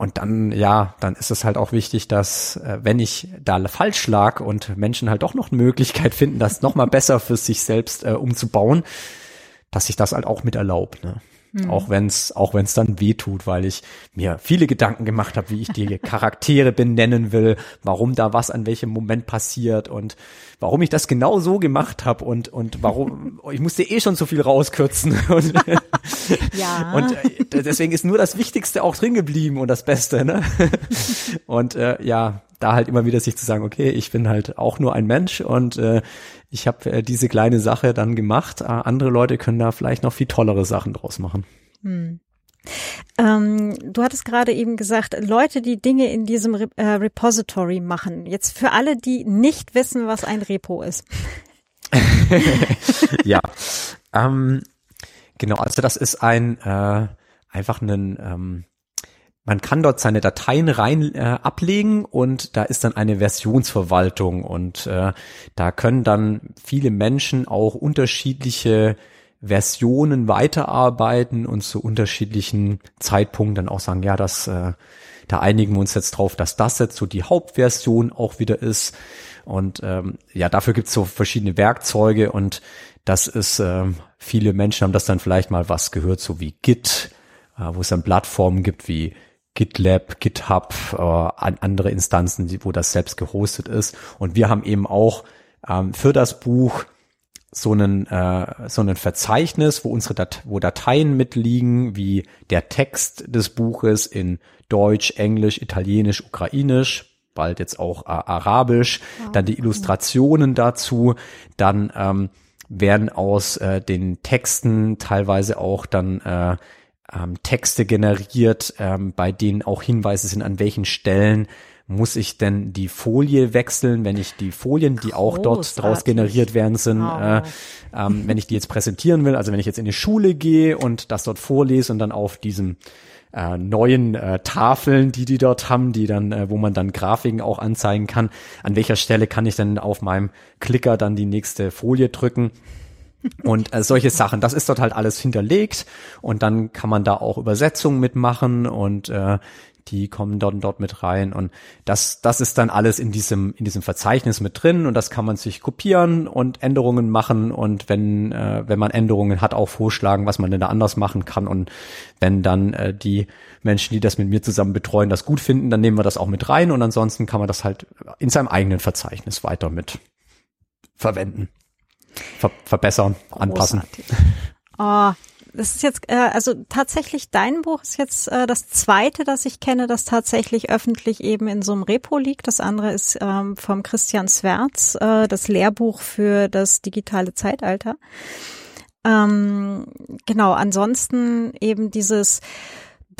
[0.00, 4.06] und dann, ja, dann ist es halt auch wichtig, dass, äh, wenn ich da falsch
[4.06, 8.06] lag und Menschen halt doch noch eine Möglichkeit finden, das nochmal besser für sich selbst
[8.06, 8.82] äh, umzubauen,
[9.70, 10.96] dass ich das halt auch mit erlaube.
[11.02, 11.20] Ne?
[11.52, 11.70] Mhm.
[11.70, 13.82] Auch wenn es auch wenn's dann weh tut, weil ich
[14.14, 18.66] mir viele Gedanken gemacht habe, wie ich die Charaktere benennen will, warum da was an
[18.66, 20.16] welchem Moment passiert und
[20.60, 24.26] warum ich das genau so gemacht habe und und warum ich musste eh schon so
[24.26, 25.52] viel rauskürzen und,
[26.56, 26.92] ja.
[26.94, 30.42] und äh, deswegen ist nur das Wichtigste auch drin geblieben und das Beste, ne?
[31.46, 34.78] Und äh, ja, da halt immer wieder sich zu sagen, okay, ich bin halt auch
[34.78, 36.02] nur ein Mensch und äh,
[36.50, 38.60] ich habe äh, diese kleine Sache dann gemacht.
[38.60, 41.44] Äh, andere Leute können da vielleicht noch viel tollere Sachen draus machen.
[41.82, 42.20] Hm.
[43.16, 48.26] Ähm, du hattest gerade eben gesagt, Leute, die Dinge in diesem Re äh, Repository machen.
[48.26, 51.04] Jetzt für alle, die nicht wissen, was ein Repo ist.
[53.24, 53.40] ja,
[54.12, 54.60] ähm,
[55.38, 55.56] genau.
[55.56, 57.08] Also das ist ein äh,
[57.48, 58.64] einfach ein ähm,
[59.44, 64.86] man kann dort seine Dateien rein äh, ablegen und da ist dann eine Versionsverwaltung und
[64.86, 65.12] äh,
[65.56, 68.96] da können dann viele Menschen auch unterschiedliche
[69.42, 74.74] Versionen weiterarbeiten und zu unterschiedlichen Zeitpunkten dann auch sagen, ja, das, äh,
[75.28, 78.94] da einigen wir uns jetzt drauf, dass das jetzt so die Hauptversion auch wieder ist.
[79.46, 82.60] Und ähm, ja, dafür gibt's so verschiedene Werkzeuge und
[83.06, 87.10] das ist, ähm, viele Menschen haben das dann vielleicht mal was gehört, so wie Git,
[87.58, 89.14] äh, wo es dann Plattformen gibt wie
[89.60, 93.94] GitLab, GitHub, äh, andere Instanzen, die, wo das selbst gehostet ist.
[94.18, 95.24] Und wir haben eben auch
[95.68, 96.84] ähm, für das Buch
[97.52, 103.24] so einen äh, so ein Verzeichnis, wo unsere Dat wo Dateien mitliegen, wie der Text
[103.26, 104.38] des Buches in
[104.70, 109.32] Deutsch, Englisch, Italienisch, Ukrainisch, bald jetzt auch äh, Arabisch, wow.
[109.32, 111.16] dann die Illustrationen dazu,
[111.58, 112.30] dann ähm,
[112.70, 116.56] werden aus äh, den Texten teilweise auch dann äh,
[117.12, 121.48] ähm, Texte generiert, ähm, bei denen auch Hinweise sind, an welchen Stellen
[121.90, 126.54] muss ich denn die Folie wechseln, wenn ich die Folien, die auch dort draus generiert
[126.54, 127.18] werden sind, oh.
[127.18, 127.42] äh,
[127.92, 130.78] ähm, wenn ich die jetzt präsentieren will, also wenn ich jetzt in die Schule gehe
[130.78, 132.76] und das dort vorlese und dann auf diesem
[133.32, 137.40] äh, neuen äh, Tafeln, die die dort haben, die dann, äh, wo man dann Grafiken
[137.40, 138.30] auch anzeigen kann,
[138.62, 140.30] an welcher Stelle kann ich denn auf meinem
[140.60, 142.52] Klicker dann die nächste Folie drücken
[143.42, 145.86] und äh, solche Sachen, das ist dort halt alles hinterlegt.
[146.22, 149.38] Und dann kann man da auch Übersetzungen mitmachen und äh,
[149.88, 151.32] die kommen dann dort mit rein.
[151.32, 151.50] Und
[151.84, 154.86] das das ist dann alles in diesem in diesem Verzeichnis mit drin.
[154.86, 157.52] Und das kann man sich kopieren und Änderungen machen.
[157.52, 161.24] Und wenn äh, wenn man Änderungen hat auch vorschlagen, was man denn da anders machen
[161.24, 161.46] kann.
[161.46, 161.70] Und
[162.20, 163.26] wenn dann äh, die
[163.62, 166.28] Menschen, die das mit mir zusammen betreuen, das gut finden, dann nehmen wir das auch
[166.28, 166.70] mit rein.
[166.70, 167.86] Und ansonsten kann man das halt
[168.18, 169.98] in seinem eigenen Verzeichnis weiter mit
[170.96, 171.48] verwenden
[172.38, 173.82] ver verbessern, anpassen.
[174.78, 175.12] Oh,
[175.52, 179.60] das ist jetzt, äh, also tatsächlich dein Buch ist jetzt äh, das zweite, das ich
[179.60, 182.46] kenne, das tatsächlich öffentlich eben in so einem Repo liegt.
[182.46, 187.96] Das andere ist ähm, vom Christian Swerz, äh, das Lehrbuch für das digitale Zeitalter.
[189.04, 189.86] Ähm,
[190.26, 192.40] genau, ansonsten eben dieses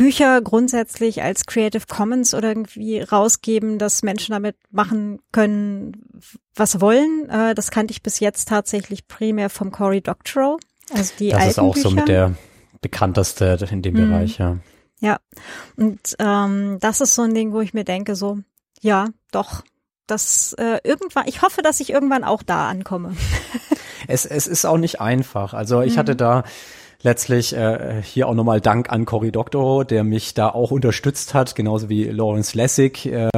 [0.00, 5.92] Bücher grundsätzlich als Creative Commons oder irgendwie rausgeben, dass Menschen damit machen können,
[6.54, 7.28] was wollen.
[7.28, 10.58] Äh, das kannte ich bis jetzt tatsächlich primär vom Cory Doctorow.
[10.94, 11.88] Also die das alten ist auch Bücher.
[11.90, 12.34] so mit der
[12.80, 14.08] bekannteste in dem mhm.
[14.08, 14.56] Bereich, ja.
[15.00, 15.18] Ja,
[15.76, 18.38] und ähm, das ist so ein Ding, wo ich mir denke, so,
[18.80, 19.64] ja, doch,
[20.06, 23.14] das äh, irgendwann, ich hoffe, dass ich irgendwann auch da ankomme.
[24.08, 25.52] es, es ist auch nicht einfach.
[25.52, 25.98] Also ich mhm.
[25.98, 26.44] hatte da
[27.02, 31.54] letztlich äh, hier auch nochmal Dank an Cory Doctorow, der mich da auch unterstützt hat,
[31.54, 33.06] genauso wie Lawrence Lessig.
[33.06, 33.28] Äh,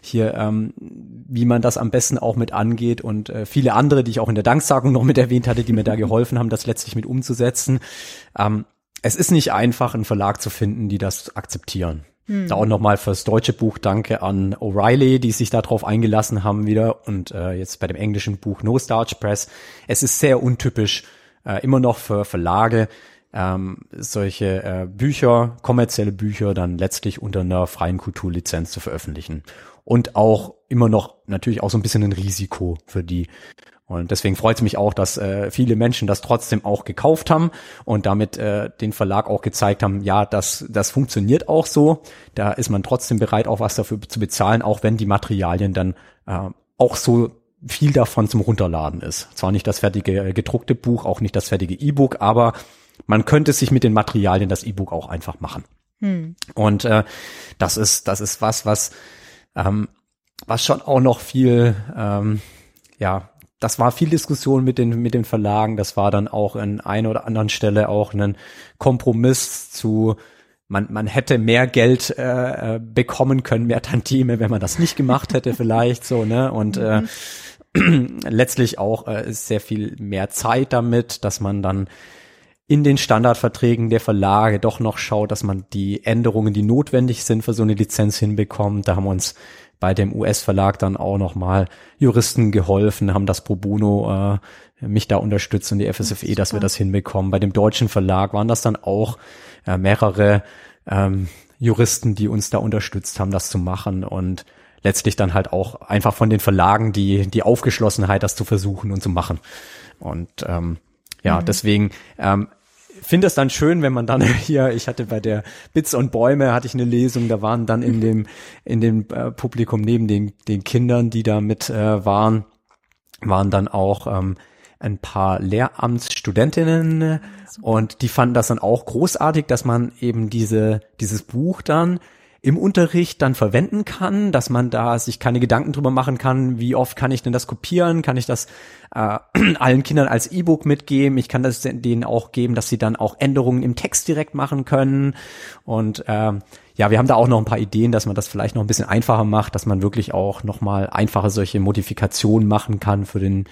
[0.00, 4.12] hier, ähm, wie man das am besten auch mit angeht und äh, viele andere, die
[4.12, 6.66] ich auch in der Danksagung noch mit erwähnt hatte, die mir da geholfen haben, das
[6.66, 7.80] letztlich mit umzusetzen.
[8.38, 8.64] Ähm,
[9.02, 12.04] es ist nicht einfach, einen Verlag zu finden, die das akzeptieren.
[12.26, 12.48] Hm.
[12.48, 17.06] Da auch nochmal fürs deutsche Buch danke an O'Reilly, die sich darauf eingelassen haben wieder
[17.06, 19.48] und äh, jetzt bei dem englischen Buch No Starch Press.
[19.86, 21.04] Es ist sehr untypisch,
[21.48, 22.88] äh, immer noch für Verlage
[23.32, 29.42] ähm, solche äh, Bücher, kommerzielle Bücher dann letztlich unter einer freien Kulturlizenz zu veröffentlichen.
[29.84, 33.28] Und auch immer noch natürlich auch so ein bisschen ein Risiko für die.
[33.86, 37.50] Und deswegen freut es mich auch, dass äh, viele Menschen das trotzdem auch gekauft haben
[37.86, 42.02] und damit äh, den Verlag auch gezeigt haben, ja, das, das funktioniert auch so.
[42.34, 45.94] Da ist man trotzdem bereit, auch was dafür zu bezahlen, auch wenn die Materialien dann
[46.26, 47.30] äh, auch so
[47.66, 49.28] viel davon zum Runterladen ist.
[49.36, 52.52] Zwar nicht das fertige äh, gedruckte Buch, auch nicht das fertige E-Book, aber
[53.06, 55.64] man könnte sich mit den Materialien das E-Book auch einfach machen.
[56.00, 56.36] Hm.
[56.54, 57.04] Und äh,
[57.58, 58.92] das ist das ist was, was
[59.56, 59.88] ähm,
[60.46, 62.40] was schon auch noch viel ähm,
[62.98, 63.30] ja
[63.60, 65.76] das war viel Diskussion mit den mit den Verlagen.
[65.76, 68.36] Das war dann auch in einer oder anderen Stelle auch ein
[68.78, 70.16] Kompromiss zu
[70.68, 74.96] man, man hätte mehr Geld äh, äh bekommen können, mehr Tantime, wenn man das nicht
[74.96, 76.52] gemacht hätte, vielleicht so, ne?
[76.52, 77.02] Und äh,
[77.74, 78.20] mhm.
[78.28, 81.88] letztlich auch äh, sehr viel mehr Zeit damit, dass man dann
[82.66, 87.42] in den Standardverträgen der Verlage doch noch schaut, dass man die Änderungen, die notwendig sind
[87.42, 88.86] für so eine Lizenz hinbekommt.
[88.86, 89.34] Da haben uns
[89.80, 91.68] bei dem US-Verlag dann auch nochmal
[91.98, 94.38] Juristen geholfen, haben das pro bono
[94.80, 97.30] äh, mich da unterstützt und die FSFE, dass wir das hinbekommen.
[97.30, 99.18] Bei dem deutschen Verlag waren das dann auch
[99.66, 100.42] äh, mehrere
[100.86, 101.28] ähm,
[101.58, 104.44] Juristen, die uns da unterstützt haben, das zu machen und
[104.82, 109.02] letztlich dann halt auch einfach von den Verlagen die, die Aufgeschlossenheit, das zu versuchen und
[109.02, 109.40] zu machen.
[109.98, 110.78] Und ähm,
[111.22, 111.44] ja, mhm.
[111.44, 112.48] deswegen ähm,
[113.02, 115.42] finde es dann schön, wenn man dann hier, ich hatte bei der
[115.72, 118.00] Bits und Bäume hatte ich eine Lesung, da waren dann in mhm.
[118.00, 118.26] dem
[118.64, 122.44] in dem äh, Publikum neben den den Kindern, die da mit äh, waren,
[123.20, 124.36] waren dann auch ähm,
[124.78, 127.20] ein paar Lehramtsstudentinnen
[127.62, 131.98] und die fanden das dann auch großartig, dass man eben diese dieses Buch dann
[132.40, 136.76] im Unterricht dann verwenden kann, dass man da sich keine Gedanken drüber machen kann, wie
[136.76, 138.46] oft kann ich denn das kopieren, kann ich das
[138.94, 139.18] äh,
[139.58, 143.16] allen Kindern als E-Book mitgeben, ich kann das denen auch geben, dass sie dann auch
[143.18, 145.14] Änderungen im Text direkt machen können.
[145.64, 146.32] Und äh,
[146.76, 148.68] ja, wir haben da auch noch ein paar Ideen, dass man das vielleicht noch ein
[148.68, 153.46] bisschen einfacher macht, dass man wirklich auch nochmal einfache solche Modifikationen machen kann für den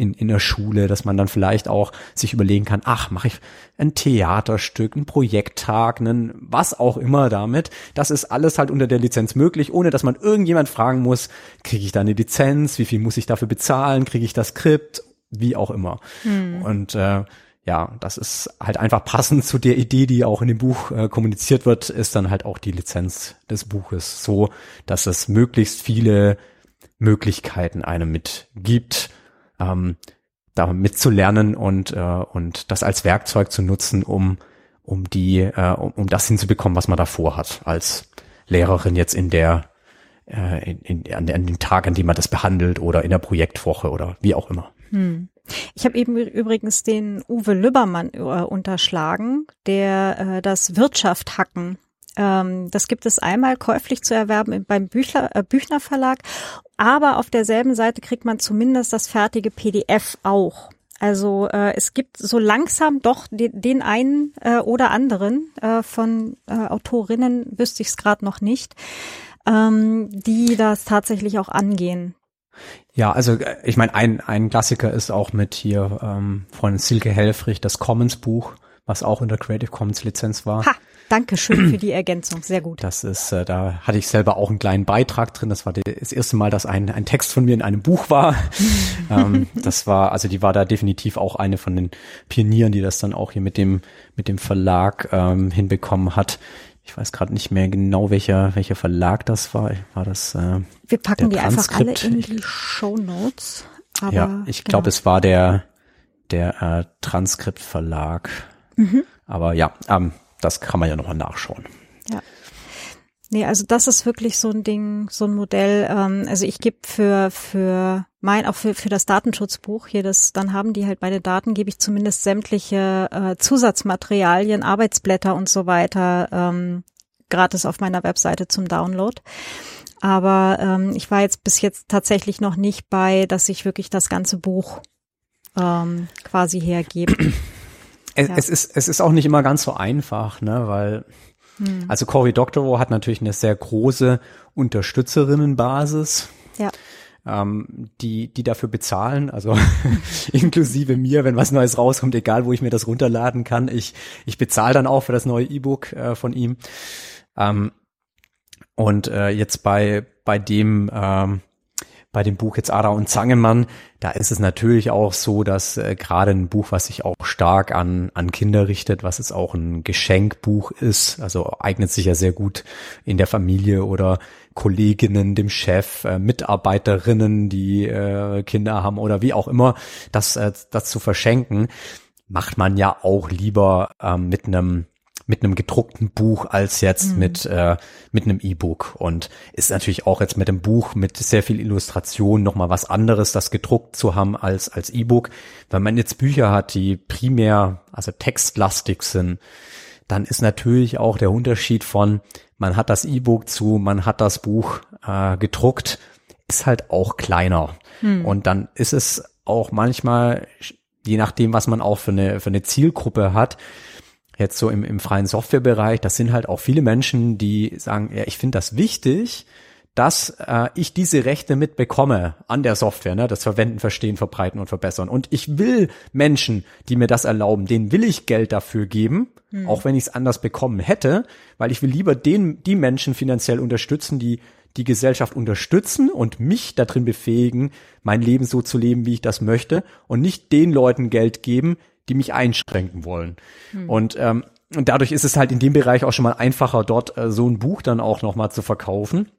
[0.00, 3.40] in, in der Schule, dass man dann vielleicht auch sich überlegen kann, ach, mache ich
[3.76, 7.70] ein Theaterstück, ein Projekttag, einen, was auch immer damit.
[7.94, 11.28] Das ist alles halt unter der Lizenz möglich, ohne dass man irgendjemand fragen muss,
[11.62, 15.02] kriege ich da eine Lizenz, wie viel muss ich dafür bezahlen, kriege ich das Skript,
[15.30, 16.00] wie auch immer.
[16.22, 16.62] Hm.
[16.62, 17.24] Und äh,
[17.66, 21.08] ja, das ist halt einfach passend zu der Idee, die auch in dem Buch äh,
[21.08, 24.48] kommuniziert wird, ist dann halt auch die Lizenz des Buches so,
[24.86, 26.38] dass es möglichst viele
[26.98, 29.10] Möglichkeiten einem mitgibt,
[29.60, 29.96] ähm,
[30.54, 34.38] da mitzulernen und, äh, und das als Werkzeug zu nutzen, um,
[34.82, 38.10] um die, äh, um, um das hinzubekommen, was man davor hat, als
[38.46, 39.70] Lehrerin jetzt in der,
[40.26, 43.18] äh, in, in, an, an dem Tag, an dem man das behandelt oder in der
[43.18, 44.72] Projektwoche oder wie auch immer.
[44.90, 45.28] Hm.
[45.74, 51.78] Ich habe eben übrigens den Uwe Lübbermann äh, unterschlagen, der äh, das Wirtschaft hacken
[52.16, 56.18] das gibt es einmal käuflich zu erwerben beim Büchler, äh, Büchner Verlag,
[56.76, 60.70] aber auf derselben Seite kriegt man zumindest das fertige PDF auch.
[61.00, 66.36] Also äh, es gibt so langsam doch den, den einen äh, oder anderen äh, von
[66.46, 68.74] äh, Autorinnen, wüsste ich es gerade noch nicht,
[69.46, 72.14] ähm, die das tatsächlich auch angehen.
[72.92, 77.10] Ja, also äh, ich meine, ein, ein Klassiker ist auch mit hier ähm, von Silke
[77.10, 78.52] Helfrich das Commons Buch,
[78.84, 80.66] was auch unter Creative Commons Lizenz war.
[80.66, 80.74] Ha.
[81.10, 82.84] Dankeschön für die Ergänzung, sehr gut.
[82.84, 85.48] Das ist, äh, da hatte ich selber auch einen kleinen Beitrag drin.
[85.48, 88.36] Das war das erste Mal, dass ein, ein Text von mir in einem Buch war.
[89.10, 91.90] ähm, das war, also die war da definitiv auch eine von den
[92.28, 93.80] Pionieren, die das dann auch hier mit dem
[94.14, 96.38] mit dem Verlag ähm, hinbekommen hat.
[96.84, 99.72] Ich weiß gerade nicht mehr genau, welcher welcher Verlag das war.
[99.94, 100.36] War das?
[100.36, 103.64] Äh, Wir packen die einfach alle in die Show Notes.
[104.00, 104.88] Aber, ja, ich glaube, genau.
[104.88, 105.64] es war der
[106.30, 108.30] der äh, Transkript Verlag.
[108.76, 109.02] Mhm.
[109.26, 111.64] Aber ja, ähm, das kann man ja nochmal nachschauen.
[112.10, 112.22] Ja.
[113.32, 115.86] Nee, also das ist wirklich so ein Ding, so ein Modell.
[115.88, 120.52] Ähm, also ich gebe für für mein auch für für das Datenschutzbuch hier das, dann
[120.52, 126.28] haben die halt meine Daten, gebe ich zumindest sämtliche äh, Zusatzmaterialien, Arbeitsblätter und so weiter
[126.32, 126.82] ähm,
[127.28, 129.22] gratis auf meiner Webseite zum Download.
[130.00, 134.08] Aber ähm, ich war jetzt bis jetzt tatsächlich noch nicht bei, dass ich wirklich das
[134.08, 134.80] ganze Buch
[135.56, 137.14] ähm, quasi hergebe.
[138.14, 138.34] Es, ja.
[138.36, 141.04] es, ist, es ist auch nicht immer ganz so einfach, ne, weil
[141.58, 141.84] hm.
[141.88, 144.20] also Cory Doctorow hat natürlich eine sehr große
[144.54, 146.28] Unterstützerinnenbasis.
[146.58, 146.70] Ja.
[147.26, 149.56] Ähm, die, die dafür bezahlen, also
[150.32, 154.38] inklusive mir, wenn was Neues rauskommt, egal wo ich mir das runterladen kann, ich, ich
[154.38, 156.56] bezahle dann auch für das neue E-Book äh, von ihm.
[157.36, 157.72] Ähm,
[158.74, 161.42] und äh, jetzt bei, bei dem ähm,
[162.12, 163.66] bei dem Buch jetzt Ada und Zangemann,
[164.00, 167.72] da ist es natürlich auch so, dass äh, gerade ein Buch, was sich auch stark
[167.72, 172.32] an, an Kinder richtet, was es auch ein Geschenkbuch ist, also eignet sich ja sehr
[172.32, 172.64] gut
[173.04, 174.18] in der Familie oder
[174.54, 179.76] Kolleginnen, dem Chef, äh, Mitarbeiterinnen, die äh, Kinder haben oder wie auch immer,
[180.10, 181.68] das, äh, das zu verschenken,
[182.26, 184.86] macht man ja auch lieber ähm, mit einem
[185.30, 187.18] mit einem gedruckten Buch als jetzt mhm.
[187.20, 187.76] mit äh,
[188.10, 192.42] mit einem E-Book und ist natürlich auch jetzt mit dem Buch mit sehr viel Illustration
[192.42, 195.30] noch mal was anderes, das gedruckt zu haben als als E-Book.
[195.70, 199.38] Wenn man jetzt Bücher hat, die primär also textlastig sind,
[200.08, 202.20] dann ist natürlich auch der Unterschied von
[202.58, 206.00] man hat das E-Book zu man hat das Buch äh, gedruckt
[206.48, 208.24] ist halt auch kleiner mhm.
[208.24, 210.48] und dann ist es auch manchmal
[211.06, 213.56] je nachdem, was man auch für eine für eine Zielgruppe hat
[214.40, 218.24] jetzt so im, im freien Softwarebereich, das sind halt auch viele Menschen, die sagen, ja,
[218.26, 219.46] ich finde das wichtig,
[219.94, 224.68] dass äh, ich diese Rechte mitbekomme an der Software, ne, das Verwenden, Verstehen, Verbreiten und
[224.68, 225.08] Verbessern.
[225.08, 229.68] Und ich will Menschen, die mir das erlauben, denen will ich Geld dafür geben, hm.
[229.68, 231.24] auch wenn ich es anders bekommen hätte,
[231.58, 234.40] weil ich will lieber den, die Menschen finanziell unterstützen, die
[234.76, 237.72] die Gesellschaft unterstützen und mich darin befähigen,
[238.04, 241.76] mein Leben so zu leben, wie ich das möchte und nicht den Leuten Geld geben,
[242.08, 243.36] die mich einschränken wollen.
[243.72, 243.88] Hm.
[243.88, 244.44] Und, ähm,
[244.74, 247.48] und dadurch ist es halt in dem Bereich auch schon mal einfacher, dort äh, so
[247.48, 249.30] ein Buch dann auch nochmal zu verkaufen.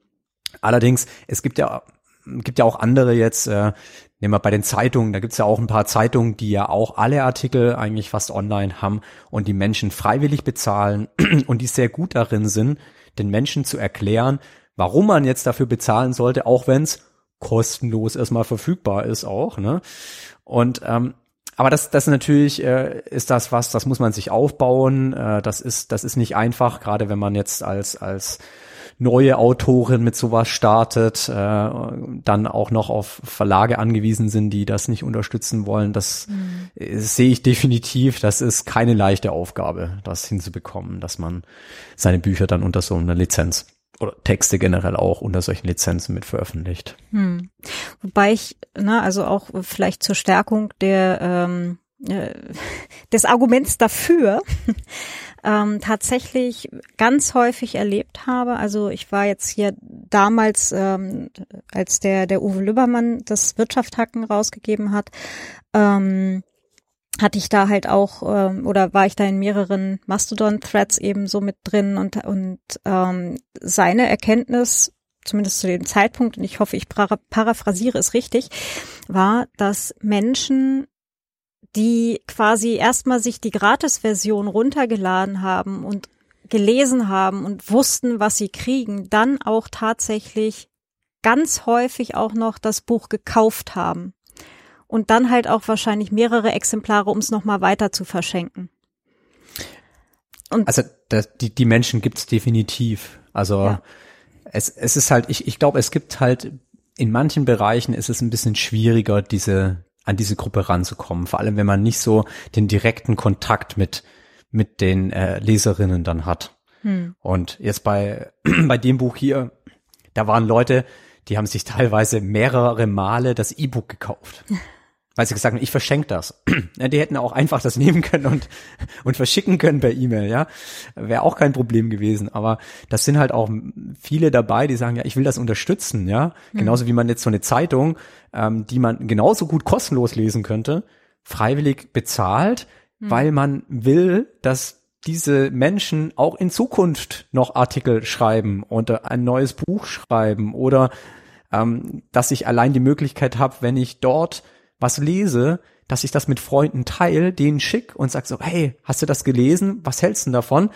[0.60, 1.82] Allerdings, es gibt ja
[2.24, 3.72] gibt ja auch andere jetzt, äh,
[4.20, 6.96] nehmen wir bei den Zeitungen, da gibt's ja auch ein paar Zeitungen, die ja auch
[6.96, 11.08] alle Artikel eigentlich fast online haben und die Menschen freiwillig bezahlen
[11.46, 12.78] und die sehr gut darin sind,
[13.18, 14.38] den Menschen zu erklären,
[14.76, 17.06] warum man jetzt dafür bezahlen sollte, auch wenn's
[17.38, 19.58] kostenlos erstmal verfügbar ist auch.
[19.58, 19.80] Ne?
[20.44, 21.14] Und ähm,
[21.56, 25.12] aber das, das natürlich äh, ist das was, das muss man sich aufbauen.
[25.12, 28.38] Äh, das ist, das ist nicht einfach, gerade wenn man jetzt als als
[28.98, 34.88] neue Autorin mit sowas startet, äh, dann auch noch auf Verlage angewiesen sind, die das
[34.88, 36.98] nicht unterstützen wollen, das mhm.
[36.98, 38.20] sehe ich definitiv.
[38.20, 41.42] Das ist keine leichte Aufgabe, das hinzubekommen, dass man
[41.96, 43.66] seine Bücher dann unter so einer Lizenz
[44.00, 46.96] oder Texte generell auch unter solchen Lizenzen mit veröffentlicht.
[47.10, 47.50] Hm.
[48.00, 51.78] Wobei ich, ne, also auch vielleicht zur Stärkung der ähm,
[52.08, 52.34] äh,
[53.12, 54.42] des Arguments dafür
[55.44, 58.56] ähm, tatsächlich ganz häufig erlebt habe.
[58.56, 61.30] Also ich war jetzt hier damals, ähm,
[61.72, 65.10] als der, der Uwe Lübbermann das Wirtschaftshacken rausgegeben hat,
[65.74, 66.42] ähm,
[67.20, 71.40] hatte ich da halt auch ähm, oder war ich da in mehreren Mastodon-Threads eben so
[71.40, 74.92] mit drin und, und ähm, seine Erkenntnis,
[75.24, 78.48] zumindest zu dem Zeitpunkt, und ich hoffe, ich paraphrasiere es richtig,
[79.08, 80.86] war, dass Menschen
[81.76, 86.08] die quasi erstmal sich die Gratis-Version runtergeladen haben und
[86.48, 90.68] gelesen haben und wussten, was sie kriegen, dann auch tatsächlich
[91.22, 94.12] ganz häufig auch noch das Buch gekauft haben.
[94.92, 98.68] Und dann halt auch wahrscheinlich mehrere Exemplare, um es nochmal weiter zu verschenken.
[100.50, 103.18] Und also das, die, die Menschen gibt's definitiv.
[103.32, 103.82] Also ja.
[104.44, 106.52] es, es ist halt, ich, ich glaube, es gibt halt,
[106.98, 111.26] in manchen Bereichen ist es ein bisschen schwieriger, diese, an diese Gruppe ranzukommen.
[111.26, 114.02] Vor allem, wenn man nicht so den direkten Kontakt mit,
[114.50, 116.54] mit den äh, Leserinnen dann hat.
[116.82, 117.14] Hm.
[117.22, 118.30] Und jetzt bei,
[118.66, 119.52] bei dem Buch hier,
[120.12, 120.84] da waren Leute,
[121.28, 124.44] die haben sich teilweise mehrere Male das E-Book gekauft.
[125.16, 126.42] weil sie gesagt haben, ich verschenke das.
[126.78, 128.48] Ja, die hätten auch einfach das nehmen können und,
[129.04, 130.46] und verschicken können per E-Mail, ja.
[130.94, 132.30] Wäre auch kein Problem gewesen.
[132.30, 132.58] Aber
[132.88, 133.50] das sind halt auch
[134.00, 136.34] viele dabei, die sagen, ja, ich will das unterstützen, ja.
[136.52, 136.58] Mhm.
[136.58, 137.98] Genauso wie man jetzt so eine Zeitung,
[138.32, 140.84] ähm, die man genauso gut kostenlos lesen könnte,
[141.22, 142.66] freiwillig bezahlt,
[142.98, 143.10] mhm.
[143.10, 149.52] weil man will, dass diese Menschen auch in Zukunft noch Artikel schreiben oder ein neues
[149.52, 150.90] Buch schreiben oder
[151.52, 154.42] ähm, dass ich allein die Möglichkeit habe, wenn ich dort
[154.82, 159.02] was lese, dass ich das mit Freunden teile, denen schick und sag so, hey, hast
[159.02, 159.80] du das gelesen?
[159.84, 160.70] Was hältst du denn davon?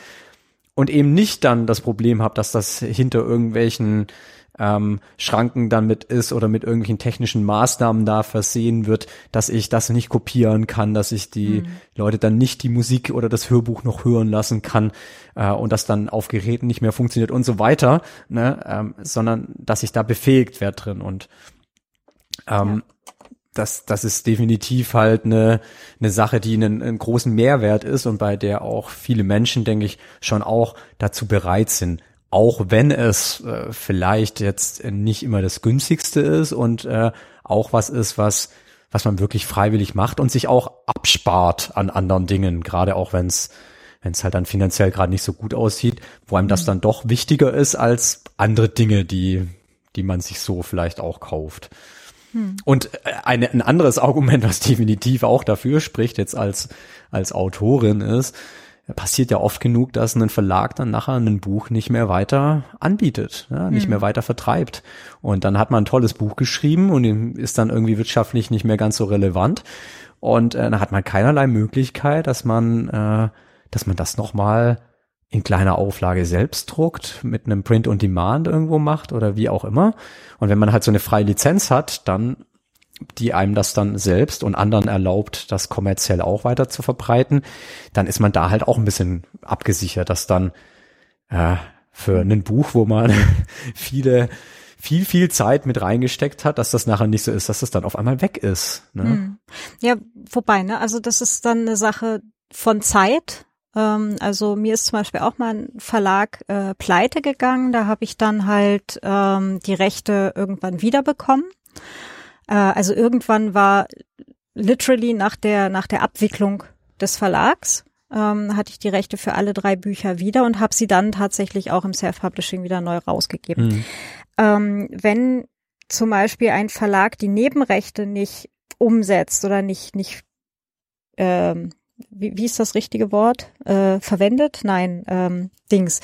[0.75, 4.09] Und eben nicht dann das Problem habe, dass das hinter irgendwelchen
[4.59, 9.69] ähm, Schranken dann mit ist oder mit irgendwelchen technischen Maßnahmen da versehen wird, dass ich
[9.69, 11.67] das nicht kopieren kann, dass ich die mhm.
[11.95, 14.93] Leute dann nicht die Musik oder das Hörbuch noch hören lassen kann
[15.35, 19.49] äh, und das dann auf Geräten nicht mehr funktioniert und so weiter, ne, ähm, sondern
[19.57, 21.29] dass ich da befähigt werde drin und
[22.49, 22.95] ähm, ja
[23.59, 25.61] das, das ist definitiv halt eine,
[26.01, 29.87] eine Sache, die einen, einen großen Mehrwert ist und bei der auch viele Menschen, denke
[29.87, 32.03] ich, schon auch dazu bereit sind.
[32.31, 37.13] Auch wenn es äh, vielleicht jetzt nicht immer das günstigste ist und äh,
[37.45, 38.51] auch was ist, was,
[38.91, 43.27] was man wirklich freiwillig macht und sich auch abspart an anderen Dingen, gerade auch wenn
[43.27, 43.51] es
[44.03, 46.67] wenn es halt dann finanziell gerade nicht so gut aussieht, wo einem das mhm.
[46.67, 49.49] dann doch wichtiger ist als andere Dinge, die,
[49.97, 51.71] die man sich so vielleicht auch kauft.
[52.37, 52.57] Hm.
[52.67, 56.69] Und äh, eine, ein anderes Argument, was definitiv auch dafür spricht, jetzt als,
[57.11, 58.37] als Autorin ist,
[58.95, 63.49] passiert ja oft genug, dass ein Verlag dann nachher ein Buch nicht mehr weiter anbietet,
[63.51, 63.91] ja, nicht hm.
[63.91, 64.83] mehr weiter vertreibt.
[65.23, 68.77] Und dann hat man ein tolles Buch geschrieben und ist dann irgendwie wirtschaftlich nicht mehr
[68.77, 69.65] ganz so relevant.
[70.21, 73.29] Und äh, dann hat man keinerlei Möglichkeit, dass man, äh,
[73.71, 74.79] dass man das nochmal
[75.29, 79.65] in kleiner Auflage selbst druckt, mit einem Print on Demand irgendwo macht oder wie auch
[79.65, 79.95] immer.
[80.39, 82.37] Und wenn man halt so eine freie Lizenz hat, dann
[83.19, 87.43] die einem das dann selbst und anderen erlaubt, das kommerziell auch weiter zu verbreiten,
[87.93, 90.53] dann ist man da halt auch ein bisschen abgesichert, dass dann
[91.29, 91.57] äh,
[91.93, 93.13] für ein Buch, wo man
[93.75, 94.29] viele
[94.79, 97.85] viel, viel Zeit mit reingesteckt hat, dass das nachher nicht so ist, dass das dann
[97.85, 98.85] auf einmal weg ist.
[98.93, 99.03] Ne?
[99.05, 99.39] Hm.
[99.81, 99.97] Ja,
[100.31, 102.21] wobei, ne, also das ist dann eine Sache
[102.53, 103.47] von Zeit,
[103.77, 107.73] ähm, also mir ist zum Beispiel auch mal ein Verlag äh, pleite gegangen.
[107.73, 111.45] Da habe ich dann halt ähm, die Rechte irgendwann wiederbekommen.
[112.49, 113.87] Äh, also irgendwann war
[114.55, 116.65] literally nach der nach der Abwicklung
[116.99, 120.87] des Verlags ähm, hatte ich die Rechte für alle drei Bücher wieder und habe sie
[120.87, 123.69] dann tatsächlich auch im Self-Publishing wieder neu rausgegeben.
[123.69, 123.85] Mhm.
[124.39, 125.45] Ähm, wenn
[125.89, 128.49] zum Beispiel ein Verlag die Nebenrechte nicht
[128.79, 130.23] umsetzt oder nicht nicht
[131.17, 131.71] ähm,
[132.11, 134.61] wie, wie ist das richtige Wort, äh, verwendet?
[134.65, 136.01] Nein, ähm, Dings.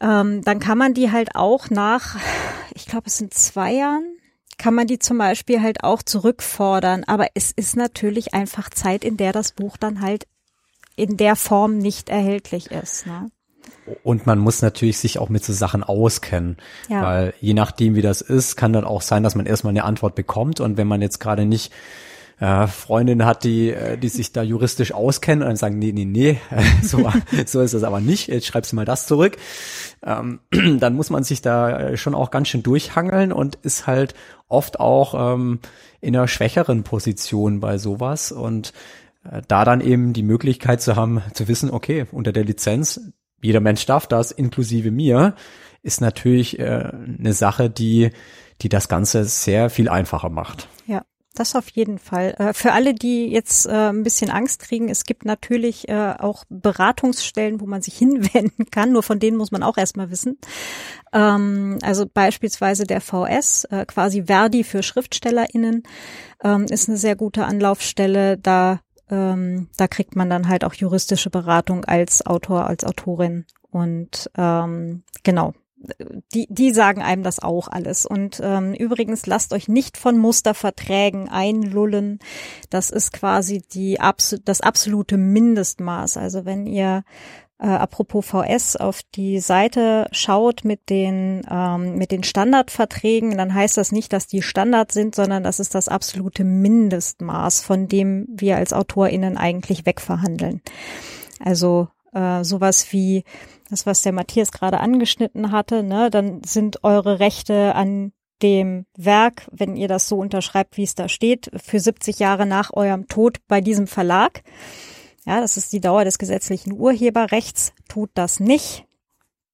[0.00, 2.16] Ähm, dann kann man die halt auch nach,
[2.74, 4.16] ich glaube, es sind zwei Jahren,
[4.58, 7.04] kann man die zum Beispiel halt auch zurückfordern.
[7.04, 10.26] Aber es ist natürlich einfach Zeit, in der das Buch dann halt
[10.96, 13.06] in der Form nicht erhältlich ist.
[13.06, 13.30] Ne?
[14.02, 16.56] Und man muss natürlich sich auch mit so Sachen auskennen,
[16.88, 17.02] ja.
[17.02, 20.14] weil je nachdem, wie das ist, kann dann auch sein, dass man erstmal eine Antwort
[20.14, 21.72] bekommt und wenn man jetzt gerade nicht
[22.38, 26.04] äh, Freundin hat, die, äh, die sich da juristisch auskennen und dann sagen, nee, nee,
[26.04, 26.40] nee,
[26.82, 27.10] so,
[27.46, 29.36] so ist es aber nicht, jetzt schreibst du mal das zurück.
[30.04, 30.40] Ähm,
[30.78, 34.14] dann muss man sich da schon auch ganz schön durchhangeln und ist halt
[34.48, 35.60] oft auch ähm,
[36.00, 38.72] in einer schwächeren Position bei sowas und
[39.30, 43.00] äh, da dann eben die Möglichkeit zu haben, zu wissen, okay, unter der Lizenz,
[43.42, 45.34] jeder Mensch darf das, inklusive mir,
[45.82, 48.10] ist natürlich äh, eine Sache, die,
[48.62, 50.68] die das Ganze sehr viel einfacher macht.
[50.86, 51.02] Ja.
[51.36, 52.34] Das auf jeden Fall.
[52.38, 56.44] Äh, für alle, die jetzt äh, ein bisschen Angst kriegen, es gibt natürlich äh, auch
[56.48, 58.90] Beratungsstellen, wo man sich hinwenden kann.
[58.90, 60.38] Nur von denen muss man auch erstmal wissen.
[61.12, 65.82] Ähm, also beispielsweise der VS, quasi Verdi für SchriftstellerInnen,
[66.42, 68.38] ähm, ist eine sehr gute Anlaufstelle.
[68.38, 68.80] Da,
[69.10, 73.44] ähm, da kriegt man dann halt auch juristische Beratung als Autor, als Autorin.
[73.70, 74.30] Und
[75.22, 75.52] genau,
[76.32, 78.06] die, die sagen einem das auch alles.
[78.06, 82.18] Und ähm, übrigens, lasst euch nicht von Musterverträgen einlullen.
[82.70, 83.98] Das ist quasi die
[84.44, 86.16] das absolute Mindestmaß.
[86.16, 87.04] Also wenn ihr
[87.58, 93.76] äh, apropos VS auf die Seite schaut mit den ähm, mit den Standardverträgen, dann heißt
[93.76, 98.56] das nicht, dass die Standard sind, sondern das ist das absolute Mindestmaß, von dem wir
[98.56, 100.60] als AutorInnen eigentlich wegverhandeln.
[101.38, 103.24] Also äh, sowas wie
[103.70, 108.12] das, was der Matthias gerade angeschnitten hatte, ne, dann sind eure Rechte an
[108.42, 112.72] dem Werk, wenn ihr das so unterschreibt, wie es da steht, für 70 Jahre nach
[112.72, 114.42] eurem Tod bei diesem Verlag.
[115.24, 117.72] Ja, das ist die Dauer des gesetzlichen Urheberrechts.
[117.88, 118.84] Tut das nicht.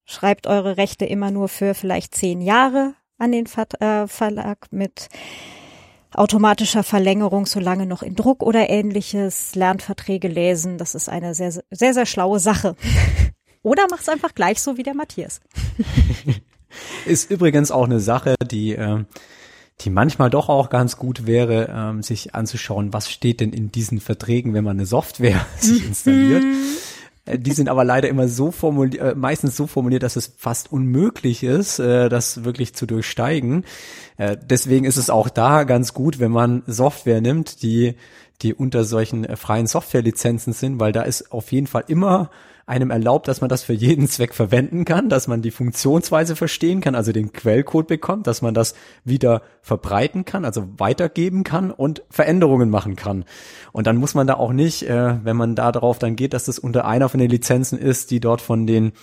[0.05, 3.45] Schreibt eure Rechte immer nur für vielleicht zehn Jahre an den
[3.79, 5.07] äh, Verlag mit
[6.13, 9.55] automatischer Verlängerung, solange noch in Druck oder ähnliches.
[9.55, 12.75] Lernverträge lesen, das ist eine sehr, sehr, sehr schlaue Sache.
[13.63, 15.41] Oder mach's einfach gleich so wie der Matthias.
[17.05, 19.03] Ist übrigens auch eine Sache, die, äh,
[19.81, 23.99] die manchmal doch auch ganz gut wäre, ähm, sich anzuschauen, was steht denn in diesen
[23.99, 26.43] Verträgen, wenn man eine Software sich installiert.
[27.25, 30.71] Äh, die sind aber leider immer so formuliert, äh, meistens so formuliert, dass es fast
[30.71, 33.65] unmöglich ist, äh, das wirklich zu durchsteigen.
[34.19, 37.95] Deswegen ist es auch da ganz gut, wenn man Software nimmt, die,
[38.43, 42.29] die unter solchen freien Softwarelizenzen sind, weil da ist auf jeden Fall immer
[42.65, 46.79] einem erlaubt, dass man das für jeden Zweck verwenden kann, dass man die Funktionsweise verstehen
[46.79, 48.73] kann, also den Quellcode bekommt, dass man das
[49.03, 53.25] wieder verbreiten kann, also weitergeben kann und Veränderungen machen kann.
[53.73, 56.45] Und dann muss man da auch nicht, äh, wenn man da drauf dann geht, dass
[56.45, 58.93] das unter einer von den Lizenzen ist, die dort von den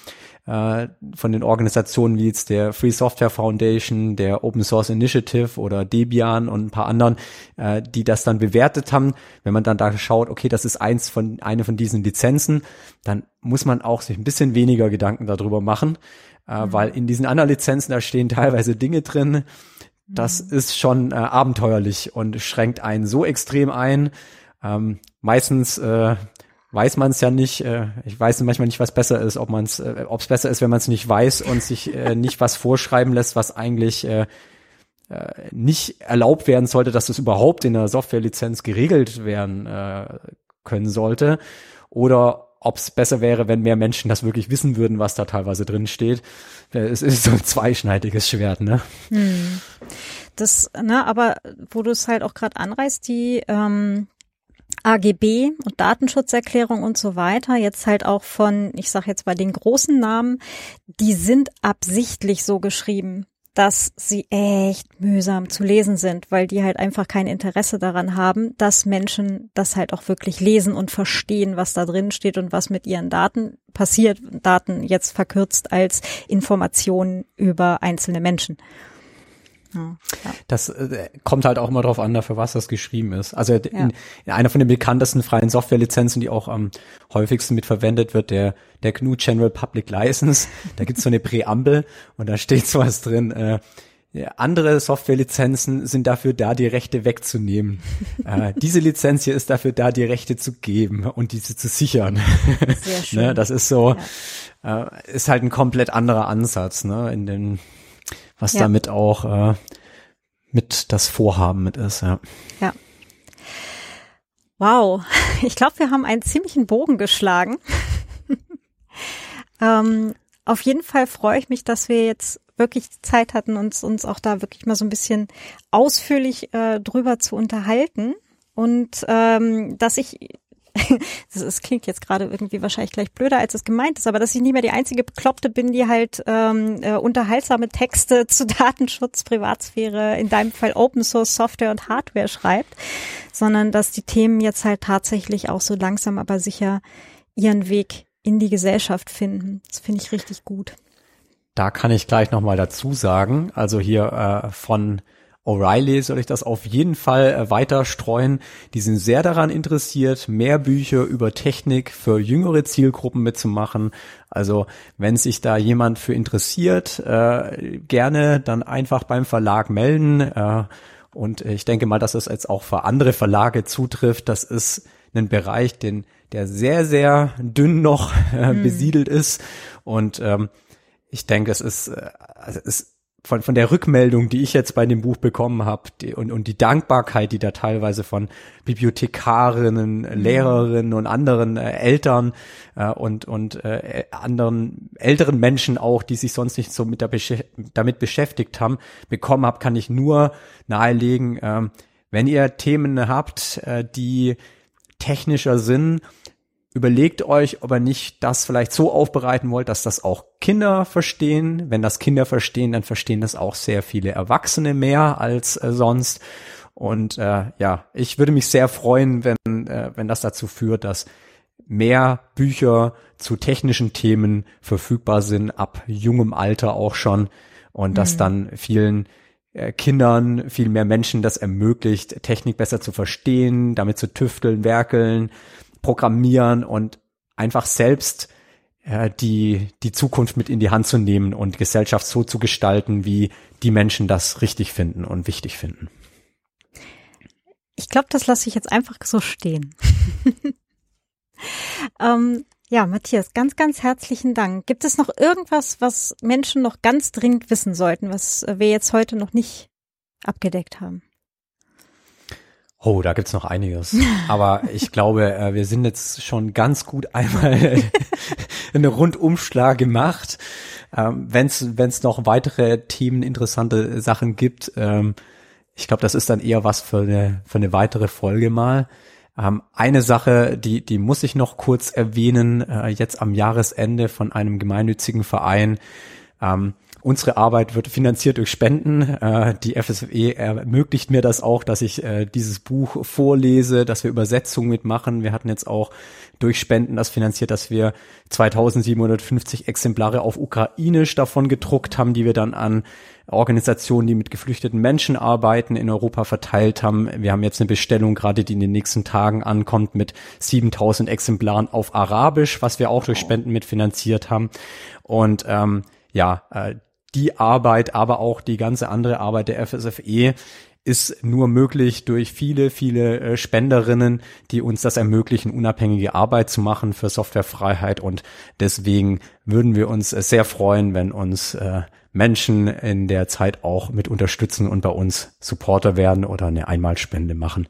[0.47, 5.85] äh, von den Organisationen wie jetzt der Free Software Foundation, der Open Source Initiative oder
[5.85, 7.17] Debian und ein paar anderen,
[7.57, 9.15] äh, die das dann bewertet haben.
[9.45, 12.63] Wenn man dann da schaut, okay, das ist eins von, eine von diesen Lizenzen,
[13.05, 15.99] dann muss man auch sich ein bisschen weniger Gedanken darüber machen,
[16.49, 16.73] äh, mhm.
[16.73, 19.45] weil in diesen anderen Lizenzen, da stehen teilweise Dinge drin,
[20.07, 20.59] das mhm.
[20.59, 24.11] ist schon äh, abenteuerlich und schränkt einen so extrem ein.
[24.63, 26.17] Ähm, meistens äh,
[26.73, 27.65] weiß man es ja nicht.
[27.65, 30.51] Äh, ich weiß manchmal nicht, was besser ist, ob man es, äh, ob es besser
[30.51, 34.07] ist, wenn man es nicht weiß und sich äh, nicht was vorschreiben lässt, was eigentlich
[34.07, 34.27] äh,
[35.09, 40.19] äh, nicht erlaubt werden sollte, dass das überhaupt in der Softwarelizenz geregelt werden äh,
[40.65, 41.39] können sollte.
[41.91, 45.65] Oder ob es besser wäre, wenn mehr Menschen das wirklich wissen würden, was da teilweise
[45.65, 46.23] drin steht.
[46.73, 48.81] Äh, es ist so ein zweischneidiges Schwert, ne?
[49.09, 49.61] Hm.
[50.37, 51.37] Das, ne, aber
[51.71, 54.07] wo du es halt auch gerade anreißt, die ähm,
[54.83, 59.53] AGB und Datenschutzerklärung und so weiter, jetzt halt auch von, ich sage jetzt bei den
[59.53, 60.39] großen Namen,
[60.87, 66.79] die sind absichtlich so geschrieben, dass sie echt mühsam zu lesen sind, weil die halt
[66.79, 71.75] einfach kein Interesse daran haben, dass Menschen das halt auch wirklich lesen und verstehen, was
[71.75, 74.21] da drin steht und was mit ihren Daten passiert.
[74.43, 78.57] Daten jetzt verkürzt als Informationen über einzelne Menschen.
[79.75, 79.97] Ja,
[80.49, 83.35] Das äh, kommt halt auch immer darauf an, für was das geschrieben ist.
[83.35, 83.89] Also in, ja.
[84.27, 86.71] in einer von den bekanntesten freien Softwarelizenzen, die auch am
[87.13, 91.85] häufigsten mitverwendet wird, der, der GNU General Public License, da gibt's so eine Präambel
[92.17, 93.61] und da steht sowas drin, äh,
[94.37, 97.81] andere Softwarelizenzen sind dafür da, die Rechte wegzunehmen.
[98.25, 102.19] äh, diese Lizenz hier ist dafür da, die Rechte zu geben und diese zu sichern.
[102.81, 103.21] Sehr schön.
[103.21, 103.95] ne, das ist so,
[104.65, 104.89] ja.
[104.89, 107.59] äh, ist halt ein komplett anderer Ansatz, ne, in den
[108.41, 108.61] was ja.
[108.61, 109.55] damit auch äh,
[110.51, 112.19] mit das Vorhaben mit ist, ja.
[112.61, 112.73] Ja.
[114.59, 115.03] Wow,
[115.43, 117.59] ich glaube, wir haben einen ziemlichen Bogen geschlagen.
[119.61, 120.15] ähm,
[120.45, 124.19] auf jeden Fall freue ich mich, dass wir jetzt wirklich Zeit hatten, uns, uns auch
[124.19, 125.29] da wirklich mal so ein bisschen
[125.71, 128.15] ausführlich äh, drüber zu unterhalten.
[128.55, 130.19] Und ähm, dass ich
[131.35, 134.41] das, klingt jetzt gerade irgendwie wahrscheinlich gleich blöder, als es gemeint ist, aber dass ich
[134.41, 140.19] nicht mehr die einzige Bekloppte bin, die halt ähm, äh, unterhaltsame Texte zu Datenschutz, Privatsphäre,
[140.19, 142.75] in deinem Fall Open Source Software und Hardware schreibt,
[143.33, 146.81] sondern dass die Themen jetzt halt tatsächlich auch so langsam aber sicher
[147.35, 149.63] ihren Weg in die Gesellschaft finden.
[149.69, 150.75] Das finde ich richtig gut.
[151.55, 155.03] Da kann ich gleich nochmal dazu sagen, also hier äh, von
[155.51, 158.39] O'Reilly soll ich das auf jeden Fall äh, weiter streuen.
[158.73, 163.91] Die sind sehr daran interessiert, mehr Bücher über Technik für jüngere Zielgruppen mitzumachen.
[164.31, 164.67] Also
[164.97, 170.21] wenn sich da jemand für interessiert, äh, gerne dann einfach beim Verlag melden.
[170.21, 170.65] Äh,
[171.13, 174.29] und ich denke mal, dass es jetzt auch für andere Verlage zutrifft.
[174.29, 178.63] Das ist ein Bereich, den, der sehr, sehr dünn noch äh, mhm.
[178.63, 179.43] besiedelt ist.
[179.83, 180.49] Und ähm,
[181.09, 182.11] ich denke, es ist, äh,
[182.65, 186.47] es von, von der Rückmeldung, die ich jetzt bei dem Buch bekommen habe und, und
[186.47, 188.29] die Dankbarkeit, die da teilweise von
[188.65, 190.23] Bibliothekarinnen, mhm.
[190.23, 192.33] Lehrerinnen und anderen äh, Eltern
[192.77, 197.11] äh, und, und äh, anderen älteren Menschen auch, die sich sonst nicht so mit der
[197.75, 198.79] damit beschäftigt haben,
[199.09, 200.33] bekommen habe, kann ich nur
[200.67, 201.69] nahelegen, äh,
[202.11, 204.37] wenn ihr Themen habt, äh, die
[204.99, 206.01] technischer sind,
[206.73, 211.67] überlegt euch, ob ihr nicht das vielleicht so aufbereiten wollt, dass das auch Kinder verstehen.
[211.69, 216.21] Wenn das Kinder verstehen, dann verstehen das auch sehr viele Erwachsene mehr als äh, sonst.
[216.75, 221.07] Und äh, ja, ich würde mich sehr freuen, wenn, äh, wenn das dazu führt, dass
[221.67, 227.29] mehr Bücher zu technischen Themen verfügbar sind, ab jungem Alter auch schon.
[227.73, 227.95] Und mhm.
[227.95, 229.09] dass dann vielen
[229.53, 235.31] äh, Kindern, viel mehr Menschen das ermöglicht, Technik besser zu verstehen, damit zu tüfteln, werkeln
[235.83, 236.99] programmieren und
[237.37, 238.29] einfach selbst
[238.83, 243.05] äh, die, die Zukunft mit in die Hand zu nehmen und Gesellschaft so zu gestalten,
[243.05, 243.31] wie
[243.63, 245.89] die Menschen das richtig finden und wichtig finden.
[247.77, 249.75] Ich glaube, das lasse ich jetzt einfach so stehen.
[252.01, 254.67] ähm, ja, Matthias, ganz, ganz herzlichen Dank.
[254.67, 259.17] Gibt es noch irgendwas, was Menschen noch ganz dringend wissen sollten, was wir jetzt heute
[259.17, 259.71] noch nicht
[260.25, 261.03] abgedeckt haben?
[262.83, 263.95] Oh, da gibt's noch einiges.
[264.29, 267.83] Aber ich glaube, äh, wir sind jetzt schon ganz gut einmal
[268.75, 270.39] einen Rundumschlag gemacht.
[270.97, 275.15] Ähm, Wenn es noch weitere Themen, interessante Sachen gibt, ähm,
[275.75, 278.89] ich glaube, das ist dann eher was für eine, für eine weitere Folge mal.
[279.39, 284.33] Ähm, eine Sache, die, die muss ich noch kurz erwähnen, äh, jetzt am Jahresende von
[284.33, 285.79] einem gemeinnützigen Verein.
[286.41, 289.03] Ähm, Unsere Arbeit wird finanziert durch Spenden.
[289.03, 294.11] Äh, die FSFE ermöglicht mir das auch, dass ich äh, dieses Buch vorlese, dass wir
[294.11, 295.23] Übersetzungen mitmachen.
[295.23, 295.91] Wir hatten jetzt auch
[296.39, 297.93] durch Spenden das finanziert, dass wir
[298.31, 302.85] 2750 Exemplare auf Ukrainisch davon gedruckt haben, die wir dann an
[303.27, 307.09] Organisationen, die mit geflüchteten Menschen arbeiten, in Europa verteilt haben.
[307.17, 311.69] Wir haben jetzt eine Bestellung gerade, die in den nächsten Tagen ankommt, mit 7000 Exemplaren
[311.69, 314.51] auf Arabisch, was wir auch durch Spenden mitfinanziert haben.
[315.03, 315.83] Und ähm,
[316.13, 316.75] ja, äh,
[317.15, 320.35] die Arbeit, aber auch die ganze andere Arbeit der FSFE
[320.85, 326.63] ist nur möglich durch viele, viele äh, Spenderinnen, die uns das ermöglichen, unabhängige Arbeit zu
[326.63, 328.01] machen für Softwarefreiheit.
[328.01, 328.23] Und
[328.61, 331.83] deswegen würden wir uns äh, sehr freuen, wenn uns äh,
[332.13, 337.35] Menschen in der Zeit auch mit unterstützen und bei uns Supporter werden oder eine Einmalspende
[337.35, 337.69] machen.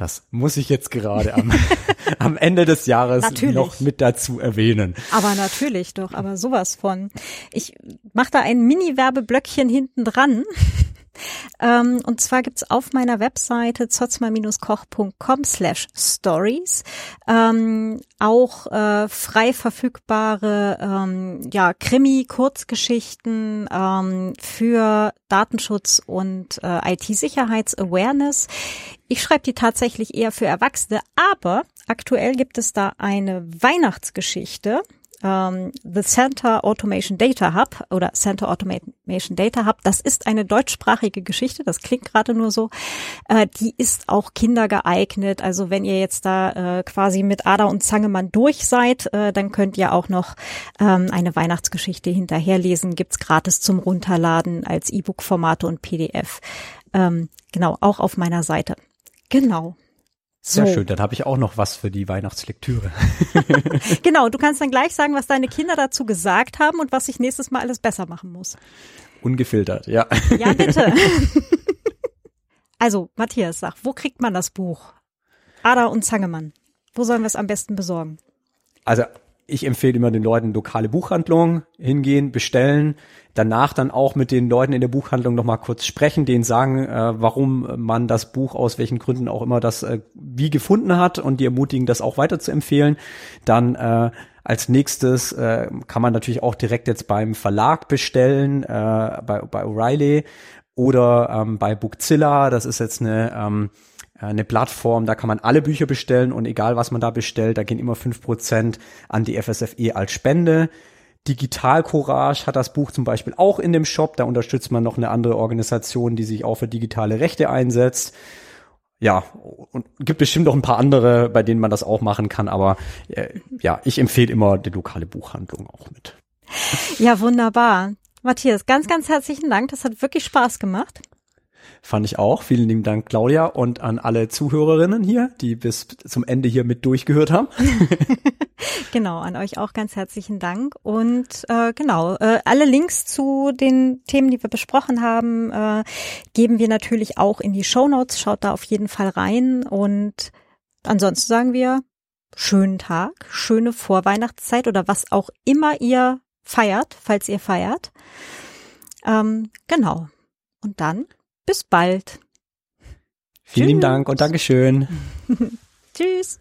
[0.00, 1.52] Das muss ich jetzt gerade am,
[2.18, 3.54] am Ende des Jahres natürlich.
[3.54, 4.94] noch mit dazu erwähnen.
[5.12, 7.10] Aber natürlich doch, aber sowas von.
[7.52, 7.74] Ich
[8.14, 10.44] mache da ein Mini-Werbeblöckchen hinten dran.
[11.60, 16.84] Ähm, und zwar gibt's auf meiner Webseite zotzma-koch.com slash stories
[17.28, 28.48] ähm, auch äh, frei verfügbare ähm, ja, Krimi-Kurzgeschichten ähm, für Datenschutz und äh, IT-Sicherheits-Awareness.
[29.08, 31.00] Ich schreibe die tatsächlich eher für Erwachsene,
[31.34, 34.82] aber aktuell gibt es da eine Weihnachtsgeschichte
[35.22, 41.22] ähm, The Center Automation Data Hub oder Center Automation Data Hub, das ist eine deutschsprachige
[41.22, 42.70] Geschichte, das klingt gerade nur so.
[43.28, 45.42] Äh, die ist auch kindergeeignet.
[45.42, 49.52] Also wenn ihr jetzt da äh, quasi mit Ada und Zangemann durch seid, äh, dann
[49.52, 50.36] könnt ihr auch noch
[50.78, 52.94] ähm, eine Weihnachtsgeschichte hinterherlesen.
[52.94, 56.40] Gibt's gratis zum Runterladen als E-Book-Formate und PDF.
[56.92, 58.76] Ähm, genau, auch auf meiner Seite.
[59.28, 59.76] Genau.
[60.42, 60.72] Sehr so.
[60.72, 62.90] schön, dann habe ich auch noch was für die Weihnachtslektüre.
[64.02, 67.18] genau, du kannst dann gleich sagen, was deine Kinder dazu gesagt haben und was ich
[67.18, 68.56] nächstes Mal alles besser machen muss.
[69.22, 70.06] Ungefiltert, ja.
[70.38, 70.92] Ja, bitte.
[72.78, 74.94] also, Matthias, sag, wo kriegt man das Buch?
[75.62, 76.54] Ada und Zangemann.
[76.94, 78.16] Wo sollen wir es am besten besorgen?
[78.86, 79.04] Also
[79.50, 82.94] ich empfehle immer den Leuten lokale Buchhandlungen hingehen, bestellen,
[83.34, 87.20] danach dann auch mit den Leuten in der Buchhandlung nochmal kurz sprechen, denen sagen, äh,
[87.20, 91.40] warum man das Buch aus welchen Gründen auch immer das äh, wie gefunden hat und
[91.40, 92.96] die ermutigen, das auch weiter zu empfehlen.
[93.44, 94.10] Dann äh,
[94.42, 99.64] als nächstes äh, kann man natürlich auch direkt jetzt beim Verlag bestellen, äh, bei, bei
[99.64, 100.24] O'Reilly
[100.74, 102.50] oder ähm, bei Bookzilla.
[102.50, 103.70] Das ist jetzt eine ähm,
[104.20, 107.62] eine Plattform, da kann man alle Bücher bestellen und egal was man da bestellt, da
[107.62, 108.78] gehen immer fünf Prozent
[109.08, 110.68] an die FSFE als Spende.
[111.28, 114.16] Digital Courage hat das Buch zum Beispiel auch in dem Shop.
[114.16, 118.14] Da unterstützt man noch eine andere Organisation, die sich auch für digitale Rechte einsetzt.
[119.00, 119.24] Ja,
[119.72, 122.48] und gibt bestimmt noch ein paar andere, bei denen man das auch machen kann.
[122.48, 122.76] Aber
[123.08, 126.16] äh, ja, ich empfehle immer die lokale Buchhandlung auch mit.
[126.98, 127.92] Ja, wunderbar.
[128.22, 129.70] Matthias, ganz, ganz herzlichen Dank.
[129.70, 131.00] Das hat wirklich Spaß gemacht.
[131.82, 132.42] Fand ich auch.
[132.42, 136.84] Vielen lieben Dank, Claudia, und an alle Zuhörerinnen hier, die bis zum Ende hier mit
[136.84, 137.48] durchgehört haben.
[138.92, 140.74] genau, an euch auch ganz herzlichen Dank.
[140.82, 145.84] Und äh, genau, äh, alle Links zu den Themen, die wir besprochen haben, äh,
[146.34, 148.20] geben wir natürlich auch in die Show Notes.
[148.20, 149.66] Schaut da auf jeden Fall rein.
[149.66, 150.32] Und
[150.84, 151.80] ansonsten sagen wir
[152.36, 157.90] schönen Tag, schöne Vorweihnachtszeit oder was auch immer ihr feiert, falls ihr feiert.
[159.04, 160.08] Ähm, genau.
[160.62, 161.06] Und dann
[161.50, 162.20] bis bald.
[163.42, 163.80] Vielen Tschüss.
[163.80, 164.86] Dank und Dankeschön.
[165.94, 166.38] Tschüss.